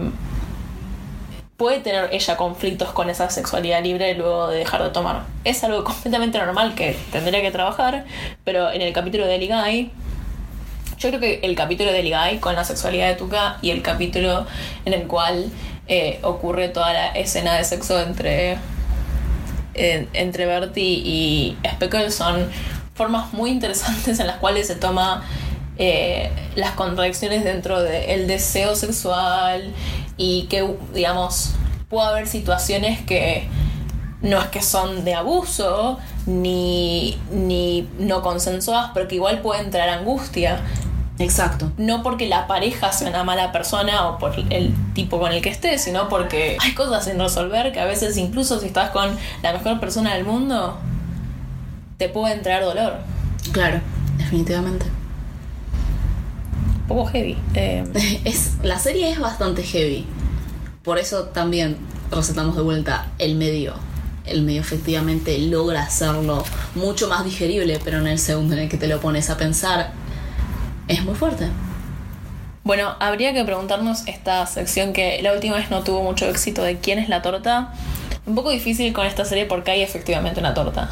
puede 1.58 1.80
tener 1.80 2.10
ella 2.14 2.38
conflictos 2.38 2.92
con 2.92 3.10
esa 3.10 3.30
sexualidad 3.30 3.84
libre 3.84 4.14
luego 4.16 4.48
de 4.48 4.60
dejar 4.60 4.84
de 4.84 4.90
tomar. 4.90 5.24
Es 5.44 5.64
algo 5.64 5.84
completamente 5.84 6.38
normal 6.38 6.76
que 6.76 6.98
tendría 7.12 7.42
que 7.42 7.52
trabajar, 7.52 8.06
pero 8.46 8.72
en 8.72 8.82
el 8.82 8.94
capítulo 8.94 9.26
de 9.26 9.38
Guy 9.40 9.92
yo 11.00 11.10
creo 11.10 11.20
que 11.20 11.40
el 11.44 11.56
capítulo 11.56 11.92
de 11.92 12.02
Guy 12.04 12.40
con 12.40 12.56
la 12.56 12.64
sexualidad 12.64 13.08
de 13.08 13.16
Tuca 13.16 13.58
y 13.62 13.72
el 13.72 13.82
capítulo 13.82 14.46
en 14.86 14.94
el 14.94 15.08
cual 15.08 15.50
eh, 15.88 16.20
ocurre 16.24 16.70
toda 16.70 16.94
la 16.94 17.08
escena 17.12 17.56
de 17.56 17.64
sexo 17.64 18.00
entre 18.00 18.58
en- 19.74 20.10
entre 20.14 20.46
Bertie 20.46 20.84
y 21.04 21.58
Speckle 21.76 22.12
son 22.12 22.50
formas 22.96 23.32
muy 23.34 23.50
interesantes 23.52 24.20
en 24.20 24.28
las 24.28 24.38
cuales 24.38 24.68
se 24.68 24.76
toma 24.76 25.24
eh, 25.78 26.30
las 26.56 26.72
contradicciones 26.72 27.46
dentro 27.46 27.82
del 27.82 28.28
deseo 28.28 28.76
sexual 28.76 29.74
y 30.18 30.44
que, 30.50 30.68
digamos, 30.94 31.54
puede 31.88 32.08
haber 32.10 32.28
situaciones 32.28 33.00
que 33.06 33.48
no 34.22 34.38
es 34.42 34.48
que 34.48 34.62
son 34.62 35.06
de 35.06 35.14
abuso 35.16 35.98
ni, 36.26 37.18
ni 37.32 37.88
no 38.00 38.22
consensuadas, 38.22 38.92
pero 38.94 39.08
que 39.08 39.16
igual 39.16 39.40
puede 39.40 39.62
entrar 39.62 39.88
angustia. 39.88 40.60
Exacto. 41.20 41.72
No 41.78 42.02
porque 42.02 42.28
la 42.28 42.48
pareja 42.48 42.94
sea 42.94 43.10
una 43.10 43.26
mala 43.26 43.52
persona 43.52 44.08
o 44.08 44.18
por 44.18 44.34
el 44.50 44.74
tipo 44.94 45.20
con 45.20 45.34
el 45.34 45.42
que 45.42 45.50
estés, 45.50 45.84
sino 45.84 46.08
porque 46.08 46.58
hay 46.60 46.74
cosas 46.74 47.04
sin 47.04 47.20
resolver 47.20 47.74
que 47.74 47.80
a 47.82 47.86
veces 47.86 48.16
incluso 48.18 48.60
si 48.60 48.68
estás 48.68 48.92
con 48.92 49.10
la 49.44 49.54
mejor 49.54 49.82
persona 49.82 50.16
del 50.16 50.24
mundo, 50.24 50.78
te 51.98 52.08
pueden 52.08 52.42
traer 52.42 52.64
dolor. 52.64 52.94
Claro, 53.52 53.82
definitivamente. 54.18 54.86
Un 56.82 56.88
poco 56.88 57.06
heavy. 57.08 57.38
Eh, 57.54 57.84
Es, 58.24 58.54
la 58.64 58.80
serie 58.80 59.12
es 59.12 59.20
bastante 59.20 59.62
heavy. 59.62 60.06
Por 60.84 60.98
eso 61.00 61.26
también 61.26 61.78
recetamos 62.10 62.56
de 62.56 62.62
vuelta 62.62 63.08
el 63.20 63.36
medio. 63.36 63.74
El 64.26 64.44
medio 64.44 64.62
efectivamente 64.62 65.38
logra 65.40 65.84
hacerlo 65.84 66.46
mucho 66.76 67.10
más 67.10 67.26
digerible, 67.26 67.80
pero 67.84 67.98
en 67.98 68.08
el 68.08 68.20
segundo 68.20 68.54
en 68.54 68.62
el 68.62 68.70
que 68.70 68.78
te 68.78 68.88
lo 68.88 69.02
pones 69.02 69.30
a 69.30 69.38
pensar, 69.38 69.92
es 70.90 71.06
muy 71.06 71.16
fuerte. 71.16 71.48
Bueno, 72.64 72.96
habría 73.00 73.34
que 73.34 73.46
preguntarnos 73.46 74.06
esta 74.08 74.46
sección 74.46 74.92
que 74.92 75.22
la 75.22 75.32
última 75.32 75.56
vez 75.56 75.70
no 75.72 75.84
tuvo 75.84 76.04
mucho 76.04 76.28
éxito 76.28 76.62
de 76.62 76.78
quién 76.78 77.00
es 77.00 77.08
la 77.08 77.22
torta. 77.22 77.74
Un 78.26 78.36
poco 78.36 78.50
difícil 78.50 78.92
con 78.92 79.06
esta 79.06 79.24
serie 79.24 79.46
porque 79.46 79.72
hay 79.72 79.82
efectivamente 79.82 80.40
una 80.40 80.54
torta. 80.54 80.90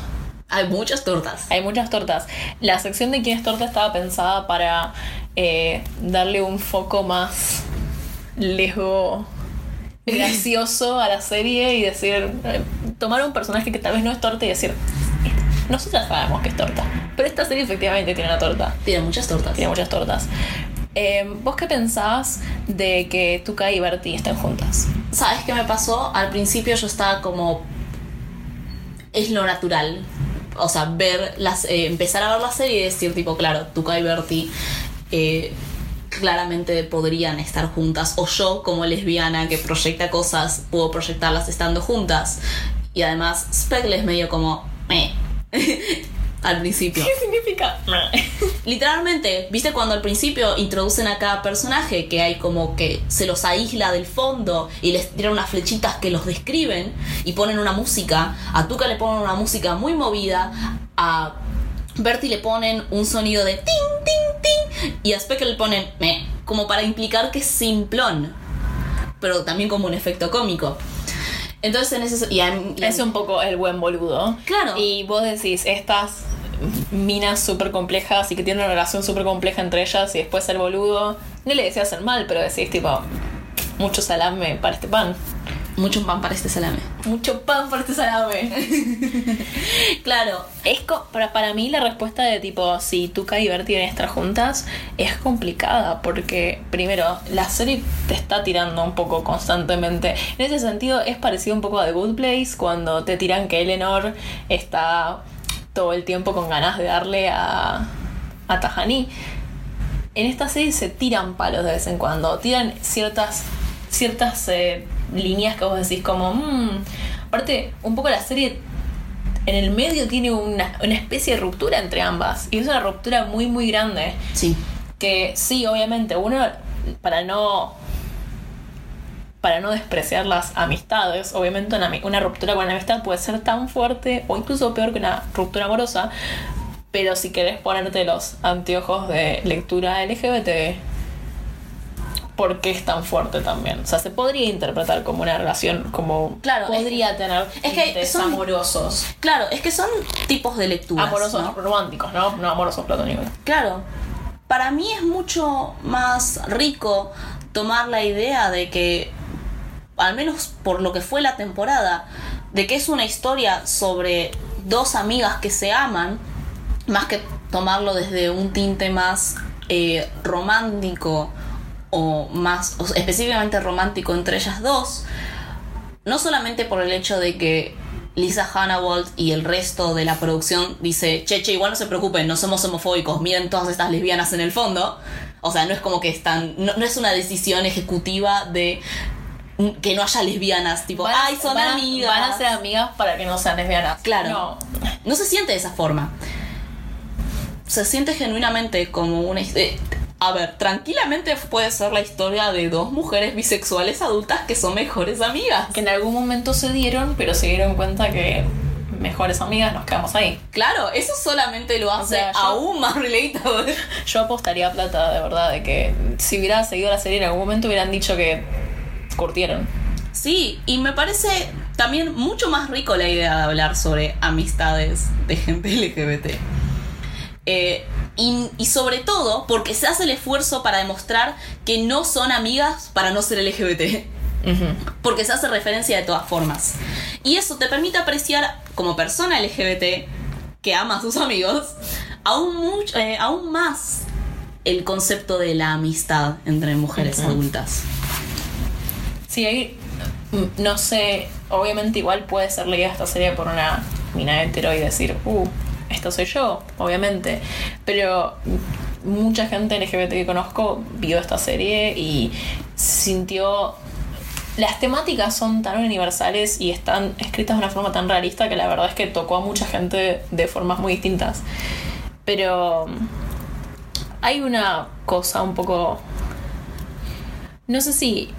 Hay 0.50 0.70
muchas 0.70 1.04
tortas. 1.04 1.52
Hay 1.52 1.62
muchas 1.62 1.90
tortas. 1.90 2.26
La 2.62 2.80
sección 2.80 3.12
de 3.12 3.22
quién 3.22 3.38
es 3.38 3.44
torta 3.44 3.66
estaba 3.66 3.92
pensada 3.92 4.48
para 4.48 4.94
eh, 5.36 5.84
darle 6.02 6.42
un 6.42 6.58
foco 6.58 7.04
más 7.04 7.64
lejos 8.38 9.26
gracioso 10.06 11.00
a 11.00 11.10
la 11.10 11.22
serie 11.22 11.76
y 11.76 11.82
decir, 11.82 12.32
eh, 12.46 12.62
tomar 12.98 13.26
un 13.26 13.34
personaje 13.34 13.72
que 13.72 13.80
tal 13.80 13.94
vez 13.94 14.04
no 14.04 14.12
es 14.12 14.22
torta 14.22 14.46
y 14.46 14.50
decir, 14.50 14.74
nosotras 15.70 16.08
sabemos 16.08 16.42
que 16.42 16.50
es 16.50 16.56
torta, 16.58 16.84
pero 17.16 17.28
esta 17.28 17.46
serie 17.46 17.64
efectivamente 17.64 18.14
tiene 18.16 18.30
una 18.30 18.40
torta, 18.40 18.76
Tiene 18.86 19.04
muchas 19.04 19.28
tortas. 19.28 19.54
tiene 19.54 19.70
muchas 19.70 19.90
tortas. 19.90 20.26
Eh, 20.96 21.30
¿Vos 21.44 21.56
qué 21.56 21.68
pensabas 21.68 22.40
de 22.68 23.08
que 23.08 23.42
Tuca 23.46 23.72
y 23.72 23.80
Bertie 23.80 24.16
estén 24.16 24.36
juntas? 24.36 24.88
¿Sabes 25.12 25.44
qué 25.46 25.54
me 25.54 25.64
pasó? 25.64 26.12
Al 26.16 26.30
principio 26.32 26.76
yo 26.76 26.88
estaba 26.88 27.22
como. 27.22 27.62
Es 29.14 29.30
lo 29.30 29.46
natural. 29.46 30.04
O 30.58 30.68
sea, 30.70 30.86
ver 30.86 31.36
las, 31.38 31.66
eh, 31.66 31.86
empezar 31.86 32.24
a 32.24 32.32
ver 32.34 32.42
la 32.42 32.52
serie 32.52 32.80
y 32.82 32.84
decir, 32.86 33.14
tipo, 33.14 33.38
claro, 33.38 33.68
Tuca 33.76 34.00
y 34.00 34.02
Bertie 34.04 34.50
eh, 35.12 35.54
claramente 36.10 36.84
podrían 36.84 37.40
estar 37.40 37.68
juntas. 37.68 38.14
O 38.18 38.26
yo, 38.26 38.64
como 38.64 38.84
lesbiana 38.86 39.48
que 39.48 39.60
proyecta 39.60 40.10
cosas, 40.10 40.64
puedo 40.72 40.90
proyectarlas 40.90 41.48
estando 41.48 41.80
juntas. 41.82 42.40
Y 42.96 43.04
además, 43.04 43.46
Speckle 43.54 43.98
es 43.98 44.04
medio 44.04 44.30
como. 44.30 44.66
"Meh". 44.90 45.12
al 46.44 46.60
principio. 46.60 47.04
¿Qué 47.04 47.12
significa? 47.20 47.80
Literalmente, 48.66 49.48
¿viste 49.52 49.74
cuando 49.74 49.94
al 49.94 50.02
principio 50.02 50.58
introducen 50.58 51.08
a 51.08 51.18
cada 51.18 51.42
personaje 51.42 52.08
que 52.08 52.22
hay 52.22 52.36
como 52.36 52.76
que 52.76 53.02
se 53.08 53.26
los 53.26 53.46
aísla 53.46 53.92
del 53.92 54.06
fondo 54.06 54.70
y 54.82 54.92
les 54.92 55.12
tiran 55.12 55.34
unas 55.34 55.50
flechitas 55.50 55.96
que 55.96 56.10
los 56.10 56.26
describen 56.26 56.94
y 57.24 57.34
ponen 57.34 57.60
una 57.60 57.74
música? 57.74 58.36
A 58.54 58.68
Tuca 58.68 58.88
le 58.88 58.96
ponen 58.96 59.22
una 59.22 59.36
música 59.36 59.76
muy 59.76 59.94
movida, 59.94 60.80
a 60.96 61.36
Bertie 61.96 62.30
le 62.30 62.38
ponen 62.38 62.84
un 62.92 63.06
sonido 63.06 63.44
de 63.44 63.56
ting, 63.56 63.66
ting, 64.06 64.42
ting 64.42 64.94
y 65.04 65.14
a 65.14 65.20
Speckle 65.20 65.52
le 65.52 65.56
ponen 65.56 65.88
me, 66.00 66.28
como 66.46 66.68
para 66.68 66.84
implicar 66.84 67.32
que 67.32 67.40
es 67.40 67.46
simplón, 67.46 68.34
pero 69.20 69.44
también 69.44 69.70
como 69.70 69.88
un 69.88 69.94
efecto 69.94 70.30
cómico. 70.30 70.78
Entonces 71.62 71.94
en 71.94 72.04
ese... 72.04 72.34
Y 72.34 72.40
Es 72.84 73.00
un 73.00 73.14
poco 73.14 73.42
el 73.42 73.58
buen 73.58 73.80
boludo. 73.80 74.38
Claro. 74.46 74.74
Y 74.78 75.04
vos 75.04 75.24
decís, 75.24 75.66
estas 75.66 76.24
minas 76.92 77.40
súper 77.40 77.72
complejas 77.72 78.32
y 78.32 78.36
que 78.36 78.44
tienen 78.44 78.64
una 78.64 78.74
relación 78.74 79.04
súper 79.04 79.24
compleja 79.24 79.62
entre 79.62 79.82
ellas 79.82 80.14
y 80.16 80.20
después 80.20 80.48
el 80.50 80.58
boludo, 80.58 81.18
no 81.46 81.54
le 81.54 81.64
decías 81.64 81.94
el 81.94 82.02
mal, 82.02 82.26
pero 82.28 82.42
decís 82.42 82.70
tipo, 82.70 83.02
mucho 83.78 84.02
salame 84.02 84.58
para 84.62 84.76
este 84.76 84.88
pan. 84.88 85.16
Mucho 85.78 86.06
pan 86.06 86.22
para 86.22 86.34
este 86.34 86.50
salame. 86.50 86.80
Mucho 87.06 87.42
pan 87.42 87.70
para 87.70 87.82
este 87.82 87.94
salame. 87.94 88.52
Claro, 90.04 90.46
Es 90.64 90.80
para, 91.12 91.34
para 91.34 91.54
mí 91.54 91.70
la 91.70 91.80
respuesta 91.80 92.24
de 92.24 92.40
tipo, 92.40 92.80
si 92.80 93.10
Tuca 93.10 93.40
y 93.40 93.48
Bertie 93.48 93.76
deben 93.76 93.90
estar 93.90 94.08
juntas, 94.08 94.66
es 94.98 95.16
complicada 95.18 96.02
porque, 96.02 96.62
primero, 96.72 97.20
la 97.30 97.46
serie 97.46 97.84
te 98.08 98.14
está 98.16 98.44
tirando 98.44 98.84
un 98.84 98.96
poco 98.96 99.24
constantemente. 99.24 100.16
En 100.38 100.46
ese 100.46 100.60
sentido, 100.60 101.02
es 101.02 101.18
parecido 101.18 101.56
un 101.56 101.62
poco 101.62 101.80
a 101.80 101.86
The 101.86 101.92
Good 101.92 102.16
Place, 102.16 102.58
cuando 102.58 103.04
te 103.04 103.18
tiran 103.18 103.48
que 103.48 103.62
Eleanor 103.62 104.14
está 104.50 105.24
todo 105.74 105.94
el 105.94 106.06
tiempo 106.06 106.34
con 106.34 106.50
ganas 106.50 106.78
de 106.78 106.86
darle 106.86 107.30
a, 107.30 107.86
a 108.48 108.60
Tahani. 108.60 109.10
En 110.16 110.26
esta 110.26 110.50
serie 110.50 110.72
se 110.72 110.90
tiran 110.90 111.36
palos 111.36 111.64
de 111.64 111.72
vez 111.72 111.86
en 111.86 111.98
cuando, 111.98 112.40
tiran 112.40 112.74
ciertas, 112.82 113.44
ciertas 113.90 114.48
eh, 114.50 114.88
líneas 115.14 115.56
que 115.58 115.66
vos 115.66 115.76
decís 115.88 116.04
como, 116.04 116.34
"Mm". 116.34 116.70
aparte, 117.28 117.74
un 117.84 117.96
poco 117.96 118.10
la 118.10 118.22
serie 118.22 118.60
en 119.46 119.56
el 119.56 119.72
medio 119.72 120.08
tiene 120.08 120.32
una, 120.32 120.78
una 120.84 120.94
especie 120.96 121.36
de 121.36 121.40
ruptura 121.40 121.80
entre 121.80 122.02
ambas. 122.02 122.48
Y 122.52 122.58
es 122.60 122.68
una 122.68 122.82
ruptura 122.82 123.26
muy, 123.26 123.48
muy 123.48 123.68
grande. 123.72 124.14
sí. 124.34 124.56
Que 125.00 125.34
sí, 125.36 125.66
obviamente, 125.68 126.16
uno, 126.18 126.44
para 127.02 127.24
no. 127.24 127.76
Para 129.42 129.60
no 129.62 129.70
despreciar 129.70 130.26
las 130.26 130.52
amistades, 130.58 131.34
obviamente 131.36 131.76
una, 131.76 131.92
una 132.04 132.20
ruptura 132.20 132.56
con 132.56 132.64
una 132.66 132.74
amistad 132.74 133.04
puede 133.04 133.20
ser 133.20 133.40
tan 133.42 133.70
fuerte 133.70 134.26
o 134.28 134.36
incluso 134.36 134.74
peor 134.74 134.92
que 134.94 135.00
una 135.00 135.24
ruptura 135.36 135.66
amorosa. 135.66 136.10
Pero 136.92 137.16
si 137.16 137.30
querés 137.32 137.60
ponerte 137.60 138.04
los 138.04 138.36
anteojos 138.42 139.08
de 139.08 139.42
lectura 139.44 140.04
LGBT, 140.04 140.76
¿por 142.38 142.62
qué 142.62 142.70
es 142.72 142.86
tan 142.86 143.04
fuerte 143.04 143.42
también? 143.42 143.82
O 143.82 143.86
sea, 143.88 144.00
se 144.00 144.10
podría 144.12 144.46
interpretar 144.46 145.04
como 145.04 145.24
una 145.24 145.38
relación, 145.38 145.92
como 145.92 146.38
Claro, 146.42 146.72
es 146.72 146.80
podría 146.82 147.18
tener 147.18 147.48
es 147.64 147.74
que 147.74 148.06
son- 148.06 148.32
amorosos. 148.34 149.06
Claro, 149.20 149.46
es 149.52 149.60
que 149.60 149.72
son 149.72 149.90
tipos 150.28 150.56
de 150.56 150.70
lecturas. 150.70 151.08
Amorosos 151.08 151.42
¿no? 151.44 151.52
románticos, 151.62 152.14
¿no? 152.14 152.38
No 152.38 152.50
amorosos 152.50 152.86
platónicos. 152.86 153.26
Claro. 153.44 153.82
Para 154.48 154.72
mí 154.72 154.90
es 154.94 155.02
mucho 155.04 155.74
más 155.84 156.40
rico 156.48 157.12
tomar 157.52 157.90
la 157.90 158.04
idea 158.04 158.50
de 158.50 158.70
que, 158.70 159.12
al 159.98 160.16
menos 160.16 160.54
por 160.64 160.82
lo 160.82 160.94
que 160.94 161.02
fue 161.02 161.20
la 161.22 161.36
temporada, 161.36 162.06
de 162.54 162.66
que 162.68 162.76
es 162.76 162.88
una 162.88 163.04
historia 163.04 163.66
sobre 163.68 164.32
dos 164.64 164.96
amigas 164.96 165.38
que 165.42 165.50
se 165.50 165.74
aman, 165.74 166.18
más 166.86 167.06
que 167.08 167.22
tomarlo 167.52 167.94
desde 167.94 168.30
un 168.30 168.54
tinte 168.54 168.90
más 168.90 169.36
eh, 169.70 170.10
romántico 170.24 171.30
o 171.90 172.28
más 172.34 172.76
o 172.80 172.86
específicamente 172.86 173.60
romántico 173.60 174.14
entre 174.14 174.38
ellas 174.38 174.62
dos, 174.62 175.06
no 176.06 176.20
solamente 176.20 176.66
por 176.66 176.82
el 176.82 176.92
hecho 176.92 177.20
de 177.20 177.38
que 177.38 177.76
Lisa 178.16 178.50
Hannawalt 178.52 179.08
y 179.16 179.32
el 179.32 179.44
resto 179.44 179.94
de 179.94 180.04
la 180.04 180.16
producción 180.16 180.78
dice, 180.80 181.24
che, 181.26 181.44
che, 181.44 181.54
igual 181.54 181.72
no 181.72 181.76
se 181.76 181.86
preocupen, 181.86 182.26
no 182.28 182.36
somos 182.36 182.66
homofóbicos, 182.66 183.22
miren 183.22 183.50
todas 183.50 183.70
estas 183.70 183.92
lesbianas 183.92 184.34
en 184.34 184.42
el 184.42 184.52
fondo. 184.52 185.00
O 185.42 185.52
sea, 185.52 185.68
no 185.68 185.74
es 185.74 185.80
como 185.80 186.00
que 186.00 186.10
están, 186.10 186.56
no, 186.58 186.74
no 186.78 186.84
es 186.84 186.98
una 186.98 187.12
decisión 187.12 187.66
ejecutiva 187.68 188.46
de 188.46 188.82
que 189.82 189.96
no 189.96 190.02
haya 190.04 190.24
lesbianas, 190.24 190.88
tipo, 190.88 191.04
Van 191.04 191.14
ay, 191.16 191.38
son 191.40 191.54
van 191.54 191.74
amigas. 191.74 192.10
Van 192.10 192.32
a 192.32 192.38
ser 192.38 192.48
amigas 192.48 192.90
para 192.98 193.18
que 193.18 193.26
no 193.26 193.38
sean 193.38 193.56
lesbianas. 193.56 194.02
Claro. 194.02 194.30
No. 194.30 194.60
No 195.06 195.16
se 195.16 195.26
siente 195.26 195.52
de 195.52 195.58
esa 195.60 195.72
forma. 195.72 196.12
Se 197.68 197.86
siente 197.86 198.14
genuinamente 198.14 198.92
como 198.92 199.22
una 199.22 199.42
historia. 199.42 199.74
A 200.20 200.32
ver, 200.32 200.58
tranquilamente 200.58 201.36
puede 201.50 201.70
ser 201.70 201.94
la 201.94 202.02
historia 202.02 202.52
de 202.52 202.70
dos 202.70 202.92
mujeres 202.92 203.36
bisexuales 203.36 204.02
adultas 204.02 204.42
que 204.48 204.56
son 204.56 204.74
mejores 204.74 205.22
amigas. 205.22 205.68
Que 205.74 205.82
en 205.82 205.90
algún 205.90 206.14
momento 206.14 206.54
se 206.56 206.72
dieron, 206.74 207.14
pero 207.18 207.36
se 207.36 207.48
dieron 207.48 207.76
cuenta 207.76 208.10
que 208.10 208.44
mejores 209.00 209.42
amigas 209.42 209.74
nos 209.74 209.86
quedamos 209.86 210.16
ahí. 210.16 210.40
Claro, 210.50 210.90
eso 210.92 211.14
solamente 211.24 211.78
lo 211.78 211.92
hace 211.92 212.16
sea, 212.16 212.32
yo- 212.32 212.40
aún 212.40 212.80
más 212.82 212.96
relatable. 212.96 213.76
Yo 214.08 214.22
apostaría 214.22 214.72
plata, 214.72 215.14
de 215.14 215.22
verdad, 215.22 215.52
de 215.52 215.62
que 215.62 215.94
si 216.18 216.40
hubiera 216.40 216.64
seguido 216.64 216.90
la 216.90 216.98
serie 216.98 217.20
en 217.20 217.26
algún 217.26 217.40
momento 217.42 217.68
hubieran 217.68 217.92
dicho 217.92 218.16
que 218.18 218.42
curtieron. 219.18 219.68
Sí, 220.14 220.60
y 220.66 220.80
me 220.80 220.94
parece 220.94 221.28
también 221.76 222.16
mucho 222.16 222.50
más 222.50 222.72
rico 222.72 222.96
la 222.96 223.08
idea 223.08 223.38
de 223.38 223.44
hablar 223.44 223.76
sobre 223.76 224.16
amistades 224.20 225.06
de 225.28 225.36
gente 225.36 225.70
LGBT. 225.70 226.32
Eh, 227.46 227.86
y, 228.18 228.50
y 228.58 228.66
sobre 228.66 229.00
todo 229.00 229.46
porque 229.48 229.74
se 229.74 229.88
hace 229.88 230.04
el 230.04 230.10
esfuerzo 230.10 230.64
para 230.64 230.80
demostrar 230.80 231.36
que 231.66 231.84
no 231.84 232.04
son 232.04 232.32
amigas 232.32 232.90
para 232.94 233.12
no 233.12 233.22
ser 233.22 233.44
LGBT. 233.44 234.06
Porque 235.02 235.26
se 235.26 235.34
hace 235.34 235.50
referencia 235.50 235.98
de 235.98 236.04
todas 236.04 236.28
formas. 236.28 236.76
Y 237.24 237.36
eso 237.36 237.58
te 237.58 237.68
permite 237.68 237.98
apreciar 237.98 238.62
como 238.76 238.96
persona 238.96 239.42
LGBT 239.42 240.08
que 240.62 240.74
ama 240.74 240.98
a 240.98 241.02
sus 241.02 241.18
amigos 241.18 241.76
aún, 242.24 242.56
mucho, 242.56 242.98
eh, 242.98 243.18
aún 243.18 243.52
más 243.52 244.02
el 244.66 244.84
concepto 244.84 245.38
de 245.38 245.56
la 245.56 245.74
amistad 245.74 246.36
entre 246.46 246.76
mujeres 246.76 247.20
adultas. 247.20 247.84
Sí, 249.28 249.46
ahí, 249.46 249.80
mm, 250.32 250.62
no 250.62 250.78
sé, 250.78 251.30
obviamente 251.50 252.00
igual 252.00 252.26
puede 252.26 252.50
ser 252.50 252.68
leída 252.68 252.88
esta 252.88 253.08
serie 253.08 253.32
por 253.32 253.48
una 253.48 253.84
mina 254.14 254.44
hetero 254.44 254.74
y 254.74 254.80
decir, 254.80 255.16
uh, 255.24 255.48
esto 255.90 256.12
soy 256.12 256.26
yo, 256.26 256.62
obviamente. 256.78 257.42
Pero 257.86 258.36
mucha 259.04 259.48
gente 259.48 259.80
LGBT 259.80 260.10
que 260.10 260.26
conozco 260.26 260.84
vio 260.96 261.20
esta 261.20 261.38
serie 261.38 261.98
y 261.98 262.32
sintió 262.76 263.76
las 264.58 264.80
temáticas 264.80 265.36
son 265.36 265.62
tan 265.62 265.84
universales 265.84 266.60
y 266.60 266.72
están 266.72 267.14
escritas 267.20 267.58
de 267.58 267.64
una 267.64 267.72
forma 267.72 267.92
tan 267.92 268.10
realista 268.10 268.50
que 268.50 268.56
la 268.56 268.68
verdad 268.68 268.88
es 268.88 268.96
que 268.96 269.06
tocó 269.06 269.36
a 269.36 269.40
mucha 269.42 269.66
gente 269.66 270.24
de 270.32 270.48
formas 270.48 270.80
muy 270.80 270.94
distintas. 270.94 271.44
Pero 272.26 272.88
hay 274.22 274.42
una 274.42 274.88
cosa 275.06 275.44
un 275.44 275.54
poco... 275.54 276.00
No 277.68 277.82
sé 277.82 277.94
si 277.94 278.34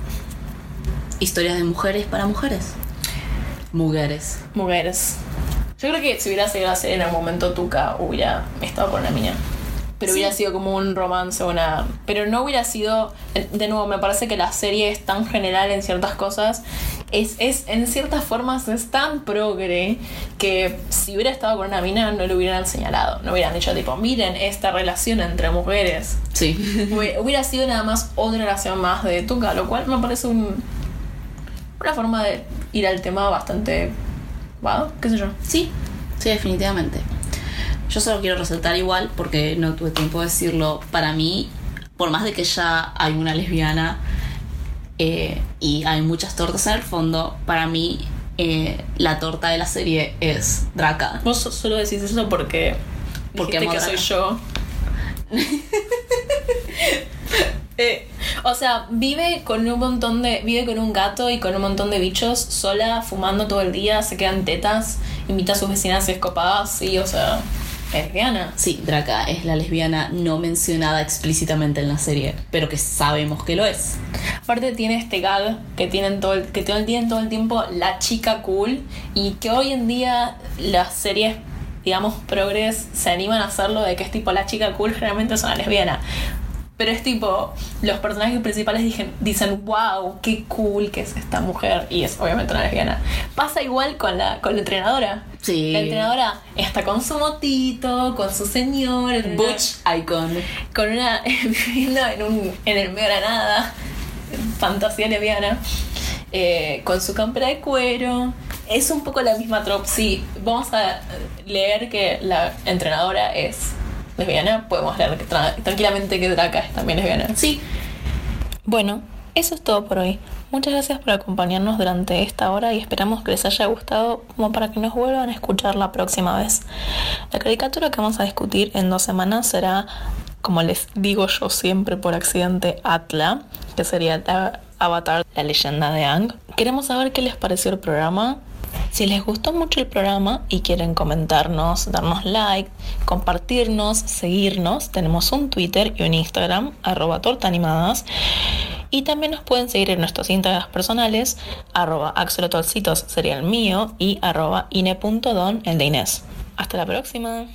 Historias 1.21 1.59
de 1.59 1.65
mujeres 1.65 2.07
para 2.07 2.27
mujeres. 2.27 2.75
Mujeres. 3.73 4.39
mujeres. 4.55 5.17
Yo 5.81 5.89
creo 5.91 6.01
que 6.01 6.21
si 6.21 6.29
hubiera 6.31 6.49
sido 6.49 6.67
la 6.67 6.77
serie 6.77 6.97
en 6.97 7.03
algún 7.03 7.21
momento 7.21 7.53
Tuca 7.53 7.97
hubiera 7.99 8.45
estado 8.63 8.91
con 8.91 9.03
la 9.03 9.11
mina. 9.11 9.33
Pero 10.01 10.13
Sí. 10.13 10.19
hubiera 10.21 10.33
sido 10.35 10.53
como 10.53 10.77
un 10.77 10.95
romance, 10.95 11.43
una. 11.43 11.87
Pero 12.07 12.27
no 12.27 12.43
hubiera 12.43 12.63
sido. 12.65 13.13
De 13.53 13.67
nuevo, 13.69 13.87
me 13.89 13.99
parece 13.99 14.29
que 14.29 14.37
la 14.37 14.53
serie 14.53 14.91
es 14.93 15.05
tan 15.05 15.27
general 15.27 15.71
en 15.73 15.83
ciertas 15.83 16.13
cosas. 16.15 16.63
Es, 17.11 17.35
es 17.39 17.65
en 17.69 17.87
ciertas 17.87 18.23
formas 18.23 18.69
es 18.69 18.91
tan 18.91 19.25
progre 19.25 19.99
que 20.37 20.79
si 20.91 21.15
hubiera 21.17 21.31
estado 21.31 21.57
con 21.57 21.67
una 21.69 21.81
mina 21.81 22.13
no 22.13 22.27
lo 22.29 22.37
hubieran 22.37 22.65
señalado. 22.67 23.21
No 23.25 23.33
hubieran 23.33 23.55
dicho 23.55 23.73
tipo, 23.75 23.97
miren 23.97 24.37
esta 24.37 24.71
relación 24.71 25.21
entre 25.21 25.51
mujeres. 25.51 26.17
Sí. 26.33 26.55
Hubi- 26.93 27.19
Hubiera 27.21 27.43
sido 27.43 27.67
nada 27.67 27.83
más 27.83 28.11
otra 28.15 28.39
relación 28.39 28.79
más 28.81 29.03
de 29.05 29.23
Tuca, 29.23 29.53
lo 29.55 29.69
cual 29.69 29.87
me 29.89 29.99
parece 29.99 30.27
un, 30.29 30.63
una 31.81 31.95
forma 31.95 32.23
de 32.23 32.45
ir 32.73 32.87
al 32.87 33.01
tema 33.01 33.29
bastante. 33.31 33.91
Wow, 34.63 34.93
qué 35.01 35.11
sé 35.11 35.19
yo. 35.19 35.27
Sí, 35.43 35.71
sí, 36.19 36.29
definitivamente. 36.31 37.01
Yo 37.91 38.01
solo 38.01 38.21
quiero 38.21 38.37
resaltar 38.39 38.77
igual, 38.77 39.11
porque 39.17 39.57
no 39.57 39.75
tuve 39.75 39.91
tiempo 39.91 40.21
de 40.21 40.27
decirlo, 40.27 40.81
para 40.91 41.13
mí, 41.13 41.49
por 41.97 42.11
más 42.11 42.25
de 42.25 42.33
que 42.33 42.45
ya 42.45 42.93
hay 42.97 43.15
una 43.15 43.35
lesbiana 43.35 43.99
eh, 44.99 45.41
y 45.61 45.85
hay 45.85 46.03
muchas 46.03 46.37
tortas 46.37 46.67
en 46.67 46.75
el 46.75 46.83
fondo, 46.83 47.37
para 47.47 47.67
mí 47.67 48.01
eh, 48.37 48.85
la 48.97 49.19
torta 49.21 49.49
de 49.49 49.59
la 49.59 49.67
serie 49.67 50.15
es 50.21 50.67
Draca. 50.75 51.21
Vos 51.25 51.39
so- 51.39 51.51
solo 51.53 51.77
decís 51.77 52.03
eso 52.03 52.29
porque. 52.29 52.77
Porque 53.37 53.59
que 53.59 53.81
soy 53.81 53.97
yo. 53.97 54.39
Eh, 57.81 58.09
o 58.43 58.57
sea, 58.57 58.89
vive 58.91 59.43
con 59.45 59.69
un 59.69 59.79
montón 59.79 60.21
de. 60.21 60.43
Vive 60.45 60.67
con 60.67 60.81
un 60.81 60.93
gato 60.93 61.31
y 61.31 61.39
con 61.39 61.55
un 61.55 61.63
montón 61.63 61.91
de 61.91 62.01
bichos, 62.01 62.41
sola, 62.41 63.03
fumando 63.03 63.47
todo 63.47 63.61
el 63.61 63.71
día, 63.71 64.03
se 64.03 64.17
quedan 64.17 64.45
tetas, 64.45 64.99
invita 65.29 65.53
a 65.53 65.55
sus 65.55 65.69
vecinas 65.69 66.09
y 66.09 66.13
escopadas, 66.13 66.73
sí, 66.73 66.99
o 66.99 67.07
sea, 67.07 67.41
es 67.93 68.05
lesbiana. 68.05 68.53
Sí, 68.57 68.83
Draca 68.85 69.25
es 69.25 69.45
la 69.45 69.57
lesbiana 69.57 70.11
no 70.13 70.39
mencionada 70.39 71.01
explícitamente 71.01 71.81
en 71.81 71.89
la 71.89 71.99
serie, 71.99 72.35
pero 72.51 72.69
que 72.69 72.77
sabemos 72.77 73.45
que 73.45 73.57
lo 73.57 73.65
es. 73.65 73.97
Aparte 74.43 74.73
tiene 74.73 74.99
este 74.99 75.21
gag 75.21 75.59
que 75.77 75.87
tienen 75.87 76.21
todo 76.21 76.35
el, 76.35 76.47
que 76.47 76.63
tienen 76.63 77.09
todo 77.09 77.21
el 77.21 77.29
tiempo 77.29 77.65
la 77.73 77.99
chica 77.99 78.43
cool 78.43 78.83
y 79.15 79.33
que 79.33 79.51
hoy 79.51 79.73
en 79.73 79.87
día 79.87 80.37
las 80.59 80.95
series 80.95 81.37
digamos 81.85 82.15
progres 82.27 82.89
se 82.93 83.11
animan 83.11 83.41
a 83.41 83.47
hacerlo 83.47 83.83
de 83.83 83.97
que 83.97 84.03
es 84.05 84.11
tipo 84.11 84.33
la 84.33 84.47
chica 84.47 84.73
cool 84.75 84.93
generalmente 84.95 85.35
es 85.35 85.43
una 85.43 85.55
lesbiana. 85.57 86.01
Pero 86.77 86.93
es 86.93 87.03
tipo, 87.03 87.53
los 87.83 87.99
personajes 87.99 88.39
principales 88.41 88.83
dicen, 88.85 89.13
dicen, 89.19 89.65
wow, 89.65 90.21
qué 90.23 90.45
cool 90.47 90.93
que 90.93 91.01
es 91.01 91.17
esta 91.17 91.41
mujer. 91.41 91.89
Y 91.91 92.05
es 92.05 92.21
obviamente 92.21 92.53
una 92.53 92.63
lesbiana. 92.63 93.01
Pasa 93.35 93.61
igual 93.63 93.97
con 93.97 94.17
la, 94.17 94.41
con 94.41 94.53
la 94.53 94.61
entrenadora. 94.61 95.25
Sí. 95.43 95.73
La 95.73 95.81
entrenadora 95.81 96.35
está 96.55 96.85
con 96.85 97.03
su 97.03 97.19
motito, 97.19 98.15
con 98.15 98.33
su 98.33 98.47
señor. 98.47 99.13
una- 99.13 99.35
Butch 99.35 99.79
Icon. 99.99 100.31
con 100.73 100.89
una 100.89 101.21
viviendo 101.67 102.01
en 102.07 102.23
un 102.23 102.53
en 102.65 102.79
el 102.79 102.91
medio 102.93 103.09
de 103.09 103.15
la 103.15 103.29
nada 103.29 103.75
fantasía 104.59 105.09
lesbiana 105.09 105.59
eh, 106.33 106.83
con 106.85 107.01
su 107.01 107.15
campera 107.15 107.49
de 107.49 107.59
cuero 107.61 108.33
es 108.71 108.91
un 108.91 109.03
poco 109.03 109.23
la 109.23 109.37
misma 109.37 109.65
trope 109.65 109.89
sí 109.89 110.25
vamos 110.45 110.73
a 110.73 111.01
leer 111.47 111.89
que 111.89 112.19
la 112.23 112.53
entrenadora 112.65 113.35
es 113.35 113.73
lesbiana 114.17 114.69
podemos 114.69 114.97
leer 114.99 115.19
tranquilamente 115.63 116.21
que 116.21 116.29
Draca 116.29 116.61
es 116.61 116.73
también 116.73 116.99
lesbiana 116.99 117.29
Sí, 117.35 117.61
bueno, 118.71 119.01
eso 119.35 119.55
es 119.55 119.63
todo 119.63 119.87
por 119.87 119.97
hoy. 119.97 120.19
Muchas 120.51 120.75
gracias 120.75 120.99
por 120.99 121.11
acompañarnos 121.11 121.79
durante 121.79 122.23
esta 122.23 122.51
hora 122.51 122.75
y 122.75 122.79
esperamos 122.79 123.25
que 123.25 123.31
les 123.31 123.47
haya 123.47 123.65
gustado 123.65 124.25
como 124.37 124.53
para 124.53 124.71
que 124.71 124.79
nos 124.79 124.93
vuelvan 124.93 125.31
a 125.31 125.33
escuchar 125.33 125.75
la 125.75 125.91
próxima 125.91 126.37
vez. 126.37 126.61
La 127.33 127.39
caricatura 127.39 127.91
que 127.91 127.99
vamos 127.99 128.21
a 128.21 128.25
discutir 128.25 128.71
en 128.75 128.91
dos 128.91 129.01
semanas 129.01 129.47
será, 129.47 129.87
como 130.43 130.63
les 130.63 130.87
digo 130.95 131.27
yo 131.29 131.49
siempre 131.49 131.97
por 131.97 132.13
accidente, 132.15 132.79
Atla, 132.85 133.41
que 133.75 133.85
sería 133.85 134.23
Avatar, 134.79 135.25
la 135.35 135.43
leyenda 135.45 135.91
de 135.91 136.05
Ang. 136.05 136.35
Queremos 136.55 136.87
saber 136.89 137.13
qué 137.13 137.23
les 137.23 137.37
pareció 137.37 137.71
el 137.71 137.79
programa. 137.79 138.37
Si 138.91 139.07
les 139.07 139.25
gustó 139.25 139.53
mucho 139.53 139.81
el 139.81 139.87
programa 139.87 140.43
y 140.49 140.61
quieren 140.61 140.95
comentarnos, 140.95 141.91
darnos 141.93 142.25
like, 142.25 142.71
compartirnos, 143.05 143.99
seguirnos, 143.99 144.91
tenemos 144.91 145.31
un 145.33 145.51
Twitter 145.51 145.95
y 145.97 146.03
un 146.03 146.15
Instagram, 146.15 146.73
arroba 146.83 147.21
tortaanimadas. 147.21 148.05
Y 148.91 149.03
también 149.03 149.33
nos 149.33 149.43
pueden 149.43 149.69
seguir 149.69 149.91
en 149.91 150.01
nuestros 150.01 150.31
Instagrams 150.31 150.69
personales, 150.69 151.37
arroba 151.75 152.11
axolotolcitos 152.11 153.05
sería 153.07 153.37
el 153.37 153.45
mío 153.45 153.93
y 153.99 154.19
arroba 154.23 154.67
ine.don 154.71 155.61
el 155.65 155.79
de 155.79 155.85
Inés. 155.85 156.23
Hasta 156.57 156.79
la 156.79 156.87
próxima. 156.87 157.47